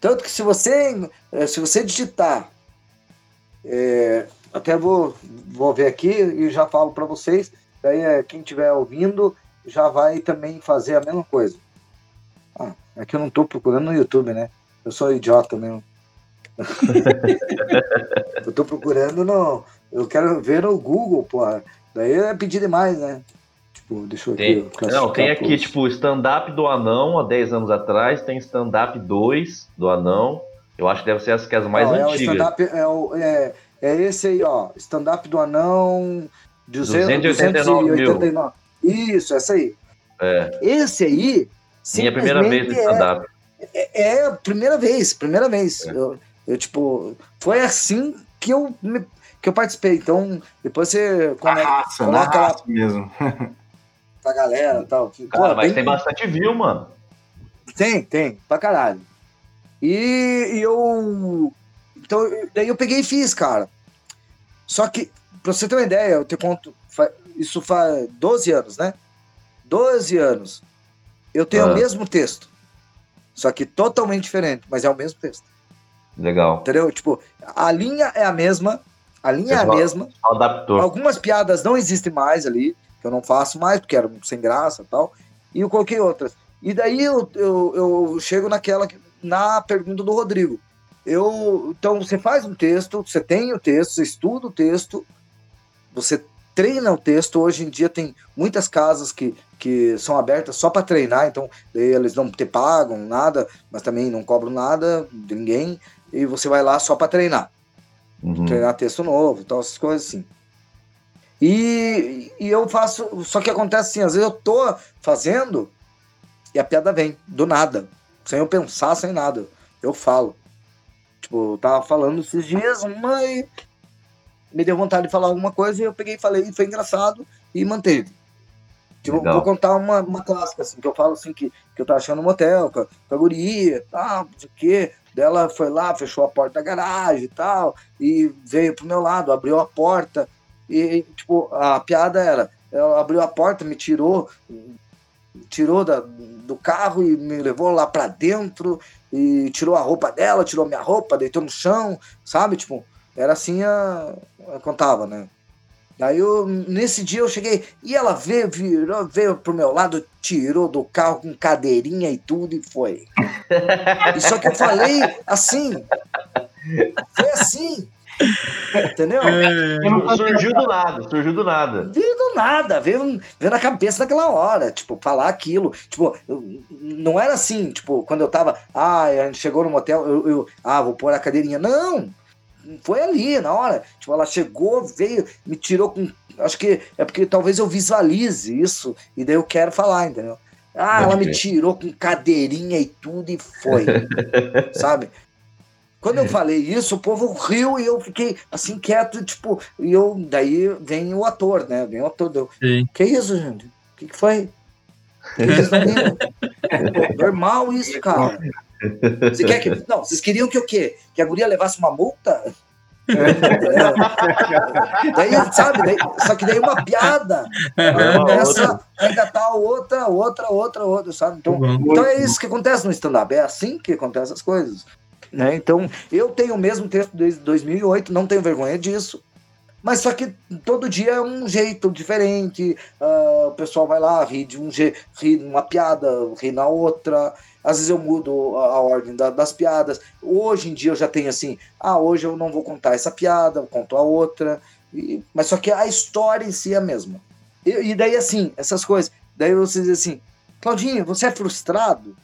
Tanto 0.00 0.22
que 0.22 0.30
se 0.30 0.42
você, 0.42 1.10
eh, 1.32 1.46
se 1.46 1.58
você 1.58 1.82
digitar, 1.82 2.50
é, 3.64 4.26
até 4.52 4.76
vou, 4.76 5.16
vou 5.48 5.74
ver 5.74 5.86
aqui 5.86 6.10
e 6.10 6.50
já 6.50 6.66
falo 6.66 6.92
para 6.92 7.04
vocês. 7.04 7.50
Daí 7.82 8.00
é, 8.00 8.22
quem 8.22 8.40
estiver 8.40 8.72
ouvindo 8.72 9.34
já 9.66 9.88
vai 9.88 10.20
também 10.20 10.60
fazer 10.60 10.96
a 10.96 11.00
mesma 11.00 11.24
coisa. 11.24 11.56
Ah, 12.58 12.72
é 12.96 13.04
que 13.04 13.16
eu 13.16 13.20
não 13.20 13.28
estou 13.28 13.46
procurando 13.46 13.86
no 13.86 13.94
YouTube, 13.94 14.32
né? 14.32 14.50
Eu 14.84 14.92
sou 14.92 15.12
idiota 15.12 15.56
mesmo. 15.56 15.82
Eu 18.44 18.52
tô 18.52 18.64
procurando 18.64 19.24
no. 19.24 19.64
Eu 19.92 20.06
quero 20.06 20.40
ver 20.40 20.62
no 20.62 20.78
Google, 20.78 21.22
porra. 21.22 21.62
Daí 21.94 22.12
é 22.12 22.34
pedir 22.34 22.60
demais, 22.60 22.98
né? 22.98 23.20
Tipo, 23.72 24.06
deixa 24.06 24.30
eu 24.30 24.36
tem, 24.36 24.68
Não, 24.82 25.12
tem 25.12 25.30
aqui, 25.30 25.56
tipo, 25.56 25.86
stand-up 25.86 26.50
do 26.52 26.66
Anão, 26.66 27.18
há 27.18 27.22
10 27.22 27.52
anos 27.52 27.70
atrás, 27.70 28.22
tem 28.22 28.36
stand-up 28.38 28.98
2 28.98 29.68
do 29.76 29.88
Anão. 29.88 30.42
Eu 30.76 30.88
acho 30.88 31.02
que 31.02 31.06
deve 31.06 31.20
ser 31.22 31.32
as, 31.32 31.46
que 31.46 31.54
é 31.54 31.58
as 31.58 31.66
mais 31.66 31.90
não, 31.90 32.10
antigas. 32.10 32.36
É, 32.58 32.86
o 32.86 33.14
é, 33.14 33.54
é, 33.80 33.90
é 33.90 34.02
esse 34.02 34.26
aí, 34.26 34.42
ó. 34.42 34.70
Stand-up 34.76 35.28
do 35.28 35.38
Anão. 35.38 36.28
289, 36.68 37.28
289 37.28 38.54
mil. 38.82 39.14
Isso, 39.16 39.34
essa 39.34 39.54
aí. 39.54 39.74
É. 40.20 40.58
Esse 40.60 41.04
aí. 41.04 41.48
Minha 41.94 42.12
primeira 42.12 42.42
vez 42.42 42.66
no 42.66 42.72
stand-up. 42.72 43.26
É, 43.72 44.02
é, 44.02 44.26
a 44.26 44.32
primeira 44.32 44.76
vez, 44.76 45.14
primeira 45.14 45.48
vez. 45.48 45.86
É. 45.86 45.90
Eu, 45.92 46.18
eu, 46.46 46.56
tipo, 46.56 47.16
foi 47.40 47.60
assim 47.60 48.14
que 48.38 48.52
eu, 48.52 48.74
me, 48.80 49.04
que 49.42 49.48
eu 49.48 49.52
participei. 49.52 49.96
Então, 49.96 50.40
depois 50.62 50.88
você 50.88 51.34
conecta, 51.40 51.70
raça, 51.70 52.04
coloca 52.04 52.40
lá 52.40 52.56
mesmo. 52.66 53.10
pra 54.22 54.32
galera 54.32 54.82
e 54.82 54.86
tal. 54.86 55.12
Cara, 55.30 55.48
Pô, 55.50 55.54
mas 55.56 55.66
bem... 55.66 55.74
tem 55.74 55.84
bastante 55.84 56.26
view, 56.26 56.54
mano. 56.54 56.88
Tem, 57.76 58.02
tem, 58.02 58.40
pra 58.48 58.58
caralho. 58.58 59.00
E, 59.82 60.52
e 60.54 60.62
eu. 60.62 61.52
Então, 61.96 62.20
daí 62.54 62.68
eu 62.68 62.76
peguei 62.76 63.00
e 63.00 63.04
fiz, 63.04 63.34
cara. 63.34 63.68
Só 64.66 64.88
que, 64.88 65.10
pra 65.42 65.52
você 65.52 65.68
ter 65.68 65.74
uma 65.74 65.84
ideia, 65.84 66.14
eu 66.14 66.24
te 66.24 66.36
conto, 66.36 66.74
isso 67.36 67.60
faz 67.60 68.08
12 68.12 68.52
anos, 68.52 68.76
né? 68.76 68.94
12 69.64 70.16
anos. 70.16 70.62
Eu 71.34 71.44
tenho 71.44 71.64
ah. 71.64 71.72
o 71.72 71.74
mesmo 71.74 72.06
texto. 72.06 72.48
Só 73.34 73.52
que 73.52 73.66
totalmente 73.66 74.24
diferente, 74.24 74.64
mas 74.70 74.84
é 74.84 74.90
o 74.90 74.96
mesmo 74.96 75.20
texto. 75.20 75.44
Legal. 76.16 76.60
Entendeu? 76.60 76.90
Tipo, 76.90 77.20
a 77.54 77.70
linha 77.70 78.12
é 78.14 78.24
a 78.24 78.32
mesma, 78.32 78.80
a 79.22 79.30
linha 79.30 79.54
é 79.54 79.58
a 79.58 79.66
mesma. 79.66 80.08
Adaptou. 80.24 80.80
Algumas 80.80 81.18
piadas 81.18 81.62
não 81.62 81.76
existem 81.76 82.12
mais 82.12 82.46
ali, 82.46 82.76
que 83.00 83.06
eu 83.06 83.10
não 83.10 83.22
faço 83.22 83.58
mais, 83.58 83.80
porque 83.80 83.96
eram 83.96 84.12
sem 84.22 84.40
graça 84.40 84.82
e 84.82 84.86
tal. 84.86 85.12
E 85.54 85.60
eu 85.60 85.68
coloquei 85.68 86.00
outras. 86.00 86.34
E 86.62 86.72
daí 86.72 87.02
eu, 87.02 87.28
eu, 87.34 87.72
eu 87.74 88.20
chego 88.20 88.48
naquela, 88.48 88.88
na 89.22 89.60
pergunta 89.60 90.02
do 90.02 90.12
Rodrigo. 90.12 90.58
Eu, 91.04 91.74
então 91.78 92.00
você 92.00 92.18
faz 92.18 92.44
um 92.44 92.54
texto, 92.54 93.04
você 93.06 93.20
tem 93.20 93.52
o 93.52 93.58
texto, 93.58 93.92
você 93.92 94.02
estuda 94.02 94.48
o 94.48 94.52
texto, 94.52 95.06
você 95.94 96.24
treina 96.54 96.92
o 96.92 96.98
texto. 96.98 97.40
Hoje 97.40 97.64
em 97.64 97.70
dia 97.70 97.88
tem 97.88 98.14
muitas 98.36 98.66
casas 98.66 99.12
que, 99.12 99.36
que 99.58 99.96
são 99.98 100.18
abertas 100.18 100.56
só 100.56 100.68
para 100.68 100.82
treinar, 100.82 101.28
então 101.28 101.48
eles 101.72 102.14
não 102.14 102.28
te 102.30 102.44
pagam 102.44 102.98
nada, 102.98 103.46
mas 103.70 103.82
também 103.82 104.10
não 104.10 104.24
cobram 104.24 104.50
nada 104.50 105.06
de 105.12 105.34
ninguém 105.34 105.78
e 106.12 106.26
você 106.26 106.48
vai 106.48 106.62
lá 106.62 106.78
só 106.78 106.96
para 106.96 107.08
treinar. 107.08 107.50
Uhum. 108.22 108.46
Treinar 108.46 108.74
texto 108.74 109.04
novo, 109.04 109.44
tal, 109.44 109.60
essas 109.60 109.78
coisas 109.78 110.08
assim. 110.08 110.24
E, 111.40 112.32
e 112.40 112.48
eu 112.48 112.68
faço. 112.68 113.24
Só 113.24 113.40
que 113.40 113.50
acontece 113.50 113.90
assim, 113.90 114.02
às 114.02 114.14
vezes 114.14 114.28
eu 114.28 114.34
tô 114.34 114.74
fazendo 115.00 115.70
e 116.54 116.58
a 116.58 116.64
piada 116.64 116.92
vem, 116.92 117.16
do 117.26 117.46
nada. 117.46 117.86
Sem 118.24 118.38
eu 118.38 118.46
pensar, 118.46 118.94
sem 118.94 119.12
nada. 119.12 119.46
Eu 119.82 119.92
falo. 119.92 120.34
Tipo, 121.20 121.54
eu 121.54 121.58
tava 121.58 121.84
falando 121.84 122.20
esses 122.20 122.46
dias, 122.46 122.82
uma 122.82 123.22
e 123.24 123.46
me 124.52 124.64
deu 124.64 124.76
vontade 124.76 125.06
de 125.06 125.12
falar 125.12 125.26
alguma 125.26 125.52
coisa 125.52 125.82
e 125.82 125.84
eu 125.84 125.92
peguei 125.92 126.14
e 126.14 126.18
falei, 126.18 126.42
e 126.42 126.52
foi 126.52 126.64
engraçado 126.64 127.26
e 127.54 127.64
manteve. 127.64 128.10
Tipo, 129.02 129.22
vou 129.22 129.42
contar 129.42 129.76
uma, 129.76 130.00
uma 130.00 130.24
clássica, 130.24 130.62
assim, 130.62 130.80
que 130.80 130.86
eu 130.86 130.94
falo 130.94 131.12
assim, 131.12 131.32
que, 131.32 131.52
que 131.74 131.82
eu 131.82 131.86
tava 131.86 131.98
achando 131.98 132.16
no 132.16 132.22
motel, 132.22 132.70
com 132.70 132.80
a, 132.80 132.86
com 132.86 133.14
a 133.14 133.18
guria, 133.18 133.84
tal, 133.90 134.24
não 134.24 134.38
sei 134.38 134.48
o 134.48 134.52
quê. 134.56 134.92
Ela 135.16 135.48
foi 135.48 135.70
lá, 135.70 135.94
fechou 135.94 136.24
a 136.24 136.28
porta 136.28 136.60
da 136.60 136.62
garagem 136.62 137.24
e 137.24 137.28
tal, 137.28 137.74
e 137.98 138.34
veio 138.44 138.74
pro 138.74 138.86
meu 138.86 139.00
lado, 139.00 139.32
abriu 139.32 139.58
a 139.58 139.66
porta, 139.66 140.28
e, 140.68 141.02
tipo, 141.16 141.48
a 141.54 141.80
piada 141.80 142.20
era, 142.22 142.50
ela 142.70 143.00
abriu 143.00 143.20
a 143.20 143.28
porta, 143.28 143.64
me 143.64 143.74
tirou, 143.74 144.28
tirou 145.48 145.84
da, 145.84 146.00
do 146.00 146.56
carro 146.56 147.02
e 147.02 147.16
me 147.16 147.38
levou 147.38 147.70
lá 147.70 147.86
pra 147.86 148.08
dentro, 148.08 148.80
e 149.12 149.50
tirou 149.50 149.76
a 149.76 149.80
roupa 149.80 150.10
dela, 150.10 150.44
tirou 150.44 150.66
minha 150.66 150.82
roupa, 150.82 151.16
deitou 151.16 151.42
no 151.42 151.50
chão, 151.50 151.98
sabe? 152.24 152.56
Tipo, 152.56 152.84
era 153.16 153.32
assim, 153.32 153.62
a, 153.62 154.14
eu 154.48 154.60
contava, 154.60 155.06
né? 155.06 155.28
Daí 155.98 156.18
eu, 156.18 156.46
nesse 156.46 157.02
dia 157.02 157.20
eu 157.20 157.28
cheguei 157.28 157.64
e 157.82 157.96
ela 157.96 158.12
veio, 158.12 158.50
virou, 158.50 159.06
veio 159.06 159.34
pro 159.36 159.54
meu 159.54 159.72
lado, 159.72 160.04
tirou 160.20 160.68
do 160.68 160.84
carro 160.84 161.20
com 161.20 161.34
cadeirinha 161.34 162.10
e 162.10 162.18
tudo 162.18 162.54
e 162.54 162.62
foi. 162.62 163.06
E 164.14 164.20
só 164.20 164.36
que 164.38 164.48
eu 164.48 164.54
falei 164.54 165.00
assim, 165.26 165.82
foi 167.14 167.30
assim, 167.30 167.88
entendeu? 168.92 169.22
Surgiu 170.16 170.52
do 170.52 170.66
nada, 170.66 171.02
surgiu 171.08 171.32
do 171.32 171.44
nada. 171.44 171.90
Veio 171.92 172.16
do 172.16 172.34
nada, 172.34 172.80
veio, 172.80 173.20
veio 173.40 173.50
na 173.50 173.58
cabeça 173.58 174.02
naquela 174.04 174.28
hora, 174.28 174.70
tipo, 174.70 174.98
falar 175.00 175.28
aquilo. 175.28 175.72
Tipo, 175.88 176.14
eu- 176.28 176.44
não 176.80 177.18
era 177.18 177.32
assim, 177.34 177.70
tipo, 177.72 178.02
quando 178.02 178.20
eu 178.20 178.28
tava, 178.28 178.58
ah, 178.74 179.04
a 179.04 179.26
gente 179.26 179.38
chegou 179.38 179.64
no 179.64 179.70
motel, 179.70 180.06
eu, 180.06 180.28
eu, 180.28 180.46
ah, 180.62 180.82
vou 180.82 180.94
pôr 180.94 181.12
a 181.14 181.18
cadeirinha. 181.18 181.58
Não! 181.58 182.10
Foi 182.82 183.00
ali, 183.00 183.40
na 183.40 183.52
hora. 183.52 183.82
Tipo, 183.98 184.12
ela 184.12 184.26
chegou, 184.26 184.84
veio, 184.84 185.26
me 185.44 185.56
tirou 185.56 185.90
com. 185.90 186.10
Acho 186.38 186.58
que 186.58 186.80
é 186.98 187.04
porque 187.04 187.24
talvez 187.24 187.58
eu 187.58 187.66
visualize 187.66 188.60
isso, 188.60 188.94
e 189.16 189.24
daí 189.24 189.36
eu 189.36 189.42
quero 189.42 189.72
falar, 189.72 190.08
entendeu? 190.08 190.38
Ah, 190.74 191.02
ela 191.02 191.16
me 191.16 191.30
tirou 191.30 191.74
com 191.74 191.90
cadeirinha 191.92 192.78
e 192.78 192.84
tudo 192.86 193.30
e 193.30 193.38
foi. 193.38 193.86
sabe? 194.74 195.08
Quando 196.00 196.18
eu 196.18 196.28
falei 196.28 196.58
isso, 196.58 196.94
o 196.94 197.00
povo 197.00 197.32
riu 197.32 197.80
e 197.80 197.86
eu 197.86 198.00
fiquei 198.00 198.36
assim 198.52 198.78
quieto, 198.78 199.24
tipo, 199.24 199.60
e 199.80 199.92
eu 199.92 200.14
daí 200.28 200.68
vem 200.80 201.14
o 201.14 201.24
ator, 201.24 201.66
né? 201.68 201.86
Vem 201.86 202.02
o 202.02 202.06
ator. 202.06 202.48
Sim. 202.62 202.86
Que 202.92 203.04
isso, 203.04 203.36
gente? 203.36 203.66
O 203.66 203.70
que, 203.96 204.06
que 204.06 204.16
foi? 204.16 204.48
Normal 207.18 207.72
isso, 207.72 207.98
cara. 208.00 208.38
Você 209.32 209.44
quer 209.44 209.60
que. 209.60 209.70
Não, 209.88 210.04
vocês 210.04 210.20
queriam 210.20 210.48
que 210.48 210.58
o 210.58 210.66
quê? 210.66 210.96
Que 211.14 211.22
a 211.22 211.26
guria 211.26 211.46
levasse 211.46 211.78
uma 211.78 211.90
multa? 211.90 212.42
Daí, 215.16 215.30
sabe, 215.52 215.78
daí, 215.84 215.96
só 216.26 216.34
que 216.34 216.44
daí 216.44 216.58
uma 216.58 216.84
piada 216.84 217.46
É 217.76 217.92
uma 217.92 218.26
começa 218.26 218.80
a 218.98 219.12
engatar 219.12 219.54
outra, 219.54 220.08
outra, 220.08 220.50
outra, 220.50 220.84
outra, 220.84 221.12
sabe? 221.12 221.38
Então, 221.38 221.56
Bom. 221.56 221.92
então 221.92 222.04
é 222.04 222.20
isso 222.20 222.40
que 222.40 222.46
acontece 222.46 222.84
no 222.84 222.90
stand-up, 222.90 223.32
é 223.32 223.42
assim 223.42 223.78
que 223.78 223.92
acontecem 223.92 224.34
as 224.34 224.42
coisas. 224.42 224.84
Né? 225.32 225.54
Então, 225.54 225.88
eu 226.10 226.30
tenho 226.30 226.54
o 226.54 226.58
mesmo 226.58 226.88
texto 226.88 227.12
desde 227.14 227.38
2008, 227.40 228.12
não 228.12 228.26
tenho 228.26 228.42
vergonha 228.42 228.76
disso, 228.76 229.22
mas 229.82 230.00
só 230.00 230.12
que 230.12 230.34
todo 230.64 230.88
dia 230.88 231.12
é 231.12 231.20
um 231.20 231.46
jeito 231.46 231.88
diferente, 231.92 232.76
ah, 233.00 233.46
o 233.48 233.52
pessoal 233.52 233.86
vai 233.86 234.00
lá, 234.00 234.24
ri 234.24 234.44
de 234.44 234.60
um 234.60 234.68
jeito, 234.68 234.98
ri 235.20 235.36
numa 235.36 235.62
piada, 235.62 236.08
ri 236.40 236.50
na 236.50 236.66
outra, 236.66 237.32
às 237.66 237.78
vezes 237.78 237.90
eu 237.90 237.98
mudo 237.98 238.56
a, 238.56 238.66
a 238.76 238.80
ordem 238.80 239.14
da- 239.16 239.28
das 239.30 239.52
piadas, 239.52 240.00
hoje 240.22 240.70
em 240.70 240.74
dia 240.74 240.92
eu 240.92 240.96
já 240.96 241.08
tenho 241.08 241.28
assim, 241.28 241.58
ah, 241.80 241.98
hoje 241.98 242.26
eu 242.26 242.36
não 242.36 242.50
vou 242.52 242.62
contar 242.62 242.94
essa 242.94 243.10
piada, 243.10 243.60
eu 243.60 243.66
conto 243.66 243.96
a 243.96 244.00
outra, 244.02 244.60
e- 244.94 245.20
mas 245.34 245.48
só 245.48 245.56
que 245.56 245.72
a 245.72 245.86
história 245.86 246.44
em 246.46 246.52
si 246.52 246.72
é 246.72 246.76
a 246.76 246.80
mesma. 246.80 247.20
E, 247.64 247.70
e 247.70 247.94
daí 247.94 248.14
assim, 248.16 248.52
essas 248.56 248.84
coisas, 248.84 249.10
daí 249.36 249.54
você 249.54 249.80
diz 249.82 249.98
assim, 249.98 250.20
Claudinho, 250.60 251.04
você 251.04 251.26
é 251.26 251.30
frustrado? 251.32 252.16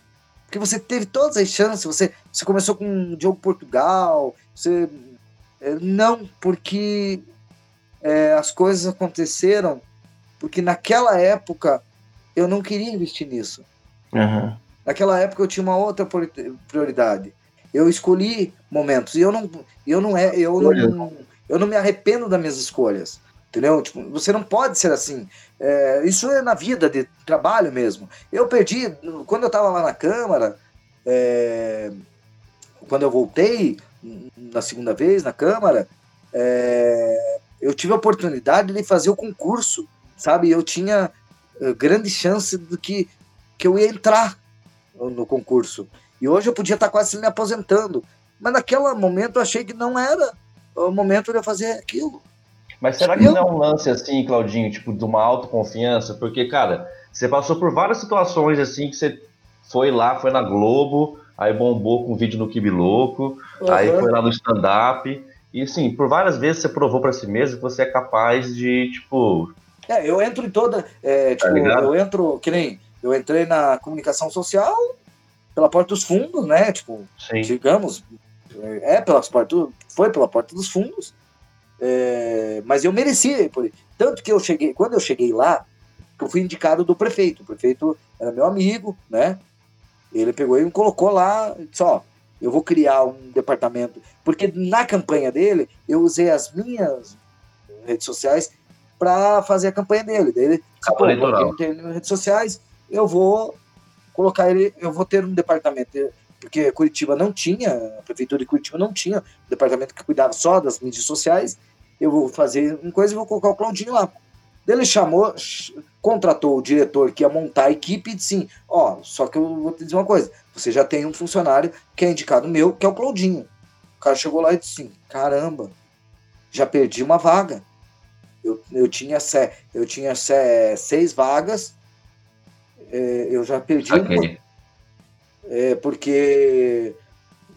Porque 0.47 0.59
você 0.59 0.79
teve 0.79 1.07
todas 1.07 1.37
as 1.37 1.49
chances, 1.49 1.85
você, 1.85 2.13
você 2.33 2.45
começou 2.45 2.75
com 2.77 3.13
o 3.13 3.17
Diogo 3.17 3.39
Portugal, 3.41 4.35
você. 4.55 4.89
é, 5.61 5.75
Não, 5.81 6.29
porque 6.41 7.21
é, 8.03 8.35
as 8.35 8.51
coisas 8.51 8.87
aconteceram, 8.87 9.81
porque 10.39 10.61
naquela 10.63 11.19
época 11.19 11.83
eu 12.37 12.47
não 12.47 12.63
queria 12.63 12.91
investir 12.93 13.27
nisso. 13.27 13.65
Aham. 14.15 14.57
Naquela 14.85 15.19
época 15.19 15.43
eu 15.43 15.47
tinha 15.47 15.63
uma 15.63 15.77
outra 15.77 16.05
priori- 16.05 16.55
prioridade. 16.69 17.33
Eu 17.73 17.89
escolhi 17.89 18.53
momentos 18.71 19.15
e 19.15 19.21
eu 19.21 19.33
não, 19.33 19.51
eu 19.87 20.01
não 20.01 20.17
é, 20.17 20.37
eu 20.37 20.61
não, 20.61 21.13
eu 21.49 21.59
não 21.59 21.67
me 21.67 21.77
arrependo 21.77 22.29
das 22.29 22.41
minhas 22.41 22.57
escolhas. 22.57 23.21
Entendeu? 23.49 23.83
Tipo, 23.83 24.03
você 24.11 24.33
não 24.33 24.43
pode 24.43 24.79
ser 24.79 24.93
assim. 24.93 25.29
É, 25.61 26.03
isso 26.05 26.31
é 26.31 26.41
na 26.41 26.55
vida 26.55 26.89
de 26.89 27.07
trabalho 27.27 27.71
mesmo. 27.71 28.09
Eu 28.33 28.47
perdi, 28.47 28.91
quando 29.27 29.43
eu 29.43 29.49
estava 29.49 29.69
lá 29.69 29.83
na 29.83 29.95
Câmara, 29.95 30.59
é, 31.05 31.93
quando 32.89 33.03
eu 33.03 33.11
voltei 33.11 33.79
na 34.37 34.63
segunda 34.63 34.95
vez 34.95 35.23
na 35.23 35.33
Câmara, 35.33 35.87
é, 36.33 37.39
eu 37.61 37.73
tive 37.73 37.93
a 37.93 37.97
oportunidade 37.97 38.73
de 38.73 38.83
fazer 38.83 39.11
o 39.11 39.17
concurso, 39.17 39.87
sabe? 40.17 40.51
Eu 40.51 40.63
tinha 40.63 41.11
eh, 41.61 41.73
grande 41.75 42.11
chance 42.11 42.57
do 42.57 42.77
que, 42.77 43.09
que 43.57 43.69
eu 43.69 43.79
ia 43.79 43.87
entrar 43.87 44.37
no, 44.95 45.11
no 45.11 45.27
concurso. 45.27 45.89
E 46.21 46.29
hoje 46.29 46.49
eu 46.49 46.53
podia 46.53 46.75
estar 46.75 46.89
quase 46.89 47.19
me 47.19 47.27
aposentando. 47.27 48.03
Mas 48.41 48.53
naquele 48.53 48.93
momento 48.95 49.37
eu 49.37 49.43
achei 49.43 49.65
que 49.65 49.75
não 49.75 49.99
era 49.99 50.33
o 50.75 50.91
momento 50.91 51.31
de 51.33 51.39
eu 51.39 51.43
fazer 51.43 51.73
aquilo. 51.73 52.21
Mas 52.81 52.97
será 52.97 53.17
que 53.17 53.25
não 53.25 53.37
é 53.37 53.45
um 53.45 53.59
lance 53.59 53.89
assim, 53.89 54.25
Claudinho, 54.25 54.71
tipo, 54.71 54.93
de 54.93 55.05
uma 55.05 55.23
autoconfiança? 55.23 56.15
Porque, 56.15 56.47
cara, 56.47 56.91
você 57.13 57.29
passou 57.29 57.57
por 57.57 57.73
várias 57.73 57.99
situações 57.99 58.59
assim 58.59 58.91
que 58.91 58.97
você 58.97 59.23
foi 59.71 59.93
lá, 59.93 60.17
foi 60.19 60.33
na 60.33 60.43
Globo, 60.43 61.21
aí 61.39 61.53
bombou 61.53 62.05
com 62.05 62.13
um 62.13 62.17
vídeo 62.17 62.39
no 62.39 62.49
Kibi 62.49 62.71
Louco, 62.71 63.39
aí 63.69 63.89
Aham. 63.89 64.01
foi 64.01 64.11
lá 64.11 64.21
no 64.21 64.31
stand-up. 64.31 65.25
E 65.55 65.63
assim, 65.63 65.95
por 65.95 66.09
várias 66.09 66.39
vezes 66.39 66.63
você 66.63 66.69
provou 66.69 67.01
pra 67.01 67.13
si 67.13 67.27
mesmo 67.27 67.57
que 67.57 67.63
você 67.63 67.83
é 67.83 67.87
capaz 67.87 68.55
de, 68.55 68.91
tipo. 68.93 69.53
É, 69.89 70.09
eu 70.09 70.21
entro 70.21 70.45
em 70.45 70.51
toda. 70.51 70.85
é, 71.03 71.37
tipo, 71.37 71.53
ligado? 71.53 71.85
eu 71.85 71.95
entro, 71.95 72.39
que 72.41 72.51
nem. 72.51 72.81
Eu 73.03 73.15
entrei 73.15 73.47
na 73.47 73.79
comunicação 73.79 74.31
social 74.31 74.77
pela 75.55 75.69
porta 75.69 75.95
dos 75.95 76.05
fundos, 76.05 76.47
né? 76.47 76.73
Tipo, 76.73 77.07
Sim. 77.19 77.41
digamos, 77.43 78.05
é 78.83 79.01
pelas 79.01 79.29
portas, 79.29 79.69
foi 79.89 80.11
pela 80.11 80.29
porta 80.29 80.55
dos 80.55 80.69
fundos, 80.69 81.15
é, 81.81 82.63
mas 82.65 82.85
eu 82.85 82.93
mereci, 82.93 83.49
por, 83.49 83.71
tanto 83.99 84.23
que 84.23 84.33
eu 84.33 84.39
cheguei, 84.39 84.73
quando 84.73 84.95
eu 84.95 85.01
cheguei 85.01 85.33
lá, 85.33 85.67
eu 86.21 86.29
fui 86.29 86.41
indicado 86.41 86.85
do 86.85 86.95
prefeito, 86.95 87.43
o 87.43 87.47
prefeito 87.47 87.99
era 88.21 88.31
meu 88.31 88.45
amigo, 88.45 88.97
né? 89.11 89.39
Ele 90.13 90.33
pegou 90.33 90.59
e 90.59 90.65
me 90.65 90.71
colocou 90.71 91.11
lá, 91.11 91.55
e 91.59 91.67
disse, 91.67 91.83
ó, 91.83 92.01
eu 92.41 92.51
vou 92.51 92.63
criar 92.63 93.05
um 93.05 93.31
departamento, 93.35 94.01
porque 94.25 94.53
na 94.55 94.85
campanha 94.85 95.33
dele 95.33 95.69
eu 95.89 96.01
usei 96.01 96.31
as 96.31 96.53
minhas 96.53 97.17
redes 97.85 98.05
sociais 98.05 98.53
para 98.99 99.43
fazer 99.43 99.69
a 99.69 99.73
campanha 99.73 100.05
dele. 100.05 100.33
Daí 100.33 100.45
ele 100.45 100.65
Capa 100.81 100.99
pô, 100.99 101.07
ele 101.09 101.57
tem 101.57 101.73
redes 101.93 102.09
sociais, 102.09 102.61
eu 102.93 103.07
vou 103.09 103.57
colocar 104.13 104.51
ele, 104.51 104.73
eu 104.79 104.93
vou 104.93 105.05
ter 105.05 105.25
um 105.25 105.33
departamento, 105.33 106.13
porque 106.39 106.71
Curitiba 106.71 107.17
não 107.17 107.33
tinha, 107.33 107.71
a 107.99 108.03
prefeitura 108.03 108.41
de 108.41 108.47
Curitiba 108.47 108.77
não 108.79 108.93
tinha 108.93 109.19
um 109.19 109.49
departamento 109.51 109.95
que 109.95 110.05
cuidava 110.05 110.33
só 110.33 110.61
das 110.61 110.79
mídias 110.79 111.05
sociais. 111.05 111.57
Eu 112.01 112.11
vou 112.11 112.29
fazer 112.29 112.79
uma 112.83 112.93
coisa 112.93 113.15
e 113.15 113.17
vou 113.17 113.27
colocar 113.27 113.49
o 113.49 113.57
Claudinho 113.57 113.95
lá. 113.95 114.09
Ele 114.69 114.85
chamou, 114.85 115.37
ch- 115.37 115.73
contratou 116.01 116.59
o 116.59 116.63
diretor 116.63 117.11
que 117.13 117.23
ia 117.23 117.29
montar 117.29 117.65
a 117.65 117.71
equipe 117.71 118.11
e 118.11 118.15
disse 118.15 118.37
assim: 118.37 118.49
Ó, 118.69 118.99
só 119.03 119.27
que 119.27 119.39
eu 119.39 119.57
vou 119.57 119.73
te 119.73 119.85
dizer 119.85 119.97
uma 119.97 120.05
coisa: 120.05 120.31
você 120.55 120.71
já 120.71 120.85
tem 120.85 121.07
um 121.07 121.13
funcionário 121.13 121.73
que 121.97 122.05
é 122.05 122.11
indicado 122.11 122.47
meu, 122.47 122.73
que 122.73 122.85
é 122.85 122.89
o 122.89 122.95
Claudinho. 122.95 123.49
O 123.97 124.01
cara 124.01 124.15
chegou 124.15 124.41
lá 124.41 124.53
e 124.53 124.59
disse 124.59 124.83
assim: 124.83 124.93
caramba, 125.09 125.71
já 126.51 126.67
perdi 126.67 127.03
uma 127.03 127.19
vaga. 127.19 127.63
Eu, 128.45 128.61
eu 128.73 128.89
tinha, 128.89 129.19
eu 129.73 129.87
tinha 129.87 130.15
se, 130.17 130.77
seis 130.77 131.13
vagas, 131.13 131.75
é, 132.93 133.29
eu 133.31 133.43
já 133.45 133.59
perdi 133.61 133.93
uma. 133.93 134.03
Saquei. 134.03 134.39
É, 135.49 135.75
porque 135.77 136.95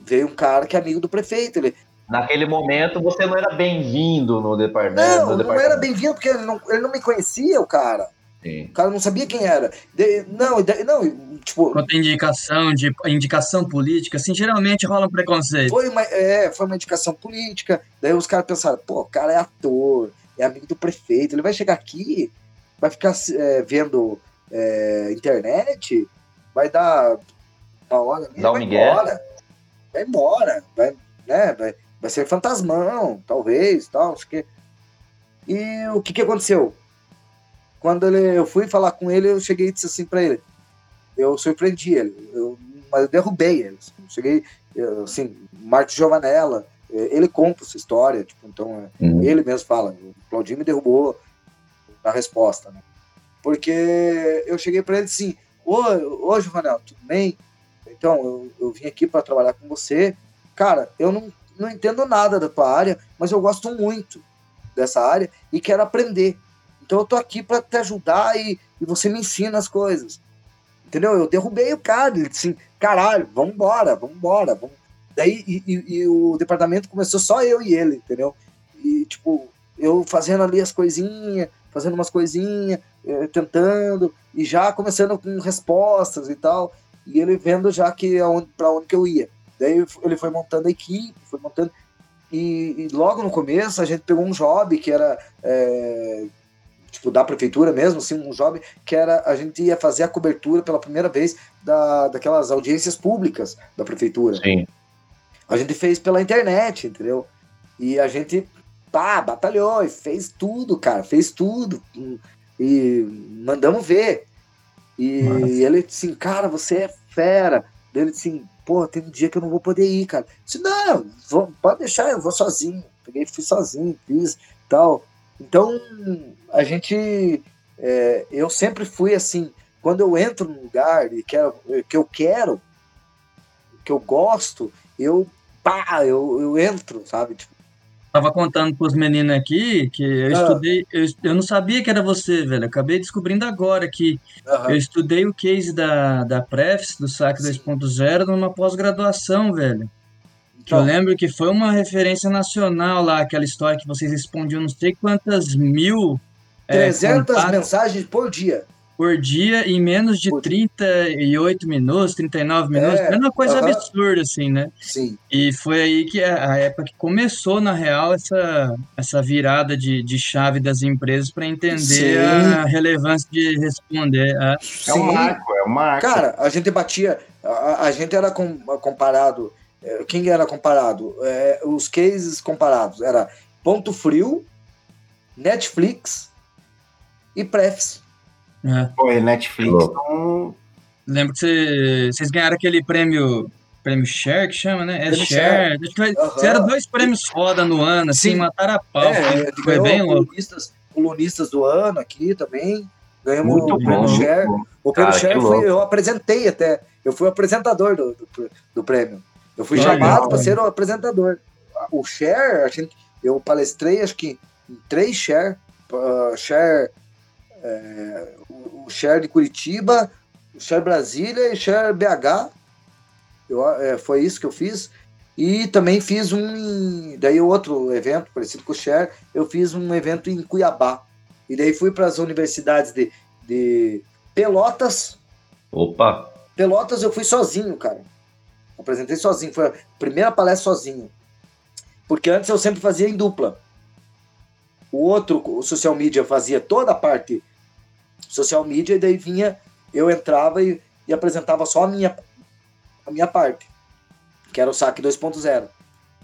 veio 0.05 0.27
um 0.27 0.35
cara 0.35 0.65
que 0.65 0.75
é 0.75 0.79
amigo 0.79 0.99
do 0.99 1.09
prefeito. 1.09 1.59
Ele, 1.59 1.75
Naquele 2.09 2.45
momento 2.45 3.01
você 3.01 3.25
não 3.25 3.35
era 3.35 3.55
bem-vindo 3.55 4.39
no 4.39 4.55
departamento. 4.55 5.01
não, 5.01 5.25
no 5.25 5.31
não 5.31 5.37
departamento. 5.37 5.71
era 5.71 5.79
bem-vindo, 5.79 6.13
porque 6.13 6.29
ele 6.29 6.45
não, 6.45 6.61
ele 6.69 6.79
não 6.81 6.91
me 6.91 7.01
conhecia, 7.01 7.59
o 7.59 7.65
cara. 7.65 8.07
Sim. 8.43 8.65
O 8.65 8.73
cara 8.73 8.91
não 8.91 8.99
sabia 8.99 9.25
quem 9.25 9.43
era. 9.43 9.71
De- 9.93 10.23
não, 10.29 10.61
de- 10.61 10.83
não, 10.83 11.37
tipo, 11.39 11.71
Quanto 11.71 11.95
indicação 11.95 12.73
de 12.75 12.93
indicação 13.07 13.67
política, 13.67 14.17
assim, 14.17 14.35
geralmente 14.35 14.85
rola 14.85 15.07
um 15.07 15.11
preconceito. 15.11 15.69
foi 15.71 15.89
uma, 15.89 16.01
é, 16.03 16.51
foi 16.51 16.67
uma 16.67 16.75
indicação 16.75 17.11
política. 17.13 17.81
Daí 17.99 18.13
os 18.13 18.27
caras 18.27 18.45
pensaram, 18.45 18.77
pô, 18.85 19.01
o 19.01 19.05
cara 19.05 19.33
é 19.33 19.37
ator, 19.37 20.11
é 20.37 20.45
amigo 20.45 20.67
do 20.67 20.75
prefeito, 20.75 21.33
ele 21.33 21.41
vai 21.41 21.53
chegar 21.53 21.73
aqui, 21.73 22.31
vai 22.79 22.91
ficar 22.91 23.13
é, 23.33 23.63
vendo 23.63 24.19
é, 24.51 25.11
internet, 25.11 26.07
vai 26.53 26.69
dar 26.69 27.17
uma 27.89 28.01
hora, 28.01 28.29
Dá 28.37 28.49
um 28.49 28.53
vai 28.53 28.61
migué. 28.61 28.91
embora. 28.91 29.21
Vai 29.93 30.03
embora, 30.03 30.63
vai, 30.75 30.95
né, 31.27 31.53
vai, 31.53 31.75
vai 32.01 32.09
ser 32.09 32.27
fantasmão, 32.27 33.23
talvez, 33.25 33.87
tal, 33.87 34.15
quê. 34.29 34.45
E 35.47 35.87
o 35.93 36.01
que 36.01 36.13
que 36.13 36.21
aconteceu? 36.21 36.73
quando 37.85 38.07
ele, 38.07 38.35
eu 38.35 38.47
fui 38.47 38.65
falar 38.65 38.93
com 38.93 39.11
ele, 39.11 39.29
eu 39.29 39.39
cheguei 39.39 39.67
e 39.67 39.71
disse 39.71 39.85
assim 39.85 40.05
para 40.05 40.23
ele. 40.23 40.41
Eu 41.15 41.37
surpreendi 41.37 41.93
ele, 41.93 42.31
eu, 42.33 42.57
mas 42.91 43.03
eu 43.03 43.07
derrubei 43.07 43.61
ele. 43.61 43.77
Assim, 43.79 43.93
cheguei, 44.09 44.43
eu, 44.75 45.03
assim, 45.03 45.37
Marcos 45.53 45.93
Giovanella, 45.93 46.65
ele 46.89 47.27
conta 47.27 47.63
essa 47.63 47.77
história, 47.77 48.23
tipo, 48.23 48.47
então 48.47 48.89
uhum. 48.99 49.21
ele 49.21 49.43
mesmo 49.43 49.67
fala, 49.67 49.95
o 50.01 50.15
Claudinho 50.31 50.57
me 50.57 50.65
derrubou 50.65 51.15
na 52.03 52.09
resposta, 52.09 52.71
né? 52.71 52.81
Porque 53.45 54.43
eu 54.47 54.57
cheguei 54.57 54.81
para 54.81 54.97
ele 54.97 55.05
assim, 55.05 55.37
ô, 55.63 56.31
ô 56.31 56.41
Giovanella, 56.41 56.81
tudo 56.83 56.97
bem? 57.03 57.37
Então, 57.85 58.15
eu, 58.15 58.51
eu 58.59 58.71
vim 58.71 58.87
aqui 58.87 59.05
para 59.05 59.21
trabalhar 59.21 59.53
com 59.53 59.67
você. 59.67 60.17
Cara, 60.55 60.89
eu 60.97 61.11
não, 61.11 61.31
não 61.55 61.69
entendo 61.69 62.07
nada 62.07 62.39
da 62.39 62.49
tua 62.49 62.67
área, 62.67 62.97
mas 63.19 63.31
eu 63.31 63.39
gosto 63.39 63.69
muito 63.75 64.19
dessa 64.75 64.99
área 64.99 65.29
e 65.53 65.61
quero 65.61 65.83
aprender. 65.83 66.35
Então 66.81 66.97
eu 66.97 67.05
tô 67.05 67.15
aqui 67.15 67.43
para 67.43 67.61
te 67.61 67.77
ajudar 67.77 68.35
e, 68.35 68.59
e, 68.81 68.85
você 68.85 69.09
me 69.09 69.19
ensina 69.19 69.59
as 69.59 69.67
coisas. 69.67 70.19
Entendeu? 70.87 71.13
Eu 71.13 71.29
derrubei 71.29 71.71
o 71.71 71.77
cara, 71.77 72.17
ele 72.17 72.27
disse 72.27 72.47
assim, 72.47 72.57
caralho, 72.79 73.29
vamos 73.31 73.53
embora. 73.53 73.95
Vamos... 73.95 74.15
Daí 75.15 75.43
e, 75.45 75.63
e, 75.67 75.97
e, 75.97 76.07
o 76.07 76.35
departamento 76.39 76.89
começou 76.89 77.19
só 77.19 77.43
eu 77.43 77.61
e 77.61 77.75
ele, 77.75 77.97
entendeu? 77.97 78.35
E 78.83 79.05
tipo, 79.05 79.47
eu 79.77 80.03
fazendo 80.03 80.41
ali 80.41 80.59
as 80.59 80.71
coisinhas, 80.71 81.47
fazendo 81.75 81.95
umas 81.95 82.09
coisinhas, 82.09 82.79
eh, 83.05 83.27
tentando, 83.27 84.15
e 84.33 84.45
já 84.45 84.71
começando 84.71 85.19
com 85.19 85.41
respostas 85.41 86.29
e 86.29 86.35
tal, 86.35 86.73
e 87.05 87.19
ele 87.19 87.35
vendo 87.35 87.69
já 87.69 87.91
que 87.91 88.17
aonde, 88.17 88.47
pra 88.55 88.71
onde 88.71 88.85
que 88.85 88.95
eu 88.95 89.05
ia. 89.05 89.27
Daí 89.59 89.85
ele 90.01 90.15
foi 90.15 90.29
montando 90.29 90.69
a 90.69 90.71
equipe, 90.71 91.13
foi 91.29 91.37
montando. 91.37 91.69
E, 92.31 92.75
e 92.77 92.87
logo 92.93 93.21
no 93.21 93.29
começo 93.29 93.81
a 93.81 93.85
gente 93.85 94.03
pegou 94.03 94.23
um 94.23 94.31
job 94.31 94.77
que 94.77 94.89
era 94.89 95.19
é, 95.43 96.25
tipo 96.89 97.11
da 97.11 97.25
prefeitura 97.25 97.73
mesmo, 97.73 97.99
assim, 97.99 98.15
um 98.15 98.31
job 98.31 98.61
que 98.85 98.95
era 98.95 99.21
a 99.25 99.35
gente 99.35 99.61
ia 99.61 99.75
fazer 99.75 100.03
a 100.03 100.07
cobertura 100.07 100.63
pela 100.63 100.79
primeira 100.79 101.09
vez 101.09 101.35
da, 101.61 102.07
daquelas 102.07 102.51
audiências 102.51 102.95
públicas 102.95 103.57
da 103.75 103.83
prefeitura. 103.83 104.37
Sim. 104.37 104.65
A 105.49 105.57
gente 105.57 105.73
fez 105.73 105.99
pela 105.99 106.21
internet, 106.21 106.87
entendeu? 106.87 107.27
E 107.77 107.99
a 107.99 108.07
gente 108.07 108.47
pá, 108.91 109.21
batalhou 109.21 109.83
e 109.83 109.89
fez 109.89 110.29
tudo, 110.29 110.77
cara, 110.77 111.03
fez 111.03 111.31
tudo. 111.31 111.81
E 112.59 113.05
mandamos 113.43 113.85
ver. 113.85 114.27
E 114.97 115.23
Nossa. 115.23 115.53
ele 115.53 115.85
assim, 115.87 116.13
cara, 116.15 116.47
você 116.47 116.75
é 116.83 116.93
fera. 117.09 117.65
Ele 117.93 118.11
assim, 118.11 118.45
pô, 118.65 118.87
tem 118.87 119.03
um 119.03 119.09
dia 119.09 119.29
que 119.29 119.37
eu 119.37 119.41
não 119.41 119.49
vou 119.49 119.59
poder 119.59 119.87
ir, 119.87 120.05
cara. 120.05 120.25
Eu 120.25 120.45
disse, 120.45 120.59
não, 120.59 121.05
vou, 121.29 121.53
pode 121.61 121.79
deixar, 121.79 122.09
eu 122.09 122.21
vou 122.21 122.31
sozinho. 122.31 122.83
Peguei, 123.03 123.25
fui 123.25 123.43
sozinho, 123.43 123.97
fiz 124.07 124.37
tal. 124.67 125.03
Então, 125.39 125.79
a 126.51 126.63
gente. 126.63 127.43
É, 127.77 128.25
eu 128.31 128.49
sempre 128.49 128.85
fui 128.85 129.13
assim, 129.13 129.51
quando 129.81 129.99
eu 129.99 130.17
entro 130.17 130.47
num 130.47 130.63
lugar 130.63 131.11
e 131.11 131.21
quero, 131.21 131.53
que 131.89 131.97
eu 131.97 132.05
quero, 132.05 132.61
que 133.83 133.91
eu 133.91 133.99
gosto, 133.99 134.71
eu 134.97 135.27
pá, 135.61 136.05
eu, 136.05 136.39
eu 136.39 136.57
entro, 136.57 137.03
sabe? 137.05 137.35
Tipo, 137.35 137.54
Tava 138.15 138.31
contando 138.31 138.73
pros 138.77 138.93
meninos 138.93 139.35
aqui 139.35 139.89
que 139.89 140.01
eu 140.01 140.27
ah. 140.27 140.41
estudei, 140.41 140.87
eu, 140.93 141.05
eu 141.21 141.35
não 141.35 141.41
sabia 141.41 141.83
que 141.83 141.89
era 141.89 142.01
você, 142.01 142.45
velho. 142.45 142.63
Acabei 142.63 142.97
descobrindo 142.97 143.43
agora 143.43 143.89
que 143.89 144.17
eu 144.69 144.75
estudei 144.77 145.25
o 145.25 145.33
case 145.33 145.75
da, 145.75 146.23
da 146.23 146.39
Prefs, 146.39 146.95
do 146.97 147.09
SAC 147.09 147.39
2.0, 147.41 148.25
numa 148.27 148.49
pós-graduação, 148.49 149.51
velho. 149.51 149.91
Que 150.65 150.73
eu 150.73 150.77
então. 150.77 150.83
lembro 150.83 151.17
que 151.17 151.27
foi 151.27 151.49
uma 151.49 151.73
referência 151.73 152.29
nacional 152.29 153.03
lá, 153.03 153.19
aquela 153.19 153.43
história 153.43 153.77
que 153.77 153.85
vocês 153.85 154.09
respondiam 154.09 154.61
não 154.61 154.69
sei 154.69 154.95
quantas 154.95 155.53
mil. 155.53 156.17
300 156.67 157.35
é, 157.35 157.51
mensagens 157.51 158.05
por 158.05 158.31
dia 158.31 158.63
por 158.97 159.17
dia 159.17 159.67
em 159.67 159.81
menos 159.81 160.19
de 160.19 160.29
38 160.41 161.67
minutos, 161.67 162.15
39 162.15 162.69
minutos. 162.69 162.99
É, 162.99 163.13
é 163.13 163.17
uma 163.17 163.31
coisa 163.31 163.59
uh 163.59 163.61
-huh. 163.61 163.71
absurda, 163.71 164.21
assim, 164.21 164.49
né? 164.49 164.71
Sim. 164.81 165.17
E 165.29 165.51
foi 165.51 165.81
aí 165.81 166.05
que 166.05 166.23
a, 166.23 166.51
a 166.51 166.57
época 166.57 166.85
que 166.85 166.93
começou, 166.97 167.59
na 167.59 167.73
real, 167.73 168.13
essa, 168.13 168.75
essa 168.95 169.21
virada 169.21 169.75
de, 169.75 170.01
de 170.01 170.17
chave 170.17 170.59
das 170.59 170.81
empresas 170.81 171.29
para 171.29 171.45
entender 171.45 171.79
Sim. 171.79 172.17
a 172.17 172.65
relevância 172.65 173.27
de 173.29 173.59
responder. 173.59 174.35
A... 174.37 174.57
É 174.87 174.93
um 174.93 175.11
marco, 175.11 175.55
é 175.55 175.63
um 175.63 175.69
marco. 175.69 176.01
Cara, 176.01 176.35
a 176.37 176.47
gente 176.47 176.71
batia, 176.71 177.19
a, 177.43 177.85
a 177.85 177.91
gente 177.91 178.15
era 178.15 178.31
com, 178.31 178.57
comparado, 178.79 179.51
é, 179.83 180.03
quem 180.05 180.29
era 180.29 180.45
comparado? 180.45 181.15
É, 181.21 181.59
os 181.65 181.89
cases 181.89 182.39
comparados 182.39 183.01
era 183.01 183.29
Ponto 183.61 183.91
Frio, 183.91 184.45
Netflix 185.35 186.29
e 187.35 187.43
Prefs. 187.43 188.04
É. 188.65 189.13
E 189.13 189.21
Netflix 189.21 189.71
não... 189.71 190.55
Lembro 191.07 191.33
que 191.33 192.09
vocês 192.11 192.31
ganharam 192.31 192.55
aquele 192.55 192.83
prêmio 192.83 193.51
prêmio 193.83 194.05
Share, 194.07 194.47
que 194.47 194.55
chama, 194.55 194.83
né? 194.83 195.07
É 195.07 195.13
Share. 195.13 195.77
Share. 195.95 196.15
Uhum. 196.17 196.31
Fizeram 196.31 196.65
dois 196.65 196.87
prêmios 196.87 197.21
foda 197.27 197.63
no 197.63 197.83
ano, 197.83 198.09
assim, 198.09 198.31
Sim. 198.31 198.37
mataram 198.37 198.73
a 198.73 198.79
pau. 198.79 199.03
É, 199.03 199.51
foi, 199.53 199.63
foi 199.63 199.79
bem 199.79 200.01
louco. 200.01 200.25
Colunistas, 200.25 200.73
colunistas 200.91 201.49
do 201.51 201.63
ano 201.63 201.99
aqui 201.99 202.33
também. 202.33 202.89
Ganhamos 203.23 203.53
Muito 203.53 203.75
o 203.75 203.77
prêmio 203.77 204.01
bom. 204.01 204.07
Share. 204.07 204.47
O 204.83 204.91
prêmio 204.91 205.11
Cara, 205.11 205.19
Share 205.19 205.39
foi, 205.39 205.69
eu 205.69 205.79
apresentei 205.79 206.47
até. 206.47 206.81
Eu 207.03 207.13
fui 207.13 207.27
o 207.27 207.29
apresentador 207.29 207.95
do, 207.95 208.15
do, 208.15 208.49
do 208.73 208.83
prêmio. 208.83 209.21
Eu 209.55 209.63
fui 209.63 209.77
chamado 209.77 210.27
para 210.27 210.37
ser 210.39 210.57
o 210.57 210.65
apresentador. 210.65 211.37
O 211.91 212.03
Share, 212.03 212.63
a 212.63 212.67
gente, 212.67 212.95
eu 213.23 213.39
palestrei 213.39 214.01
acho 214.01 214.15
que 214.15 214.39
em 214.67 214.77
três 214.89 215.15
Share. 215.15 215.57
Uh, 215.93 216.35
share 216.35 216.89
é, 217.65 218.27
o 218.85 218.89
Share 218.89 219.21
de 219.21 219.27
Curitiba, 219.27 220.11
o 220.53 220.59
Share 220.59 220.83
Brasília 220.83 221.49
e 221.49 221.53
o 221.53 221.57
Share 221.57 221.93
BH. 221.93 222.51
Eu, 223.49 223.67
é, 223.69 223.97
foi 223.97 224.23
isso 224.23 224.39
que 224.39 224.45
eu 224.45 224.51
fiz. 224.51 224.89
E 225.37 225.67
também 225.67 225.99
fiz 225.99 226.31
um. 226.31 227.17
Daí 227.17 227.41
outro 227.41 227.93
evento, 227.93 228.29
parecido 228.33 228.63
com 228.63 228.71
o 228.71 228.75
Share, 228.75 229.09
eu 229.33 229.45
fiz 229.49 229.73
um 229.73 229.93
evento 229.93 230.29
em 230.29 230.41
Cuiabá. 230.41 231.03
E 231.49 231.55
daí 231.55 231.73
fui 231.73 231.91
para 231.91 232.05
as 232.05 232.19
universidades 232.19 232.93
de, 232.93 233.11
de 233.43 234.01
Pelotas. 234.33 235.17
Opa! 235.71 236.31
Pelotas 236.55 237.03
eu 237.03 237.11
fui 237.11 237.23
sozinho, 237.23 237.75
cara. 237.75 238.01
Apresentei 238.79 239.15
sozinho. 239.15 239.53
Foi 239.53 239.67
a 239.67 239.73
primeira 239.99 240.31
palestra 240.31 240.63
sozinho. 240.63 241.11
Porque 242.07 242.29
antes 242.29 242.49
eu 242.49 242.57
sempre 242.57 242.79
fazia 242.79 243.09
em 243.09 243.17
dupla. 243.17 243.59
O 244.91 245.09
outro, 245.09 245.41
o 245.45 245.61
social 245.61 245.95
media, 245.95 246.23
fazia 246.23 246.61
toda 246.61 246.91
a 246.91 246.95
parte 246.95 247.43
social 248.27 248.63
media, 248.63 248.95
e 248.95 248.99
daí 248.99 249.17
vinha, 249.17 249.59
eu 249.93 250.09
entrava 250.09 250.61
e, 250.61 250.81
e 251.07 251.13
apresentava 251.13 251.65
só 251.65 251.83
a 251.83 251.87
minha, 251.87 252.17
a 253.05 253.11
minha 253.11 253.27
parte, 253.27 253.67
que 254.51 254.59
era 254.59 254.69
o 254.69 254.73
saque 254.73 255.01
2.0. 255.01 255.67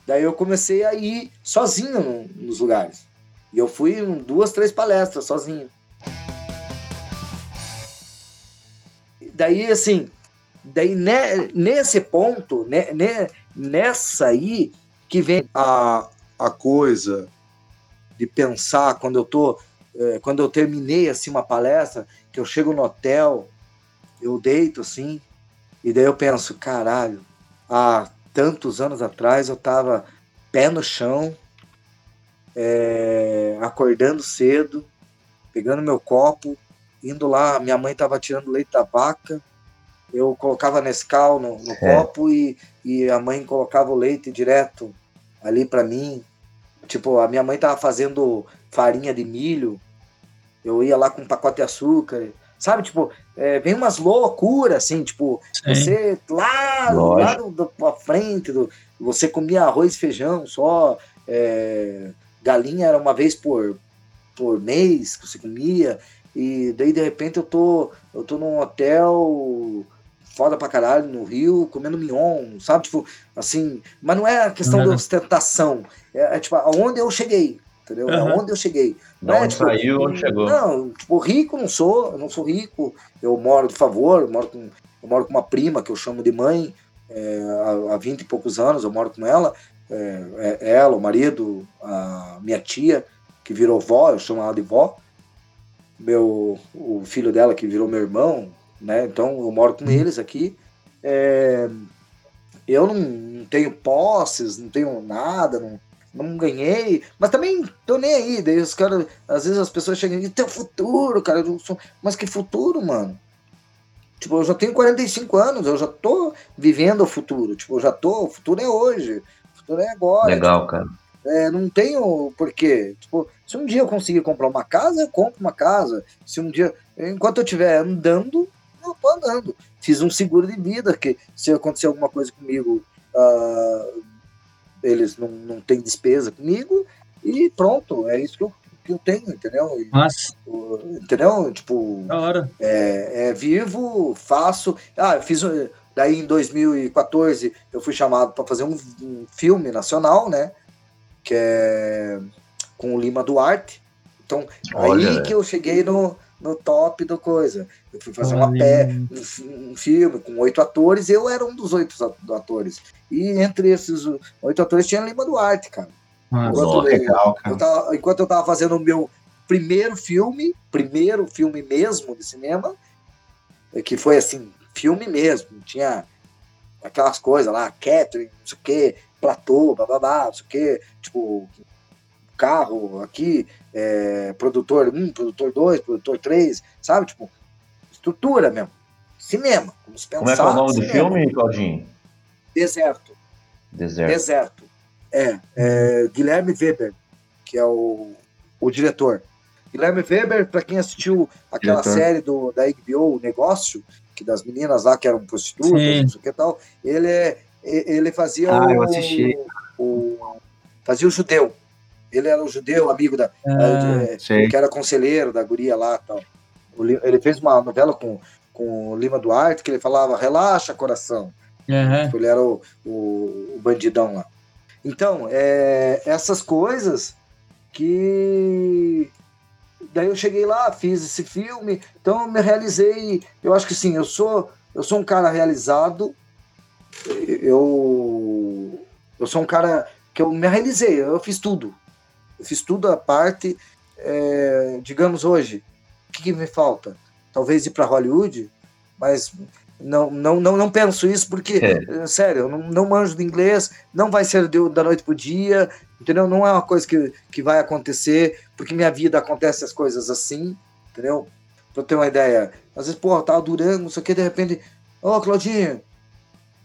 Daí 0.05 0.23
eu 0.23 0.33
comecei 0.33 0.83
a 0.83 0.93
ir 0.93 1.31
sozinho 1.43 1.99
no, 1.99 2.47
nos 2.47 2.59
lugares. 2.59 3.05
E 3.53 3.57
eu 3.57 3.67
fui 3.67 3.99
em 3.99 4.15
duas, 4.15 4.51
três 4.51 4.71
palestras 4.71 5.25
sozinho. 5.25 5.69
Daí, 9.33 9.67
assim, 9.71 10.09
daí 10.63 10.95
ne, 10.95 11.51
nesse 11.53 12.01
ponto, 12.01 12.65
ne, 12.67 12.93
ne, 12.93 13.27
nessa 13.55 14.27
aí, 14.27 14.71
que 15.07 15.21
vem 15.21 15.49
a, 15.53 16.07
a 16.39 16.49
coisa 16.49 17.27
de 18.17 18.25
pensar 18.25 18.95
quando 18.95 19.19
eu 19.19 19.25
tô 19.25 19.59
quando 20.21 20.41
eu 20.41 20.49
terminei 20.49 21.09
assim 21.09 21.29
uma 21.29 21.43
palestra, 21.43 22.07
que 22.31 22.39
eu 22.39 22.45
chego 22.45 22.73
no 22.73 22.83
hotel, 22.83 23.47
eu 24.21 24.39
deito 24.39 24.81
assim, 24.81 25.19
e 25.83 25.91
daí 25.91 26.05
eu 26.05 26.15
penso, 26.15 26.55
caralho, 26.55 27.21
há 27.69 28.09
tantos 28.33 28.79
anos 28.79 29.01
atrás 29.01 29.49
eu 29.49 29.55
tava 29.55 30.05
pé 30.51 30.69
no 30.69 30.83
chão, 30.83 31.35
é, 32.55 33.57
acordando 33.61 34.21
cedo, 34.21 34.85
pegando 35.53 35.81
meu 35.81 35.99
copo, 35.99 36.57
indo 37.03 37.27
lá, 37.27 37.59
minha 37.59 37.77
mãe 37.77 37.95
tava 37.95 38.19
tirando 38.19 38.51
leite 38.51 38.71
da 38.71 38.83
vaca, 38.83 39.41
eu 40.13 40.35
colocava 40.35 40.81
Nescau 40.81 41.39
no, 41.39 41.57
no 41.57 41.71
é. 41.71 41.75
copo 41.75 42.29
e, 42.29 42.57
e 42.83 43.09
a 43.09 43.19
mãe 43.19 43.45
colocava 43.45 43.91
o 43.91 43.95
leite 43.95 44.31
direto 44.31 44.93
ali 45.41 45.65
para 45.65 45.83
mim. 45.83 46.23
Tipo, 46.87 47.19
a 47.19 47.27
minha 47.27 47.43
mãe 47.43 47.57
tava 47.57 47.77
fazendo 47.77 48.45
farinha 48.71 49.13
de 49.13 49.23
milho, 49.23 49.79
eu 50.63 50.83
ia 50.83 50.95
lá 50.95 51.09
com 51.09 51.21
um 51.21 51.27
pacote 51.27 51.57
de 51.57 51.61
açúcar, 51.61 52.29
sabe? 52.57 52.83
Tipo, 52.83 53.11
é, 53.35 53.59
vem 53.59 53.73
umas 53.73 53.97
loucuras, 53.97 54.83
assim, 54.83 55.03
tipo, 55.03 55.41
Sim. 55.53 55.75
você 55.75 56.19
lá, 56.29 56.91
lá 56.91 57.33
do, 57.35 57.49
do, 57.49 57.65
pra 57.65 57.91
frente, 57.93 58.51
do, 58.51 58.69
você 58.99 59.27
comia 59.27 59.63
arroz 59.63 59.95
e 59.95 59.97
feijão 59.97 60.45
só, 60.45 60.97
é, 61.27 62.11
galinha 62.41 62.87
era 62.87 62.97
uma 62.97 63.13
vez 63.13 63.35
por, 63.35 63.77
por 64.35 64.59
mês 64.59 65.15
que 65.17 65.27
você 65.27 65.39
comia, 65.39 65.99
e 66.35 66.73
daí 66.77 66.93
de 66.93 67.01
repente 67.01 67.37
eu 67.37 67.43
tô, 67.43 67.91
eu 68.13 68.23
tô 68.23 68.37
num 68.37 68.59
hotel 68.59 69.85
foda 70.35 70.55
pra 70.55 70.69
caralho 70.69 71.09
no 71.09 71.25
Rio, 71.25 71.67
comendo 71.71 71.97
mignon, 71.97 72.59
sabe? 72.59 72.85
Tipo, 72.85 73.05
assim, 73.35 73.81
mas 74.01 74.15
não 74.15 74.25
é 74.25 74.45
a 74.45 74.51
questão 74.51 74.79
uhum. 74.79 74.87
da 74.87 74.95
ostentação, 74.95 75.83
é, 76.13 76.37
é 76.37 76.39
tipo, 76.39 76.55
aonde 76.55 76.99
eu 76.99 77.09
cheguei, 77.09 77.59
entendeu? 77.91 78.07
Uhum. 78.07 78.39
Onde 78.39 78.51
eu 78.51 78.55
cheguei. 78.55 78.95
Não, 79.21 79.35
é, 79.35 79.41
onde 79.41 79.55
tipo, 79.55 79.65
saiu, 79.65 80.01
onde 80.01 80.19
chegou. 80.19 80.45
Não, 80.45 80.89
tipo, 80.89 81.17
rico 81.17 81.57
não 81.57 81.67
sou, 81.67 82.13
eu 82.13 82.17
não 82.17 82.29
sou 82.29 82.43
rico, 82.43 82.93
eu 83.21 83.37
moro 83.37 83.67
de 83.67 83.75
favor, 83.75 84.21
eu 84.21 84.29
moro 84.29 84.47
com, 84.47 84.69
eu 85.03 85.09
moro 85.09 85.25
com 85.25 85.31
uma 85.31 85.43
prima 85.43 85.81
que 85.81 85.91
eu 85.91 85.95
chamo 85.95 86.23
de 86.23 86.31
mãe, 86.31 86.73
é, 87.09 87.39
há, 87.89 87.93
há 87.93 87.97
20 87.97 88.21
e 88.21 88.25
poucos 88.25 88.59
anos, 88.59 88.83
eu 88.83 88.91
moro 88.91 89.09
com 89.09 89.25
ela, 89.25 89.53
é, 89.89 90.57
é, 90.61 90.71
ela, 90.71 90.95
o 90.95 91.01
marido, 91.01 91.67
a 91.81 92.39
minha 92.41 92.59
tia, 92.59 93.05
que 93.43 93.53
virou 93.53 93.79
vó, 93.79 94.11
eu 94.11 94.19
chamo 94.19 94.41
ela 94.41 94.53
de 94.53 94.61
vó, 94.61 94.97
meu, 95.99 96.57
o 96.73 97.03
filho 97.05 97.31
dela 97.31 97.53
que 97.53 97.67
virou 97.67 97.87
meu 97.87 97.99
irmão, 97.99 98.49
né? 98.79 99.05
Então 99.05 99.39
eu 99.39 99.51
moro 99.51 99.75
com 99.75 99.89
eles 99.89 100.17
aqui. 100.17 100.57
É, 101.03 101.69
eu 102.67 102.87
não, 102.87 102.95
não, 102.95 103.45
tenho 103.45 103.71
posses, 103.71 104.57
não 104.57 104.69
tenho 104.69 105.01
nada, 105.01 105.59
não, 105.59 105.79
não 106.13 106.37
ganhei, 106.37 107.03
mas 107.17 107.29
também 107.29 107.65
tô 107.85 107.97
nem 107.97 108.13
aí. 108.13 108.41
Daí 108.41 108.59
os 108.59 108.73
caras, 108.73 109.05
às 109.27 109.45
vezes 109.45 109.59
as 109.59 109.69
pessoas 109.69 109.97
chegam 109.97 110.19
e 110.19 110.29
teu 110.29 110.47
futuro, 110.47 111.21
cara, 111.21 111.43
sou, 111.59 111.77
mas 112.01 112.15
que 112.15 112.27
futuro, 112.27 112.81
mano? 112.81 113.17
Tipo, 114.19 114.37
eu 114.37 114.43
já 114.43 114.53
tenho 114.53 114.73
45 114.73 115.37
anos, 115.37 115.65
eu 115.65 115.77
já 115.77 115.87
tô 115.87 116.33
vivendo 116.55 117.01
o 117.01 117.07
futuro. 117.07 117.55
Tipo, 117.55 117.77
eu 117.77 117.79
já 117.79 117.91
tô, 117.91 118.25
o 118.25 118.29
futuro 118.29 118.61
é 118.61 118.67
hoje, 118.67 119.23
o 119.53 119.57
futuro 119.57 119.81
é 119.81 119.89
agora. 119.89 120.27
Legal, 120.27 120.59
tipo, 120.59 120.71
cara. 120.71 120.87
É, 121.25 121.49
não 121.49 121.69
tenho 121.69 122.33
porquê. 122.37 122.95
Tipo, 122.99 123.27
se 123.47 123.57
um 123.57 123.65
dia 123.65 123.81
eu 123.81 123.87
conseguir 123.87 124.21
comprar 124.21 124.47
uma 124.47 124.63
casa, 124.63 125.01
eu 125.01 125.07
compro 125.07 125.39
uma 125.39 125.51
casa. 125.51 126.03
Se 126.25 126.39
um 126.39 126.51
dia, 126.51 126.73
enquanto 126.97 127.37
eu 127.37 127.43
estiver 127.43 127.77
andando, 127.77 128.47
eu 128.83 128.95
tô 128.99 129.09
andando. 129.09 129.55
Fiz 129.79 130.01
um 130.01 130.09
seguro 130.09 130.47
de 130.47 130.59
vida, 130.59 130.95
que 130.95 131.17
se 131.35 131.51
acontecer 131.51 131.87
alguma 131.87 132.09
coisa 132.09 132.31
comigo, 132.31 132.83
uh, 133.15 134.03
eles 134.83 135.17
não, 135.17 135.27
não 135.27 135.61
têm 135.61 135.81
despesa 135.81 136.31
comigo, 136.31 136.85
e 137.23 137.49
pronto, 137.49 138.07
é 138.07 138.19
isso 138.19 138.37
que 138.37 138.43
eu, 138.43 138.53
que 138.83 138.93
eu 138.93 138.97
tenho, 138.97 139.29
entendeu? 139.29 139.69
Mas... 139.91 140.35
Entendeu? 141.03 141.51
Tipo, 141.53 142.03
da 142.07 142.19
hora. 142.19 142.51
É, 142.59 143.29
é 143.29 143.33
vivo, 143.33 144.15
faço. 144.15 144.75
Ah, 144.97 145.15
eu 145.15 145.21
fiz. 145.21 145.41
Daí 145.95 146.19
em 146.19 146.25
2014 146.25 147.53
eu 147.71 147.81
fui 147.81 147.93
chamado 147.93 148.31
para 148.31 148.47
fazer 148.47 148.63
um, 148.63 148.77
um 149.01 149.25
filme 149.29 149.71
nacional, 149.71 150.29
né? 150.29 150.51
que 151.23 151.33
é 151.35 152.19
com 152.77 152.95
o 152.95 152.99
Lima 152.99 153.23
Duarte. 153.23 153.81
Então, 154.25 154.47
Olha, 154.73 155.09
aí 155.09 155.23
que 155.23 155.33
eu 155.33 155.43
cheguei 155.43 155.83
no, 155.83 156.15
no 156.41 156.55
top 156.55 157.05
da 157.05 157.17
coisa. 157.17 157.67
Eu 157.93 158.01
fui 158.01 158.13
fazer 158.13 158.35
uma 158.35 158.51
pé, 158.51 158.89
um, 158.89 159.71
um, 159.71 159.75
filme 159.75 160.19
com 160.19 160.37
oito 160.39 160.61
atores, 160.61 161.09
eu 161.09 161.29
era 161.29 161.45
um 161.45 161.55
dos 161.55 161.73
oito 161.73 161.95
atores. 162.31 162.81
E 163.09 163.29
entre 163.29 163.69
esses 163.69 164.05
oito 164.41 164.61
atores 164.61 164.87
tinha 164.87 165.01
Lima 165.01 165.25
Duarte, 165.25 165.69
cara. 165.69 165.89
Ah, 166.31 166.49
enquanto, 166.49 166.79
legal, 166.81 167.33
cara. 167.35 167.53
Eu 167.53 167.57
tava, 167.57 167.95
enquanto 167.95 168.19
eu 168.21 168.27
tava 168.27 168.45
fazendo 168.45 168.75
o 168.75 168.79
meu 168.79 169.09
primeiro 169.47 169.95
filme, 169.95 170.55
primeiro 170.71 171.27
filme 171.27 171.61
mesmo 171.61 172.15
de 172.15 172.23
cinema, 172.23 172.73
que 173.83 173.97
foi 173.97 174.17
assim, 174.17 174.51
filme 174.73 175.07
mesmo, 175.07 175.59
tinha 175.65 176.05
aquelas 176.83 177.19
coisas 177.19 177.51
lá, 177.51 177.69
Catherine, 177.69 178.31
não 178.39 178.47
sei 178.47 178.57
o 178.57 178.61
quê, 178.63 178.95
platô, 179.19 179.75
bababá, 179.75 180.25
não 180.25 180.33
sei 180.33 180.45
o 180.45 180.47
quê, 180.47 180.81
tipo, 181.01 181.49
carro 182.41 183.03
aqui, 183.03 183.45
é, 183.71 184.33
produtor 184.33 184.87
1, 184.87 184.97
um, 184.97 185.11
produtor 185.11 185.51
2, 185.53 185.81
produtor 185.81 186.17
3, 186.17 186.63
sabe? 186.81 187.05
Tipo, 187.05 187.29
estrutura 187.91 188.49
mesmo. 188.49 188.71
Cinema. 189.19 189.71
Vamos 189.85 190.07
pensar, 190.07 190.19
Como 190.19 190.31
é 190.31 190.35
que 190.35 190.41
é 190.41 190.43
o 190.43 190.53
nome 190.53 190.73
cinema. 190.73 190.87
do 190.87 190.91
filme, 190.91 191.33
Claudinho? 191.33 191.87
Deserto. 192.55 193.11
Deserto. 193.71 194.11
Deserto. 194.11 194.63
É, 195.11 195.39
é 195.55 196.07
Guilherme 196.11 196.55
Weber, 196.59 196.93
que 197.45 197.59
é 197.59 197.63
o, 197.63 198.13
o 198.59 198.71
diretor. 198.71 199.21
Guilherme 199.71 200.03
Weber, 200.09 200.47
para 200.47 200.63
quem 200.63 200.79
assistiu 200.79 201.29
aquela 201.51 201.81
diretor. 201.81 201.99
série 201.99 202.21
do, 202.21 202.51
da 202.53 202.63
HBO, 202.65 203.17
O 203.17 203.19
Negócio, 203.21 203.83
que 204.15 204.23
das 204.23 204.43
meninas 204.43 204.85
lá 204.85 204.97
que 204.97 205.07
eram 205.07 205.23
prostitutas, 205.23 205.79
Sim. 205.79 206.01
não 206.01 206.09
sei 206.09 206.19
o 206.19 206.23
que 206.23 206.33
tal, 206.33 206.59
ele 206.83 207.07
é, 207.07 207.37
ele 207.63 208.11
fazia 208.11 208.51
ah, 208.51 208.65
o, 208.65 208.71
eu 208.71 208.83
assisti. 208.83 209.37
O, 209.77 210.17
fazia 210.83 211.07
o 211.07 211.11
judeu. 211.11 211.55
Ele 212.11 212.27
era 212.27 212.43
o 212.43 212.47
judeu, 212.47 212.89
amigo 212.89 213.15
da. 213.15 213.31
Ah, 213.45 214.17
que 214.49 214.55
era 214.55 214.69
conselheiro 214.69 215.31
da 215.31 215.43
guria 215.43 215.75
lá 215.75 215.97
tal. 215.97 216.21
Ele 217.03 217.21
fez 217.21 217.39
uma 217.39 217.61
novela 217.61 217.93
com, 217.93 218.19
com 218.53 218.89
o 218.89 218.95
Lima 218.95 219.19
Duarte 219.19 219.63
que 219.63 219.71
ele 219.71 219.79
falava: 219.79 220.17
relaxa, 220.17 220.73
coração. 220.73 221.33
Uhum. 221.67 222.11
Ele 222.13 222.27
era 222.27 222.41
o, 222.41 222.61
o, 222.85 223.55
o 223.55 223.59
bandidão 223.61 224.15
lá. 224.15 224.25
Então, 224.83 225.27
é, 225.29 226.01
essas 226.05 226.41
coisas 226.41 227.15
que. 227.71 229.09
Daí 229.93 230.07
eu 230.07 230.15
cheguei 230.15 230.45
lá, 230.45 230.71
fiz 230.71 231.03
esse 231.03 231.23
filme, 231.23 231.81
então 231.99 232.21
eu 232.21 232.31
me 232.31 232.41
realizei. 232.41 233.23
Eu 233.43 233.53
acho 233.53 233.67
que 233.67 233.75
sim, 233.75 233.95
eu 233.95 234.05
sou, 234.05 234.49
eu 234.73 234.83
sou 234.83 234.99
um 234.99 235.03
cara 235.03 235.29
realizado 235.29 236.15
eu, 237.27 238.85
eu 239.19 239.27
sou 239.27 239.41
um 239.41 239.45
cara 239.45 239.87
que 240.13 240.21
eu 240.21 240.31
me 240.31 240.47
realizei, 240.47 241.01
eu 241.01 241.19
fiz 241.19 241.39
tudo. 241.39 241.73
Eu 242.41 242.45
fiz 242.45 242.63
tudo 242.63 242.89
a 242.89 242.97
parte, 242.97 243.55
é, 243.99 244.79
digamos 244.81 245.23
hoje, 245.23 245.63
o 246.09 246.11
que, 246.11 246.23
que, 246.23 246.33
me 246.33 246.47
falta? 246.47 246.97
Talvez 247.31 247.67
ir 247.67 247.69
para 247.69 247.85
Hollywood, 247.85 248.49
mas 248.99 249.31
não, 249.79 250.09
não, 250.09 250.41
não, 250.41 250.57
não 250.57 250.71
penso 250.71 251.05
isso 251.05 251.29
porque, 251.29 251.59
é. 251.63 252.07
sério, 252.07 252.41
eu 252.41 252.49
não, 252.49 252.57
não 252.57 252.89
manjo 252.89 253.15
de 253.15 253.23
inglês, 253.23 253.69
não 253.93 254.09
vai 254.09 254.25
ser 254.25 254.47
de, 254.47 254.69
da 254.69 254.83
noite 254.83 255.03
pro 255.03 255.13
dia, 255.13 255.69
entendeu? 256.01 256.27
Não 256.27 256.45
é 256.47 256.51
uma 256.51 256.63
coisa 256.63 256.87
que, 256.87 257.13
que 257.31 257.43
vai 257.43 257.59
acontecer, 257.59 258.39
porque 258.57 258.73
minha 258.73 258.89
vida 258.89 259.19
acontece 259.19 259.63
as 259.63 259.71
coisas 259.71 260.09
assim, 260.09 260.57
entendeu? 260.91 261.27
Pra 261.75 261.83
ter 261.83 261.93
uma 261.93 262.07
ideia. 262.07 262.51
Às 262.75 262.87
vezes, 262.87 262.99
pô, 262.99 263.15
eu 263.15 263.21
tava 263.21 263.41
durando, 263.43 263.83
não 263.83 263.89
sei 263.91 264.01
o 264.01 264.03
que, 264.03 264.15
de 264.15 264.23
repente, 264.23 264.59
ô, 264.99 265.11
oh, 265.11 265.21
Claudinho, 265.21 265.79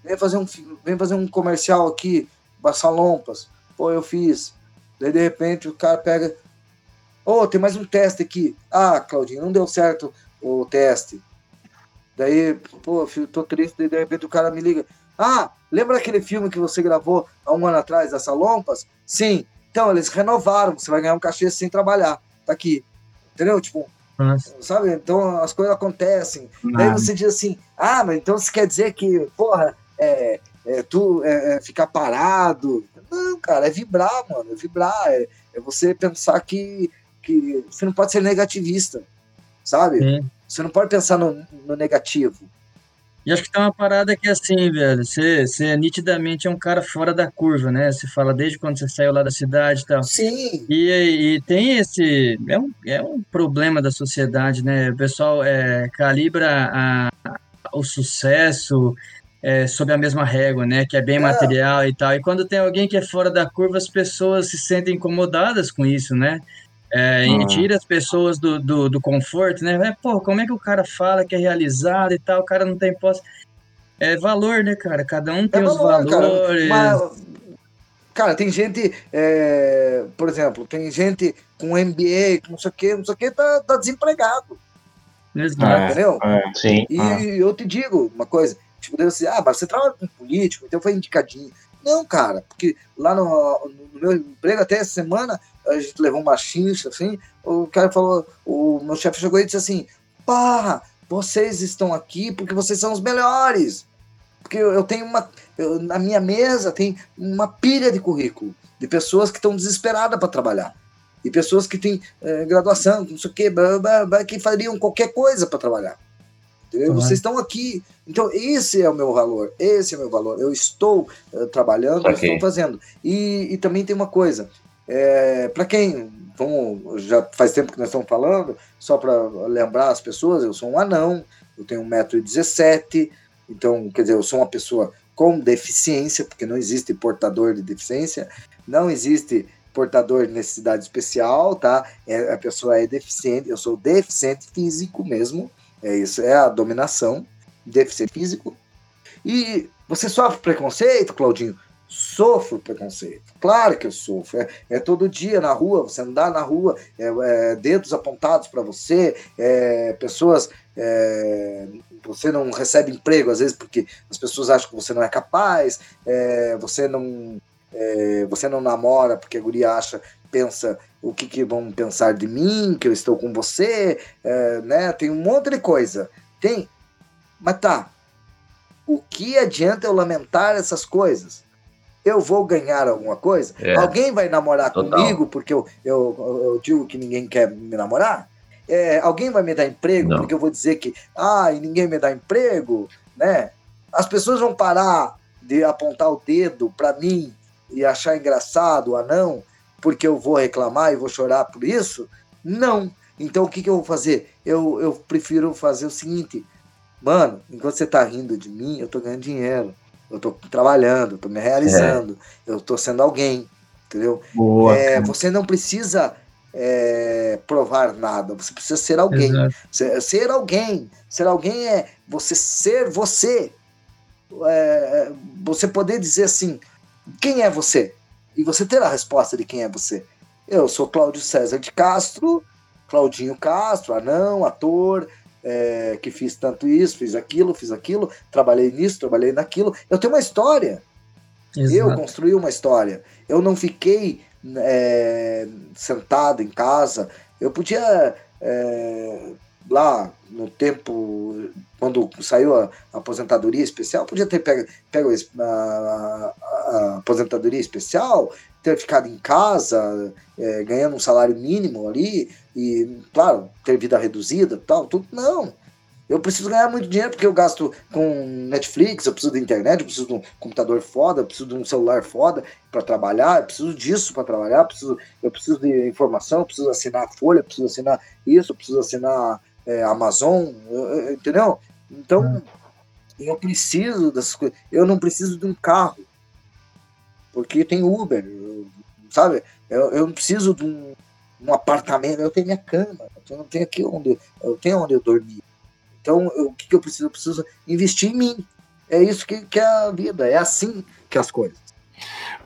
vem 0.02 0.16
fazer 0.16 0.38
um, 0.38 0.46
vem 0.82 0.96
fazer 0.96 1.16
um 1.16 1.28
comercial 1.28 1.86
aqui, 1.86 2.26
Bassalompas. 2.60 3.46
Pô, 3.76 3.90
eu 3.90 4.00
fiz. 4.00 4.55
Daí 5.00 5.12
de 5.12 5.20
repente 5.20 5.68
o 5.68 5.74
cara 5.74 5.98
pega. 5.98 6.34
Ô, 7.24 7.40
oh, 7.40 7.46
tem 7.46 7.60
mais 7.60 7.76
um 7.76 7.84
teste 7.84 8.22
aqui. 8.22 8.56
Ah, 8.70 9.00
Claudinho, 9.00 9.42
não 9.42 9.52
deu 9.52 9.66
certo 9.66 10.12
o 10.40 10.64
teste. 10.64 11.20
Daí, 12.16 12.54
pô, 12.82 13.06
filho, 13.06 13.26
tô 13.26 13.42
triste. 13.42 13.74
Daí 13.78 13.88
de 13.88 13.98
repente 13.98 14.24
o 14.24 14.28
cara 14.28 14.50
me 14.50 14.60
liga. 14.60 14.86
Ah, 15.18 15.50
lembra 15.70 15.98
aquele 15.98 16.20
filme 16.20 16.48
que 16.48 16.58
você 16.58 16.82
gravou 16.82 17.26
há 17.44 17.52
um 17.52 17.66
ano 17.66 17.78
atrás, 17.78 18.10
das 18.10 18.22
Salompas? 18.22 18.86
Sim. 19.04 19.46
Então, 19.70 19.90
eles 19.90 20.08
renovaram. 20.08 20.78
Você 20.78 20.90
vai 20.90 21.00
ganhar 21.00 21.14
um 21.14 21.20
cachê 21.20 21.50
sem 21.50 21.68
trabalhar. 21.68 22.20
Tá 22.46 22.52
aqui. 22.52 22.84
Entendeu? 23.34 23.60
Tipo, 23.60 23.86
nossa. 24.18 24.54
Sabe? 24.60 24.92
Então 24.92 25.38
as 25.42 25.52
coisas 25.52 25.74
acontecem. 25.74 26.48
Não. 26.62 26.72
Daí 26.72 26.90
você 26.90 27.12
diz 27.12 27.28
assim: 27.28 27.58
ah, 27.76 28.02
mas 28.04 28.16
então 28.16 28.38
você 28.38 28.50
quer 28.50 28.66
dizer 28.66 28.92
que, 28.94 29.28
porra, 29.36 29.76
é, 29.98 30.40
é 30.64 30.82
tu 30.82 31.22
é, 31.24 31.56
é, 31.56 31.60
ficar 31.60 31.86
parado. 31.86 32.84
Não, 33.16 33.40
cara, 33.40 33.66
é 33.66 33.70
vibrar, 33.70 34.24
mano. 34.28 34.52
É 34.52 34.54
vibrar. 34.54 35.08
É, 35.08 35.28
é 35.54 35.60
você 35.60 35.94
pensar 35.94 36.38
que, 36.40 36.90
que 37.22 37.64
você 37.70 37.84
não 37.84 37.92
pode 37.92 38.12
ser 38.12 38.22
negativista, 38.22 39.02
sabe? 39.64 39.98
Sim. 39.98 40.30
Você 40.48 40.62
não 40.62 40.70
pode 40.70 40.90
pensar 40.90 41.18
no, 41.18 41.44
no 41.66 41.76
negativo. 41.76 42.48
E 43.26 43.32
acho 43.32 43.42
que 43.42 43.50
tem 43.50 43.60
uma 43.60 43.74
parada 43.74 44.16
que 44.16 44.28
é 44.28 44.30
assim, 44.30 44.70
velho. 44.70 45.04
Você, 45.04 45.44
você 45.44 45.76
nitidamente 45.76 46.46
é 46.46 46.50
um 46.50 46.58
cara 46.58 46.80
fora 46.80 47.12
da 47.12 47.28
curva, 47.28 47.72
né? 47.72 47.90
Você 47.90 48.06
fala 48.06 48.32
desde 48.32 48.56
quando 48.56 48.78
você 48.78 48.88
saiu 48.88 49.12
lá 49.12 49.24
da 49.24 49.32
cidade 49.32 49.82
e 49.82 49.86
tal. 49.86 50.04
Sim. 50.04 50.64
E, 50.68 51.34
e 51.34 51.40
tem 51.40 51.78
esse. 51.78 52.38
É 52.48 52.56
um, 52.56 52.70
é 52.86 53.02
um 53.02 53.20
problema 53.20 53.82
da 53.82 53.90
sociedade, 53.90 54.64
né? 54.64 54.90
O 54.90 54.96
pessoal 54.96 55.42
é, 55.42 55.88
calibra 55.88 56.70
a, 56.72 57.10
o 57.72 57.82
sucesso 57.82 58.94
é, 59.46 59.64
sob 59.68 59.92
a 59.92 59.96
mesma 59.96 60.24
régua, 60.24 60.66
né? 60.66 60.84
Que 60.84 60.96
é 60.96 61.00
bem 61.00 61.18
é. 61.18 61.20
material 61.20 61.86
e 61.86 61.94
tal. 61.94 62.12
E 62.12 62.20
quando 62.20 62.44
tem 62.44 62.58
alguém 62.58 62.88
que 62.88 62.96
é 62.96 63.00
fora 63.00 63.30
da 63.30 63.48
curva, 63.48 63.78
as 63.78 63.88
pessoas 63.88 64.48
se 64.50 64.58
sentem 64.58 64.96
incomodadas 64.96 65.70
com 65.70 65.86
isso, 65.86 66.16
né? 66.16 66.40
É, 66.92 67.26
uhum. 67.28 67.46
tira 67.46 67.76
as 67.76 67.84
pessoas 67.84 68.40
do, 68.40 68.58
do, 68.58 68.88
do, 68.88 69.00
conforto, 69.00 69.62
né? 69.62 69.74
É, 69.74 69.96
pô, 70.02 70.20
como 70.20 70.40
é 70.40 70.46
que 70.46 70.52
o 70.52 70.58
cara 70.58 70.84
fala 70.84 71.24
que 71.24 71.36
é 71.36 71.38
realizado 71.38 72.12
e 72.12 72.18
tal? 72.18 72.40
O 72.40 72.44
cara 72.44 72.64
não 72.64 72.76
tem 72.76 72.92
posse. 72.92 73.22
É 74.00 74.16
valor, 74.16 74.64
né, 74.64 74.74
cara? 74.74 75.04
Cada 75.04 75.32
um 75.32 75.46
tem 75.46 75.62
é 75.62 75.64
os 75.64 75.76
valor, 75.76 76.10
valores. 76.10 76.68
Cara. 76.68 76.96
Mas, 76.98 77.22
cara, 78.12 78.34
tem 78.34 78.50
gente, 78.50 78.92
é, 79.12 80.06
por 80.16 80.28
exemplo, 80.28 80.66
tem 80.66 80.90
gente 80.90 81.32
com 81.56 81.78
MBA, 81.78 82.40
com 82.44 82.50
não 82.50 82.58
sei 82.58 82.68
o 82.68 82.72
que, 82.72 82.96
não 82.96 83.04
sei 83.04 83.14
o 83.14 83.16
que, 83.16 83.30
tá, 83.30 83.62
tá 83.64 83.76
desempregado. 83.76 84.58
Exato. 85.36 85.92
Entendeu? 85.92 86.18
É, 86.20 86.42
sim. 86.52 86.84
E 86.90 87.38
eu 87.38 87.54
te 87.54 87.64
digo 87.64 88.10
uma 88.12 88.26
coisa: 88.26 88.56
Tipo, 88.86 88.96
deve 88.96 89.10
ser, 89.10 89.26
ah, 89.26 89.42
mas 89.44 89.58
você 89.58 89.66
trabalha 89.66 89.92
com 89.92 90.06
político, 90.06 90.64
então 90.64 90.80
foi 90.80 90.92
indicadinho. 90.92 91.52
Não, 91.84 92.04
cara, 92.04 92.44
porque 92.48 92.76
lá 92.96 93.14
no, 93.14 93.70
no 93.92 94.00
meu 94.00 94.12
emprego, 94.12 94.62
até 94.62 94.76
essa 94.76 94.92
semana, 94.92 95.40
a 95.66 95.78
gente 95.78 96.00
levou 96.00 96.20
uma 96.20 96.36
chincha, 96.36 96.88
assim, 96.88 97.18
o 97.44 97.66
cara 97.66 97.90
falou, 97.90 98.26
o 98.44 98.80
meu 98.82 98.96
chefe 98.96 99.20
chegou 99.20 99.38
e 99.38 99.44
disse 99.44 99.56
assim, 99.56 99.86
pá, 100.24 100.82
vocês 101.08 101.62
estão 101.62 101.92
aqui 101.92 102.32
porque 102.32 102.54
vocês 102.54 102.78
são 102.78 102.92
os 102.92 103.00
melhores. 103.00 103.86
Porque 104.42 104.58
eu, 104.58 104.84
tenho 104.84 105.04
uma, 105.04 105.28
eu, 105.58 105.80
na 105.80 105.98
minha 105.98 106.20
mesa 106.20 106.70
tem 106.70 106.96
uma 107.18 107.48
pilha 107.48 107.90
de 107.90 107.98
currículo, 107.98 108.54
de 108.78 108.86
pessoas 108.86 109.30
que 109.30 109.38
estão 109.38 109.56
desesperadas 109.56 110.18
para 110.18 110.28
trabalhar. 110.28 110.74
e 111.24 111.30
pessoas 111.30 111.66
que 111.66 111.76
têm 111.76 112.00
é, 112.22 112.44
graduação, 112.44 113.04
não 113.04 113.18
sei 113.18 113.30
o 113.30 113.34
quê, 113.34 113.52
que 114.28 114.38
fariam 114.38 114.78
qualquer 114.78 115.12
coisa 115.12 115.46
para 115.46 115.58
trabalhar. 115.58 115.98
Uhum. 116.72 116.94
Vocês 116.94 117.18
estão 117.18 117.38
aqui. 117.38 117.82
Então, 118.06 118.30
esse 118.32 118.82
é 118.82 118.88
o 118.88 118.94
meu 118.94 119.12
valor. 119.12 119.52
Esse 119.58 119.94
é 119.94 119.98
o 119.98 120.00
meu 120.00 120.10
valor. 120.10 120.40
Eu 120.40 120.52
estou 120.52 121.08
uh, 121.32 121.46
trabalhando, 121.46 122.00
okay. 122.00 122.34
estou 122.34 122.40
fazendo. 122.40 122.80
E, 123.02 123.48
e 123.50 123.56
também 123.56 123.84
tem 123.84 123.94
uma 123.94 124.06
coisa. 124.06 124.48
É, 124.86 125.48
para 125.48 125.64
quem. 125.64 126.10
Vamos, 126.38 127.04
já 127.04 127.26
faz 127.32 127.52
tempo 127.52 127.72
que 127.72 127.78
nós 127.78 127.88
estamos 127.88 128.06
falando, 128.06 128.58
só 128.78 128.98
para 128.98 129.26
lembrar 129.46 129.88
as 129.88 130.02
pessoas, 130.02 130.44
eu 130.44 130.52
sou 130.52 130.70
um 130.70 130.78
anão, 130.78 131.24
eu 131.56 131.64
tenho 131.64 131.82
1,17m, 131.82 133.10
então, 133.48 133.90
quer 133.90 134.02
dizer, 134.02 134.12
eu 134.12 134.22
sou 134.22 134.40
uma 134.40 134.46
pessoa 134.46 134.92
com 135.14 135.40
deficiência, 135.40 136.26
porque 136.26 136.44
não 136.44 136.58
existe 136.58 136.92
portador 136.92 137.54
de 137.54 137.62
deficiência, 137.62 138.28
não 138.68 138.90
existe 138.90 139.46
portador 139.72 140.26
de 140.26 140.32
necessidade 140.32 140.82
especial, 140.82 141.54
tá? 141.54 141.90
É, 142.06 142.32
a 142.32 142.38
pessoa 142.38 142.78
é 142.78 142.86
deficiente, 142.86 143.48
eu 143.48 143.56
sou 143.56 143.76
deficiente 143.76 144.46
físico 144.52 145.04
mesmo, 145.04 145.50
é 145.86 145.96
isso, 145.96 146.20
é 146.20 146.32
a 146.32 146.48
dominação, 146.48 147.24
deficiente 147.64 148.12
físico. 148.12 148.56
E 149.24 149.70
você 149.88 150.08
sofre 150.08 150.40
preconceito, 150.40 151.14
Claudinho? 151.14 151.56
Sofro 151.88 152.58
preconceito. 152.58 153.32
Claro 153.40 153.78
que 153.78 153.86
eu 153.86 153.92
sofro. 153.92 154.40
É, 154.40 154.48
é 154.70 154.80
todo 154.80 155.08
dia 155.08 155.40
na 155.40 155.52
rua, 155.52 155.84
você 155.84 156.02
andar 156.02 156.32
na 156.32 156.40
rua, 156.40 156.76
é, 156.98 157.06
é, 157.06 157.54
dedos 157.54 157.92
apontados 157.92 158.48
para 158.48 158.62
você, 158.62 159.16
é, 159.38 159.92
pessoas. 159.92 160.50
É, 160.76 161.68
você 162.04 162.32
não 162.32 162.50
recebe 162.50 162.90
emprego, 162.90 163.30
às 163.30 163.38
vezes, 163.38 163.56
porque 163.56 163.86
as 164.10 164.18
pessoas 164.18 164.50
acham 164.50 164.68
que 164.68 164.74
você 164.74 164.92
não 164.92 165.02
é 165.02 165.08
capaz, 165.08 165.78
é, 166.04 166.56
você 166.56 166.88
não. 166.88 167.40
você 168.28 168.48
não 168.48 168.60
namora 168.60 169.16
porque 169.16 169.38
a 169.38 169.40
guria 169.40 169.72
acha, 169.72 170.00
pensa 170.30 170.78
o 171.00 171.14
que, 171.14 171.26
que 171.26 171.44
vão 171.44 171.70
pensar 171.70 172.12
de 172.14 172.26
mim, 172.26 172.76
que 172.78 172.88
eu 172.88 172.92
estou 172.92 173.16
com 173.16 173.32
você, 173.32 174.00
é, 174.24 174.60
né? 174.62 174.92
Tem 174.92 175.10
um 175.10 175.22
monte 175.22 175.50
de 175.50 175.58
coisa. 175.58 176.10
Tem. 176.40 176.68
Mas 177.40 177.58
tá. 177.58 177.88
O 178.86 179.02
que 179.10 179.36
adianta 179.36 179.86
eu 179.86 179.92
lamentar 179.92 180.56
essas 180.56 180.84
coisas? 180.84 181.44
Eu 182.04 182.20
vou 182.20 182.44
ganhar 182.44 182.86
alguma 182.86 183.16
coisa? 183.16 183.54
É. 183.60 183.74
Alguém 183.74 184.12
vai 184.12 184.28
namorar 184.28 184.72
Total. 184.72 184.90
comigo 184.90 185.26
porque 185.26 185.52
eu, 185.52 185.66
eu, 185.84 186.14
eu, 186.44 186.60
digo 186.62 186.86
que 186.86 186.96
ninguém 186.96 187.26
quer 187.26 187.50
me 187.50 187.76
namorar? 187.76 188.28
É, 188.68 188.98
alguém 189.00 189.30
vai 189.30 189.42
me 189.42 189.54
dar 189.54 189.66
emprego 189.66 190.10
Não. 190.10 190.18
porque 190.18 190.34
eu 190.34 190.38
vou 190.38 190.50
dizer 190.50 190.76
que 190.76 190.94
ah, 191.16 191.52
e 191.52 191.60
ninguém 191.60 191.86
me 191.88 191.98
dá 191.98 192.12
emprego, 192.12 192.88
né? 193.16 193.50
As 193.92 194.06
pessoas 194.06 194.40
vão 194.40 194.54
parar 194.54 195.16
de 195.42 195.64
apontar 195.64 196.10
o 196.10 196.20
dedo 196.24 196.72
para 196.76 196.92
mim 196.92 197.32
e 197.70 197.84
achar 197.84 198.16
engraçado, 198.16 198.96
ah 198.96 199.02
não, 199.02 199.42
porque 199.80 200.06
eu 200.06 200.18
vou 200.18 200.36
reclamar 200.36 200.92
e 200.92 200.96
vou 200.96 201.08
chorar 201.08 201.44
por 201.46 201.64
isso? 201.64 202.08
Não. 202.44 202.90
Então 203.18 203.44
o 203.44 203.48
que, 203.48 203.62
que 203.62 203.70
eu 203.70 203.76
vou 203.76 203.84
fazer? 203.84 204.30
Eu, 204.44 204.80
eu 204.80 204.92
prefiro 204.92 205.54
fazer 205.54 205.86
o 205.86 205.90
seguinte, 205.90 206.44
mano, 207.00 207.40
enquanto 207.50 207.76
você 207.76 207.86
tá 207.86 208.02
rindo 208.04 208.36
de 208.36 208.48
mim, 208.48 208.78
eu 208.78 208.88
tô 208.88 209.00
ganhando 209.00 209.20
dinheiro. 209.20 209.74
Eu 210.10 210.20
tô 210.20 210.32
trabalhando, 210.50 211.12
eu 211.12 211.18
tô 211.18 211.28
me 211.28 211.40
realizando, 211.40 212.16
é. 212.46 212.52
eu 212.52 212.60
tô 212.60 212.78
sendo 212.78 213.02
alguém, 213.02 213.48
entendeu? 213.86 214.22
Boa, 214.32 214.76
é, 214.76 215.00
você 215.00 215.30
não 215.30 215.44
precisa 215.44 216.14
é, 216.54 217.38
provar 217.46 217.92
nada, 217.92 218.34
você 218.34 218.52
precisa 218.52 218.76
ser 218.76 218.98
alguém. 218.98 219.32
Ser, 219.70 220.00
ser, 220.00 220.30
alguém. 220.30 220.90
Ser 221.08 221.26
alguém 221.26 221.68
é 221.68 221.88
você 222.08 222.34
ser 222.34 222.88
você. 222.88 223.52
É, 224.46 225.12
você 225.44 225.68
poder 225.68 225.98
dizer 225.98 226.24
assim: 226.24 226.58
quem 227.20 227.42
é 227.42 227.50
você? 227.50 227.94
E 228.36 228.44
você 228.44 228.66
terá 228.66 228.86
a 228.86 228.90
resposta 228.90 229.36
de 229.36 229.44
quem 229.44 229.62
é 229.62 229.68
você. 229.68 230.04
Eu 230.46 230.68
sou 230.68 230.86
Cláudio 230.88 231.20
César 231.20 231.58
de 231.58 231.72
Castro, 231.72 232.44
Claudinho 232.88 233.36
Castro, 233.36 233.94
anão, 233.94 234.44
ator, 234.44 235.08
é, 235.42 235.98
que 236.02 236.10
fiz 236.10 236.36
tanto 236.36 236.66
isso, 236.68 236.98
fiz 236.98 237.14
aquilo, 237.14 237.54
fiz 237.54 237.70
aquilo, 237.70 238.10
trabalhei 238.30 238.70
nisso, 238.70 239.00
trabalhei 239.00 239.32
naquilo. 239.32 239.74
Eu 239.88 239.98
tenho 239.98 240.12
uma 240.12 240.20
história. 240.20 240.82
Exato. 241.56 241.76
Eu 241.76 241.94
construí 241.96 242.34
uma 242.34 242.48
história. 242.48 243.02
Eu 243.28 243.40
não 243.40 243.56
fiquei 243.56 244.20
é, 244.56 245.48
sentado 245.74 246.42
em 246.42 246.48
casa. 246.48 247.08
Eu 247.40 247.50
podia 247.50 248.14
é, 248.40 249.32
lá 249.70 250.12
no 250.30 250.48
tempo, 250.48 251.50
quando 251.78 252.08
saiu 252.20 252.54
a, 252.54 252.70
aposentadoria 252.92 253.62
especial, 253.62 254.06
podia 254.06 254.26
ter 254.26 254.40
pego, 254.40 254.68
pego 254.90 255.10
a, 255.10 255.42
a, 255.42 256.34
a, 256.44 256.96
aposentadoria 256.98 257.60
especial, 257.60 258.32
ter 258.62 258.76
ficado 258.76 259.08
em 259.08 259.18
casa, 259.18 260.12
é, 260.38 260.64
ganhando 260.64 260.96
um 260.96 261.00
salário 261.00 261.36
mínimo 261.36 261.88
ali, 261.88 262.30
e, 262.54 263.00
claro, 263.12 263.48
ter 263.64 263.76
vida 263.76 263.98
reduzida 263.98 264.60
tal, 264.66 264.86
tudo. 264.86 265.06
Não. 265.12 265.52
Eu 266.08 266.20
preciso 266.20 266.48
ganhar 266.48 266.70
muito 266.70 266.88
dinheiro 266.88 267.10
porque 267.10 267.26
eu 267.26 267.32
gasto 267.32 267.72
com 267.92 268.24
Netflix, 268.48 269.06
eu 269.06 269.12
preciso 269.12 269.32
da 269.32 269.40
internet, 269.40 269.80
eu 269.80 269.86
preciso 269.86 270.06
de 270.06 270.12
um 270.12 270.22
computador 270.38 270.80
foda, 270.80 271.20
eu 271.20 271.26
preciso 271.26 271.48
de 271.48 271.54
um 271.56 271.64
celular 271.64 272.04
foda 272.04 272.44
para 272.70 272.80
trabalhar, 272.80 273.40
eu 273.40 273.44
preciso 273.44 273.74
disso 273.74 274.14
para 274.14 274.22
trabalhar, 274.22 274.58
eu 274.58 274.66
preciso, 274.66 274.98
eu 275.20 275.30
preciso 275.32 275.58
de 275.58 275.88
informação, 275.88 276.40
eu 276.40 276.46
preciso 276.46 276.70
assinar 276.70 277.12
Folha, 277.18 277.40
eu 277.40 277.44
preciso 277.44 277.66
assinar 277.66 278.00
isso, 278.24 278.52
eu 278.52 278.56
preciso 278.56 278.78
assinar 278.78 279.40
é, 279.66 279.82
Amazon, 279.82 280.46
entendeu? 281.10 281.58
Então, 281.90 282.22
hum. 282.22 282.42
eu 283.18 283.36
preciso 283.36 284.12
dessas 284.12 284.34
coisas. 284.34 284.56
Eu 284.70 284.86
não 284.86 284.98
preciso 284.98 285.38
de 285.38 285.46
um 285.46 285.54
carro, 285.54 285.98
porque 287.32 287.64
tem 287.64 287.82
Uber, 287.82 288.24
sabe? 289.10 289.42
Eu, 289.68 289.90
eu 289.90 290.06
não 290.06 290.12
preciso 290.12 290.54
de 290.54 290.64
um, 290.64 290.94
um, 291.40 291.52
apartamento, 291.52 292.20
eu 292.20 292.30
tenho 292.30 292.46
minha 292.46 292.58
cama, 292.58 293.06
eu 293.28 293.38
não 293.38 293.44
tenho 293.44 293.64
aqui 293.64 293.84
onde 293.84 294.18
eu 294.42 294.56
tenho 294.56 294.78
onde 294.78 294.94
eu 294.94 295.00
dormir. 295.00 295.42
Então, 296.00 296.30
eu, 296.36 296.46
o 296.46 296.54
que, 296.54 296.68
que 296.68 296.74
eu 296.74 296.80
preciso? 296.80 297.06
Eu 297.06 297.10
preciso 297.10 297.44
investir 297.66 298.12
em 298.12 298.16
mim. 298.16 298.46
É 298.88 299.02
isso 299.02 299.26
que, 299.26 299.44
que 299.44 299.58
é 299.58 299.66
a 299.66 299.90
vida, 299.90 300.28
é 300.28 300.36
assim 300.36 300.84
que 301.10 301.18
as 301.18 301.30
coisas. 301.30 301.58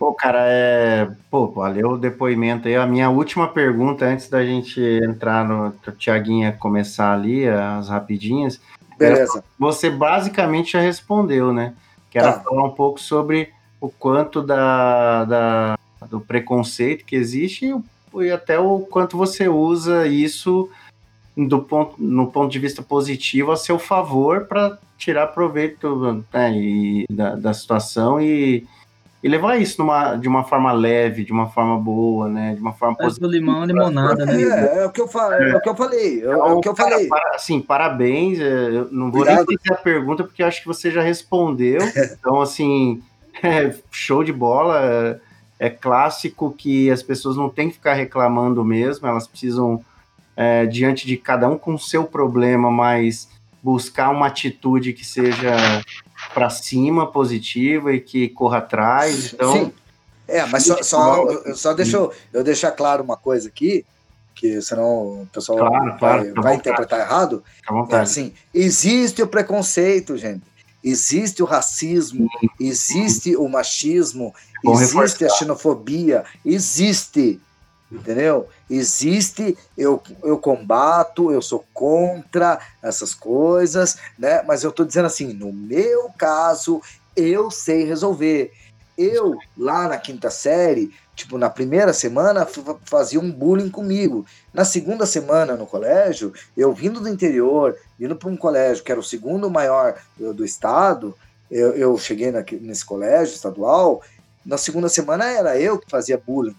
Pô, 0.01 0.14
cara, 0.14 0.46
é... 0.46 1.11
Pô, 1.30 1.48
valeu 1.48 1.90
o 1.90 1.98
depoimento 1.98 2.66
aí. 2.66 2.74
A 2.74 2.86
minha 2.86 3.11
última 3.11 3.46
pergunta, 3.46 4.07
antes 4.07 4.30
da 4.30 4.42
gente 4.42 4.80
entrar 4.80 5.46
no 5.46 5.74
Tiaguinha 5.98 6.57
começar 6.59 7.12
ali, 7.12 7.46
as 7.46 7.90
rapidinhas. 7.90 8.59
Beleza. 8.96 9.44
Você 9.59 9.90
basicamente 9.90 10.72
já 10.72 10.80
respondeu, 10.80 11.53
né? 11.53 11.74
Que 12.11 12.18
era 12.18 12.32
tá. 12.32 12.40
falar 12.40 12.64
um 12.64 12.70
pouco 12.70 12.98
sobre 12.98 13.53
o 13.78 13.90
quanto 13.90 14.40
da, 14.40 15.26
da, 15.26 15.78
do 16.09 16.18
preconceito 16.18 17.05
que 17.05 17.14
existe 17.14 17.66
e, 17.66 18.22
e 18.22 18.30
até 18.30 18.59
o 18.59 18.80
quanto 18.80 19.18
você 19.18 19.51
usa 19.51 20.07
isso 20.07 20.70
do 21.36 21.61
ponto, 21.61 21.96
no 21.98 22.26
ponto 22.26 22.51
de 22.51 22.59
vista 22.59 22.82
positivo 22.82 23.53
a 23.53 23.57
seu 23.57 23.78
favor 23.78 24.46
para 24.46 24.78
tirar 24.96 25.26
proveito 25.26 26.24
né, 26.32 26.53
e, 26.57 27.05
da, 27.11 27.36
da 27.36 27.53
situação 27.53 28.18
e 28.18 28.66
e 29.23 29.29
levar 29.29 29.61
isso 29.61 29.81
numa, 29.83 30.16
de 30.16 30.27
uma 30.27 30.45
forma 30.45 30.73
leve, 30.73 31.25
de 31.25 31.33
uma 31.33 31.47
forma 31.49 31.79
boa, 31.79 32.27
né? 32.27 32.55
De 32.55 32.61
uma 32.61 32.73
forma 32.73 32.97
positiva. 32.97 33.29
do 33.29 33.33
limão 33.33 33.64
limonada, 33.64 34.25
né? 34.25 34.43
É, 34.43 34.79
é, 34.79 34.87
o 34.87 34.91
que 34.91 35.01
eu, 35.01 35.07
fa 35.07 35.37
é. 35.37 35.51
é 35.51 35.57
o 35.57 35.61
que 35.61 35.68
eu 35.68 35.77
falei. 35.77 36.25
É, 36.25 36.37
o 36.37 36.61
que 36.61 36.68
eu 36.68 36.75
falei. 36.75 37.07
Para, 37.07 37.35
assim, 37.35 37.61
parabéns. 37.61 38.41
É, 38.41 38.45
eu 38.45 38.89
não 38.91 39.11
vou 39.11 39.21
Obrigado. 39.21 39.47
nem 39.47 39.59
fazer 39.59 39.79
a 39.79 39.83
pergunta, 39.83 40.25
porque 40.25 40.43
acho 40.43 40.62
que 40.62 40.66
você 40.66 40.91
já 40.91 41.03
respondeu. 41.03 41.81
Então, 42.21 42.41
assim, 42.41 43.03
é, 43.43 43.75
show 43.91 44.25
de 44.25 44.33
bola. 44.33 45.21
É 45.59 45.68
clássico 45.68 46.55
que 46.57 46.91
as 46.91 47.03
pessoas 47.03 47.37
não 47.37 47.51
têm 47.51 47.68
que 47.68 47.75
ficar 47.75 47.93
reclamando 47.93 48.64
mesmo, 48.64 49.07
elas 49.07 49.27
precisam, 49.27 49.85
é, 50.35 50.64
diante 50.64 51.07
de 51.07 51.18
cada 51.18 51.47
um 51.47 51.59
com 51.59 51.75
o 51.75 51.79
seu 51.79 52.05
problema, 52.05 52.71
mas 52.71 53.29
buscar 53.63 54.11
uma 54.11 54.27
atitude 54.27 54.93
que 54.93 55.05
seja 55.05 55.82
para 56.32 56.51
cima, 56.51 57.11
positiva 57.11 57.93
e 57.93 58.01
que 58.01 58.28
corra 58.28 58.59
atrás. 58.59 59.32
Então, 59.32 59.53
Sim. 59.53 59.73
É, 60.27 60.47
mas 60.47 60.65
só, 60.65 60.82
só, 60.82 61.55
só 61.55 61.74
deixa 61.74 61.97
eu, 61.97 62.12
eu 62.32 62.45
deixar 62.45 62.70
claro 62.70 63.03
uma 63.03 63.16
coisa 63.16 63.49
aqui, 63.49 63.85
que 64.35 64.62
senão 64.62 65.23
o 65.23 65.28
pessoal 65.32 65.59
claro, 65.59 65.85
vai, 65.85 65.99
claro, 65.99 66.43
vai 66.43 66.55
interpretar 66.55 67.01
errado. 67.01 67.43
É 67.91 67.97
assim, 67.97 68.32
existe 68.55 69.20
o 69.23 69.27
preconceito, 69.27 70.16
gente. 70.16 70.43
Existe 70.82 71.43
o 71.43 71.47
racismo, 71.47 72.27
existe 72.59 73.37
o 73.37 73.47
machismo, 73.49 74.32
existe 74.65 74.95
reforçar. 74.95 75.27
a 75.27 75.28
xenofobia, 75.31 76.24
existe 76.45 77.41
entendeu? 77.91 78.49
Existe, 78.70 79.59
eu, 79.76 80.01
eu 80.22 80.38
combato, 80.38 81.32
eu 81.32 81.42
sou 81.42 81.64
contra 81.74 82.60
essas 82.80 83.12
coisas, 83.12 83.98
né? 84.16 84.42
Mas 84.47 84.62
eu 84.62 84.70
tô 84.70 84.84
dizendo 84.84 85.06
assim, 85.06 85.32
no 85.32 85.52
meu 85.52 86.09
caso, 86.16 86.80
eu 87.16 87.51
sei 87.51 87.84
resolver. 87.84 88.52
Eu, 88.97 89.36
lá 89.59 89.88
na 89.88 89.98
quinta 89.98 90.30
série, 90.30 90.94
tipo, 91.16 91.36
na 91.36 91.51
primeira 91.51 91.92
semana, 91.92 92.47
fazia 92.84 93.18
um 93.18 93.32
bullying 93.32 93.70
comigo. 93.70 94.24
Na 94.55 94.64
segunda 94.64 95.05
semana 95.05 95.56
no 95.56 95.66
colégio, 95.66 96.32
eu 96.56 96.72
vindo 96.72 97.01
do 97.01 97.09
interior, 97.09 97.76
indo 97.98 98.14
para 98.14 98.28
um 98.28 98.36
colégio 98.36 98.84
que 98.84 98.92
era 98.92 99.01
o 99.01 99.05
segundo 99.05 99.51
maior 99.51 99.97
do, 100.16 100.32
do 100.32 100.44
estado, 100.44 101.12
eu, 101.51 101.72
eu 101.72 101.98
cheguei 101.98 102.30
na, 102.30 102.44
nesse 102.60 102.84
colégio 102.84 103.34
estadual, 103.34 104.01
na 104.47 104.56
segunda 104.56 104.88
semana 104.88 105.24
era 105.24 105.59
eu 105.59 105.78
que 105.78 105.90
fazia 105.90 106.16
bullying 106.16 106.56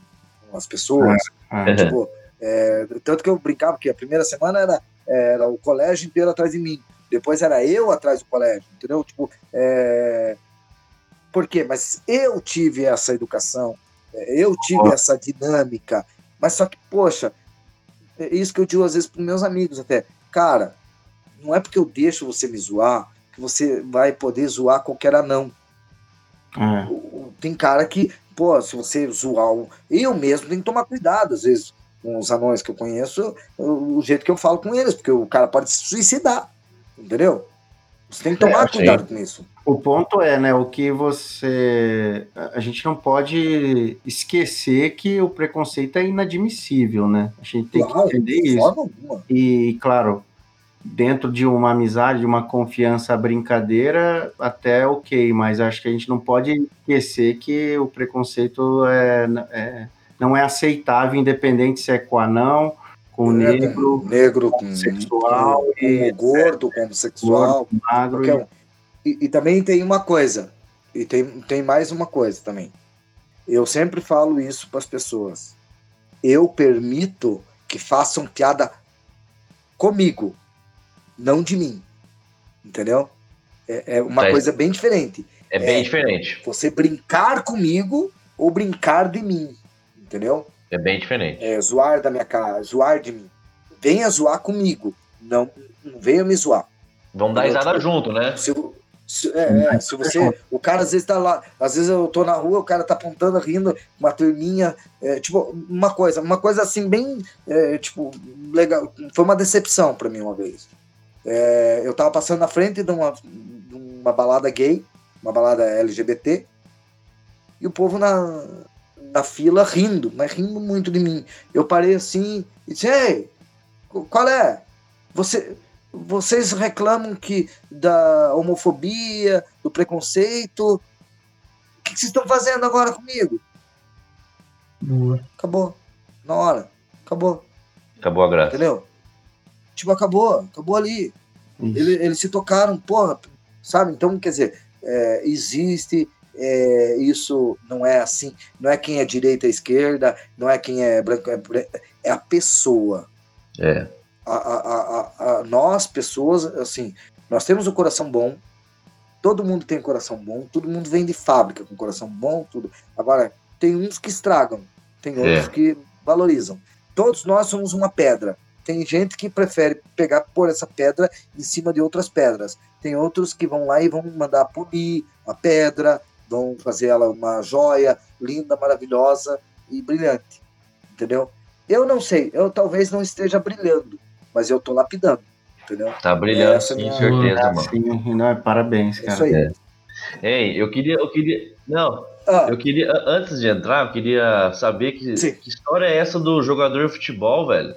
as 0.54 0.68
pessoas. 0.68 1.24
Ah, 1.52 1.76
tipo, 1.76 2.10
é, 2.40 2.88
tanto 3.04 3.24
que 3.24 3.30
eu 3.30 3.38
brincava 3.38 3.78
que 3.78 3.90
a 3.90 3.94
primeira 3.94 4.24
semana 4.24 4.60
era, 4.60 4.82
era 5.08 5.48
o 5.48 5.58
colégio 5.58 6.08
inteiro 6.08 6.30
atrás 6.30 6.54
de 6.54 6.60
mim. 6.60 6.82
Depois 7.10 7.42
era 7.42 7.64
eu 7.64 7.92
atrás 7.92 8.20
do 8.20 8.26
colégio, 8.26 8.64
entendeu? 8.74 9.04
Tipo, 9.04 9.30
é... 9.52 10.38
por 11.32 11.46
quê? 11.46 11.66
Mas 11.66 12.02
eu 12.08 12.40
tive 12.40 12.86
essa 12.86 13.14
educação, 13.14 13.76
é, 14.14 14.42
eu 14.42 14.56
tive 14.56 14.88
essa 14.88 15.18
dinâmica. 15.18 16.06
Mas 16.40 16.54
só 16.54 16.66
que, 16.66 16.78
poxa, 16.90 17.34
é 18.18 18.34
isso 18.34 18.54
que 18.54 18.62
eu 18.62 18.66
digo 18.66 18.84
às 18.84 18.94
vezes 18.94 19.10
para 19.10 19.22
meus 19.22 19.44
amigos 19.44 19.78
até. 19.78 20.06
Cara, 20.32 20.74
não 21.44 21.54
é 21.54 21.60
porque 21.60 21.78
eu 21.78 21.86
deixo 21.86 22.26
você 22.26 22.48
me 22.48 22.58
zoar 22.58 23.12
que 23.34 23.42
você 23.42 23.82
vai 23.82 24.12
poder 24.12 24.48
zoar 24.48 24.84
qualquer 24.84 25.16
anão. 25.16 25.52
É. 26.58 26.88
Tem 27.40 27.54
cara 27.54 27.86
que, 27.86 28.12
pô, 28.36 28.62
se 28.62 28.76
você 28.76 29.10
zoar. 29.10 29.54
Eu 29.90 30.14
mesmo 30.14 30.48
tenho 30.48 30.62
que 30.62 30.66
tomar 30.66 30.86
cuidado, 30.86 31.34
às 31.34 31.44
vezes, 31.44 31.74
com 32.02 32.18
os 32.18 32.32
anões 32.32 32.62
que 32.62 32.72
eu 32.72 32.76
conheço, 32.76 33.36
o 33.58 34.02
jeito 34.02 34.26
que 34.26 34.32
eu 34.32 34.38
falo 34.38 34.58
com 34.58 34.74
eles, 34.74 34.94
porque 34.94 35.12
o 35.12 35.26
cara 35.26 35.48
pode 35.48 35.72
se 35.72 35.86
suicidar. 35.86 36.52
Entendeu? 36.98 37.46
Você 38.10 38.24
tem 38.24 38.34
que 38.34 38.40
tomar 38.40 38.66
é, 38.66 38.68
cuidado 38.68 39.06
com 39.06 39.18
isso. 39.18 39.46
O 39.66 39.80
ponto 39.80 40.22
é, 40.22 40.38
né, 40.38 40.54
o 40.54 40.66
que 40.66 40.92
você. 40.92 42.28
A 42.36 42.60
gente 42.60 42.84
não 42.84 42.96
pode 42.96 43.98
esquecer 44.06 44.96
que 44.96 45.22
o 45.22 45.30
preconceito 45.30 45.98
é 45.98 46.06
inadmissível, 46.06 47.08
né? 47.08 47.32
A 47.40 47.44
gente 47.44 47.70
tem 47.70 47.82
claro, 47.82 48.10
que 48.10 48.18
entender 48.18 48.42
isso. 48.42 48.92
E, 49.30 49.78
claro, 49.80 50.24
dentro 50.84 51.32
de 51.32 51.46
uma 51.46 51.72
amizade, 51.72 52.20
de 52.20 52.26
uma 52.26 52.44
confiança, 52.44 53.16
brincadeira, 53.16 54.34
até 54.40 54.86
ok, 54.86 55.32
mas 55.34 55.60
acho 55.60 55.82
que 55.82 55.88
a 55.88 55.92
gente 55.92 56.10
não 56.10 56.20
pode 56.20 56.68
esquecer 56.80 57.38
que 57.38 57.78
o 57.78 57.88
preconceito 57.88 58.86
é, 58.86 59.28
é 59.52 59.88
não 60.20 60.38
é 60.38 60.44
aceitável, 60.44 61.20
independente 61.20 61.80
se 61.80 61.92
é 61.92 61.98
com 61.98 62.20
anão, 62.20 62.76
com 63.12 63.32
é, 63.32 63.54
negro, 63.54 64.06
negro 64.08 64.52
com 64.52 64.76
sexual, 64.76 65.64
com, 65.64 65.86
e, 65.86 66.12
gordo, 66.12 66.72
com 66.72 66.94
sexual, 66.94 67.68
gordo, 67.72 67.82
magro. 67.92 68.48
E... 69.04 69.10
E, 69.10 69.18
e... 69.22 69.30
também 69.30 69.64
tem 69.64 69.82
uma 69.82 70.00
coisa, 70.00 70.54
e 70.94 71.06
tem, 71.06 71.26
tem 71.42 71.64
mais 71.64 71.92
uma 71.92 72.06
coisa 72.06 72.40
também. 72.44 72.72
Eu 73.48 73.66
sempre 73.66 74.00
falo 74.00 74.40
isso 74.40 74.70
para 74.70 74.78
as 74.78 74.86
pessoas. 74.86 75.56
Eu 76.24 76.48
permito 76.48 77.42
que 77.68 77.80
façam 77.80 78.28
piada 78.28 78.72
comigo, 79.76 80.36
não 81.18 81.42
de 81.44 81.56
mim. 81.58 81.82
Entendeu? 82.64 83.10
É, 83.68 83.98
é 83.98 84.02
uma 84.02 84.28
é, 84.28 84.32
coisa 84.32 84.52
bem 84.52 84.70
diferente. 84.72 85.26
É 85.50 85.60
bem 85.60 85.80
é 85.80 85.82
diferente. 85.84 86.42
Você 86.46 86.70
brincar 86.70 87.44
comigo 87.44 88.12
ou 88.38 88.52
brincar 88.52 89.10
de 89.10 89.22
mim. 89.22 89.56
Entendeu? 89.98 90.48
É 90.70 90.78
bem 90.78 91.00
diferente. 91.00 91.44
É, 91.44 91.60
zoar 91.60 92.02
da 92.02 92.10
minha 92.10 92.26
cara, 92.26 92.62
zoar 92.64 93.00
de 93.00 93.12
mim. 93.12 93.30
Venha 93.82 94.10
zoar 94.10 94.40
comigo. 94.40 94.94
Não, 95.22 95.50
não 95.84 96.00
venha 96.00 96.24
me 96.24 96.36
zoar. 96.36 96.66
Vamos 97.14 97.36
dar 97.36 97.44
risada 97.44 97.72
tipo, 97.72 97.82
junto, 97.82 98.14
né? 98.14 98.36
Se, 98.38 98.54
se, 99.06 99.32
é, 99.34 99.76
é, 99.76 99.80
se 99.80 99.96
você. 99.96 100.34
O 100.50 100.58
cara 100.58 100.82
às 100.82 100.94
vezes 100.94 101.06
tá 101.06 101.18
lá, 101.18 101.44
às 101.60 101.76
vezes 101.76 101.90
eu 101.90 102.08
tô 102.08 102.24
na 102.24 102.34
rua, 102.34 102.60
o 102.60 102.64
cara 102.64 102.84
tá 102.84 102.94
apontando, 102.94 103.38
rindo, 103.40 103.76
uma 104.00 104.14
turminha. 104.14 104.76
É, 105.02 105.20
tipo, 105.20 105.54
uma 105.70 105.94
coisa, 105.94 106.22
uma 106.22 106.38
coisa 106.38 106.62
assim, 106.62 106.88
bem. 106.88 107.22
É, 107.46 107.78
tipo, 107.78 108.12
legal. 108.54 108.94
Foi 109.14 109.26
uma 109.26 109.36
decepção 109.36 109.94
para 109.94 110.10
mim 110.10 110.22
uma 110.22 110.34
vez. 110.34 110.70
É, 111.26 111.82
eu 111.86 111.94
tava 111.94 112.12
passando 112.12 112.40
na 112.40 112.48
frente 112.48 112.84
de 112.84 112.92
uma, 112.92 113.12
de 113.12 113.76
uma 113.76 114.12
balada 114.12 114.50
gay, 114.50 114.84
uma 115.22 115.32
balada 115.32 115.64
LGBT, 115.64 116.46
e 117.60 117.68
o 117.68 117.72
povo 117.72 118.00
na, 118.00 118.44
na 119.12 119.24
fila 119.24 119.64
rindo, 119.64 120.12
mas 120.16 120.32
rindo 120.32 120.60
muito 120.60 120.90
de 120.90 121.00
mim. 121.00 121.24
Eu 121.54 121.66
parei 121.66 121.96
assim 121.96 122.44
e 122.68 122.74
disse: 122.74 122.88
Ei, 122.88 123.30
qual 124.10 124.28
é? 124.28 124.64
Você, 125.14 125.56
vocês 125.94 126.52
reclamam 126.54 127.16
que 127.16 127.50
da 127.70 128.34
homofobia, 128.34 129.46
do 129.64 129.70
preconceito. 129.70 130.76
O 130.76 131.84
que, 131.84 131.92
vocês 131.92 132.04
estão 132.04 132.26
fazendo 132.26 132.66
agora 132.66 132.94
comigo? 132.94 133.40
Boa. 134.80 135.20
Acabou. 135.38 135.76
Na 136.24 136.36
hora. 136.36 136.72
Acabou. 137.06 137.46
Acabou 138.00 138.24
a 138.24 138.30
graça. 138.30 138.56
Entendeu? 138.56 138.88
Tipo, 139.82 139.92
acabou. 139.92 140.42
Acabou 140.52 140.76
ali. 140.76 141.12
Eles, 141.60 142.00
eles 142.00 142.20
se 142.20 142.30
tocaram, 142.30 142.78
porra, 142.78 143.20
sabe? 143.64 143.92
Então, 143.92 144.20
quer 144.20 144.30
dizer, 144.30 144.60
é, 144.84 145.22
existe 145.26 146.08
é, 146.36 146.98
isso 146.98 147.58
não 147.70 147.86
é 147.86 148.00
assim, 148.00 148.36
não 148.60 148.70
é 148.70 148.78
quem 148.78 149.00
é 149.00 149.06
direita 149.06 149.48
e 149.48 149.50
esquerda, 149.50 150.16
não 150.38 150.50
é 150.50 150.58
quem 150.58 150.84
é 150.84 151.02
branco, 151.02 151.30
é, 151.30 151.68
é 152.04 152.12
a 152.12 152.18
pessoa. 152.18 153.08
É. 153.60 153.88
A, 154.26 154.36
a, 154.36 154.56
a, 154.56 155.40
a, 155.40 155.44
nós, 155.44 155.88
pessoas, 155.88 156.46
assim, 156.46 156.96
nós 157.30 157.44
temos 157.44 157.68
um 157.68 157.72
coração 157.72 158.10
bom, 158.10 158.38
todo 159.22 159.44
mundo 159.44 159.66
tem 159.66 159.82
coração 159.82 160.18
bom, 160.18 160.48
todo 160.52 160.70
mundo 160.70 160.90
vem 160.90 161.06
de 161.06 161.14
fábrica 161.14 161.64
com 161.64 161.76
coração 161.76 162.08
bom, 162.08 162.46
tudo. 162.52 162.72
Agora, 162.98 163.32
tem 163.60 163.76
uns 163.76 164.00
que 164.00 164.10
estragam, 164.10 164.62
tem 165.02 165.18
outros 165.18 165.48
é. 165.48 165.50
que 165.50 165.78
valorizam. 166.06 166.60
Todos 166.96 167.26
nós 167.26 167.48
somos 167.48 167.74
uma 167.74 167.90
pedra. 167.90 168.38
Tem 168.64 168.86
gente 168.86 169.18
que 169.18 169.30
prefere 169.30 169.82
pegar 169.96 170.22
por 170.22 170.50
essa 170.50 170.68
pedra 170.68 171.10
em 171.38 171.44
cima 171.44 171.74
de 171.74 171.82
outras 171.82 172.08
pedras. 172.08 172.58
Tem 172.82 172.96
outros 172.96 173.34
que 173.34 173.48
vão 173.48 173.66
lá 173.66 173.82
e 173.82 173.90
vão 173.90 174.04
mandar 174.04 174.46
polir 174.46 175.04
a 175.28 175.34
pedra, 175.34 176.02
vão 176.30 176.56
fazer 176.58 176.88
ela 176.88 177.10
uma 177.10 177.42
joia 177.42 177.98
linda, 178.20 178.56
maravilhosa 178.56 179.40
e 179.70 179.82
brilhante, 179.82 180.42
entendeu? 180.94 181.30
Eu 181.68 181.86
não 181.86 182.00
sei, 182.00 182.30
eu 182.34 182.50
talvez 182.50 182.92
não 182.92 183.02
esteja 183.02 183.40
brilhando, 183.40 184.00
mas 184.34 184.50
eu 184.50 184.60
tô 184.60 184.74
lapidando, 184.74 185.22
entendeu? 185.64 185.94
Tá 186.02 186.16
brilhando, 186.16 186.54
Essa 186.54 186.74
sim, 186.74 186.82
minha... 186.82 186.94
certeza, 186.94 187.54
mano. 187.54 187.70
Sim, 187.70 188.16
não, 188.16 188.28
é, 188.28 188.36
parabéns, 188.36 189.00
cara. 189.00 189.14
Isso 189.14 189.24
aí. 189.24 189.34
É. 189.34 189.52
Ei, 190.22 190.62
eu 190.62 190.70
queria, 190.72 190.96
eu 190.96 191.10
queria, 191.12 191.54
não, 191.68 192.06
ah. 192.28 192.48
eu 192.50 192.58
queria, 192.58 192.92
antes 193.06 193.40
de 193.40 193.48
entrar, 193.48 193.86
eu 193.86 193.92
queria 193.92 194.52
saber 194.54 194.94
que, 194.94 195.14
que 195.14 195.50
história 195.50 195.86
é 195.86 195.98
essa 195.98 196.20
do 196.20 196.42
jogador 196.42 196.88
de 196.88 196.94
futebol, 196.94 197.48
velho? 197.48 197.76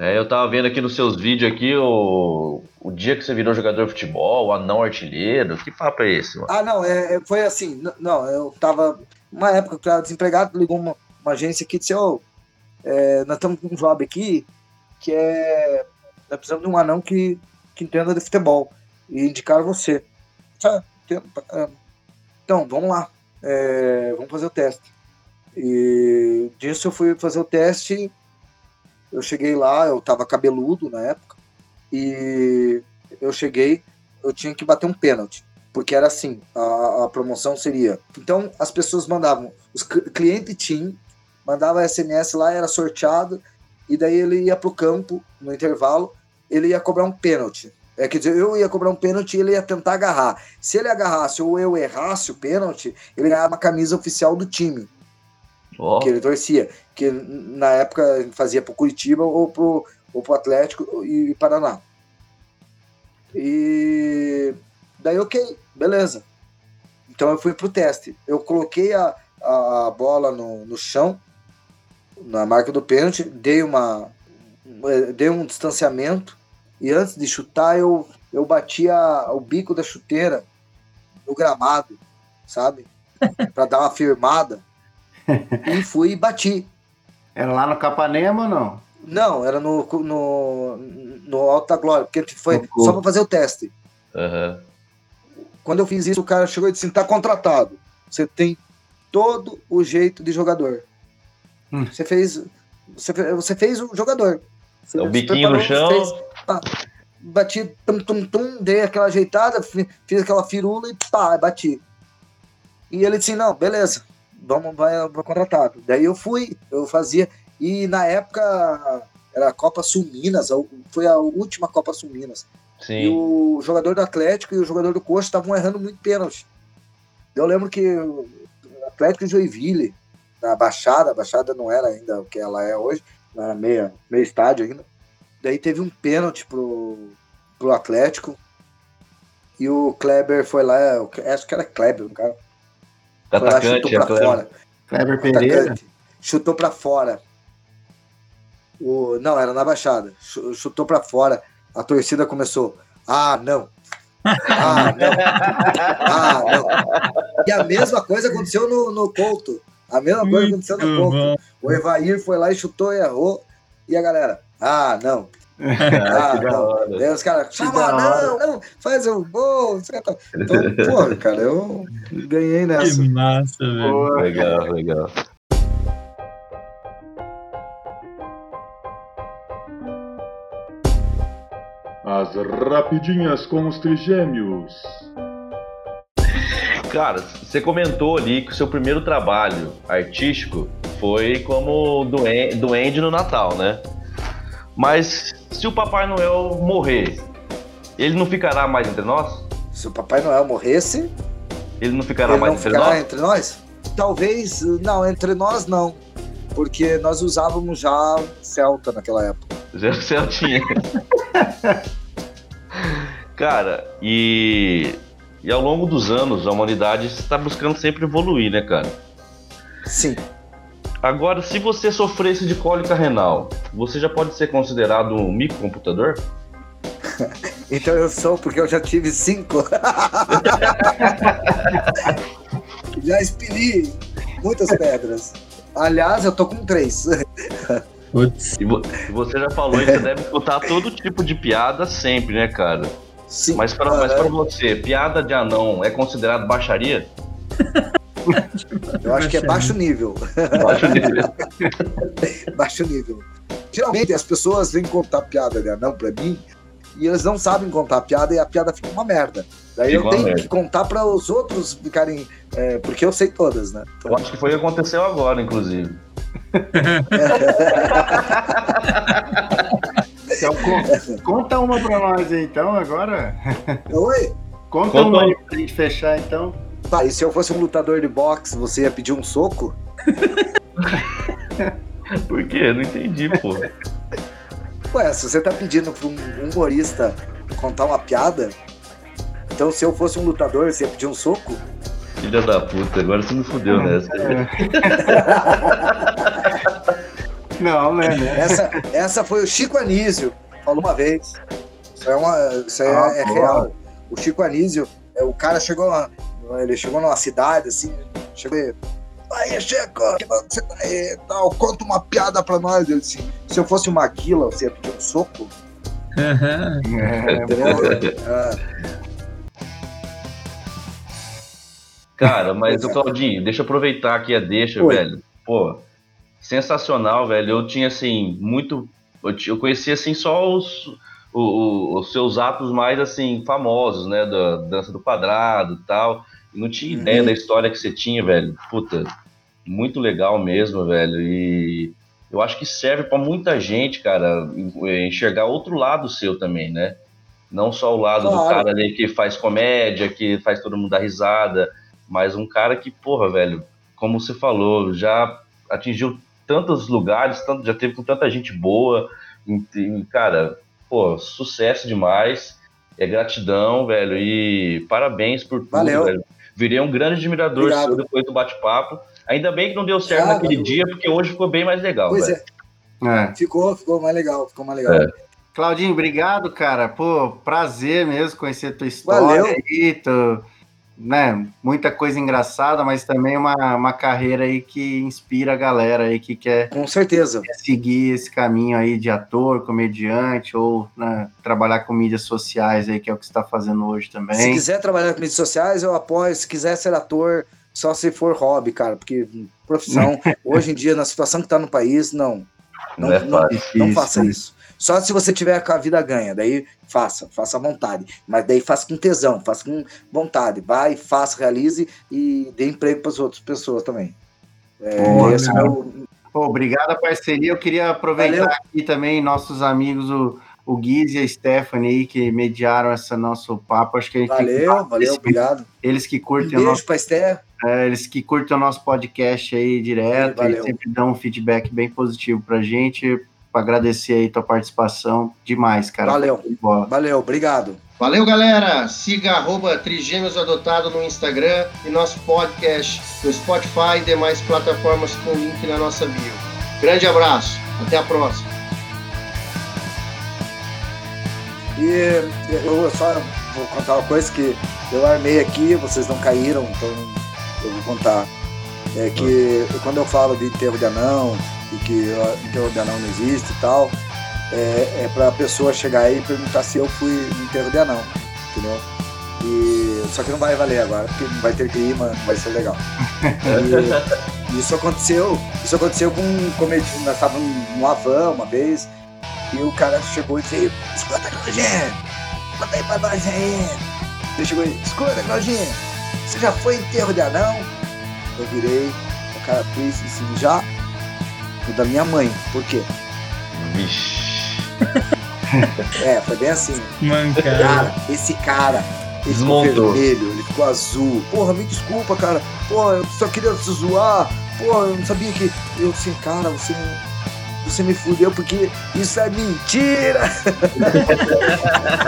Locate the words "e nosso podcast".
441.84-443.02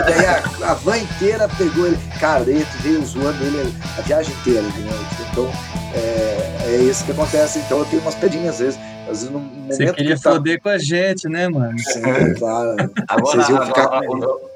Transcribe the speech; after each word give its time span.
Daí 0.07 0.25
a, 0.25 0.71
a, 0.71 0.73
van 0.73 0.97
inteira 0.97 1.47
pegou 1.49 1.87
ele. 1.87 1.99
Cara, 2.19 2.41
ele 2.49 2.65
veio 2.79 3.05
zoando 3.05 3.43
ele 3.43 3.73
a 3.97 4.01
viagem 4.01 4.33
inteira, 4.33 4.63
entendeu? 4.63 4.93
Então, 5.31 5.51
é, 5.93 6.57
é 6.65 6.77
isso 6.77 7.05
que 7.05 7.11
acontece. 7.11 7.59
Então 7.59 7.79
eu 7.79 7.85
tenho 7.85 8.01
umas 8.01 8.15
pedinhas 8.15 8.55
às 8.55 8.59
vezes. 8.59 8.79
Às 9.01 9.19
vezes, 9.19 9.29
no 9.29 9.39
momento 9.39 9.75
Você 9.75 9.93
queria 9.93 10.15
que 10.15 10.21
tá... 10.21 10.31
foder 10.31 10.61
com 10.61 10.69
a 10.69 10.77
gente, 10.77 11.27
né, 11.27 11.47
mano? 11.49 11.77
Sim, 11.79 12.01
claro. 12.37 12.75
Agora, 13.07 13.45
agora, 13.45 13.65
ficar... 13.65 14.50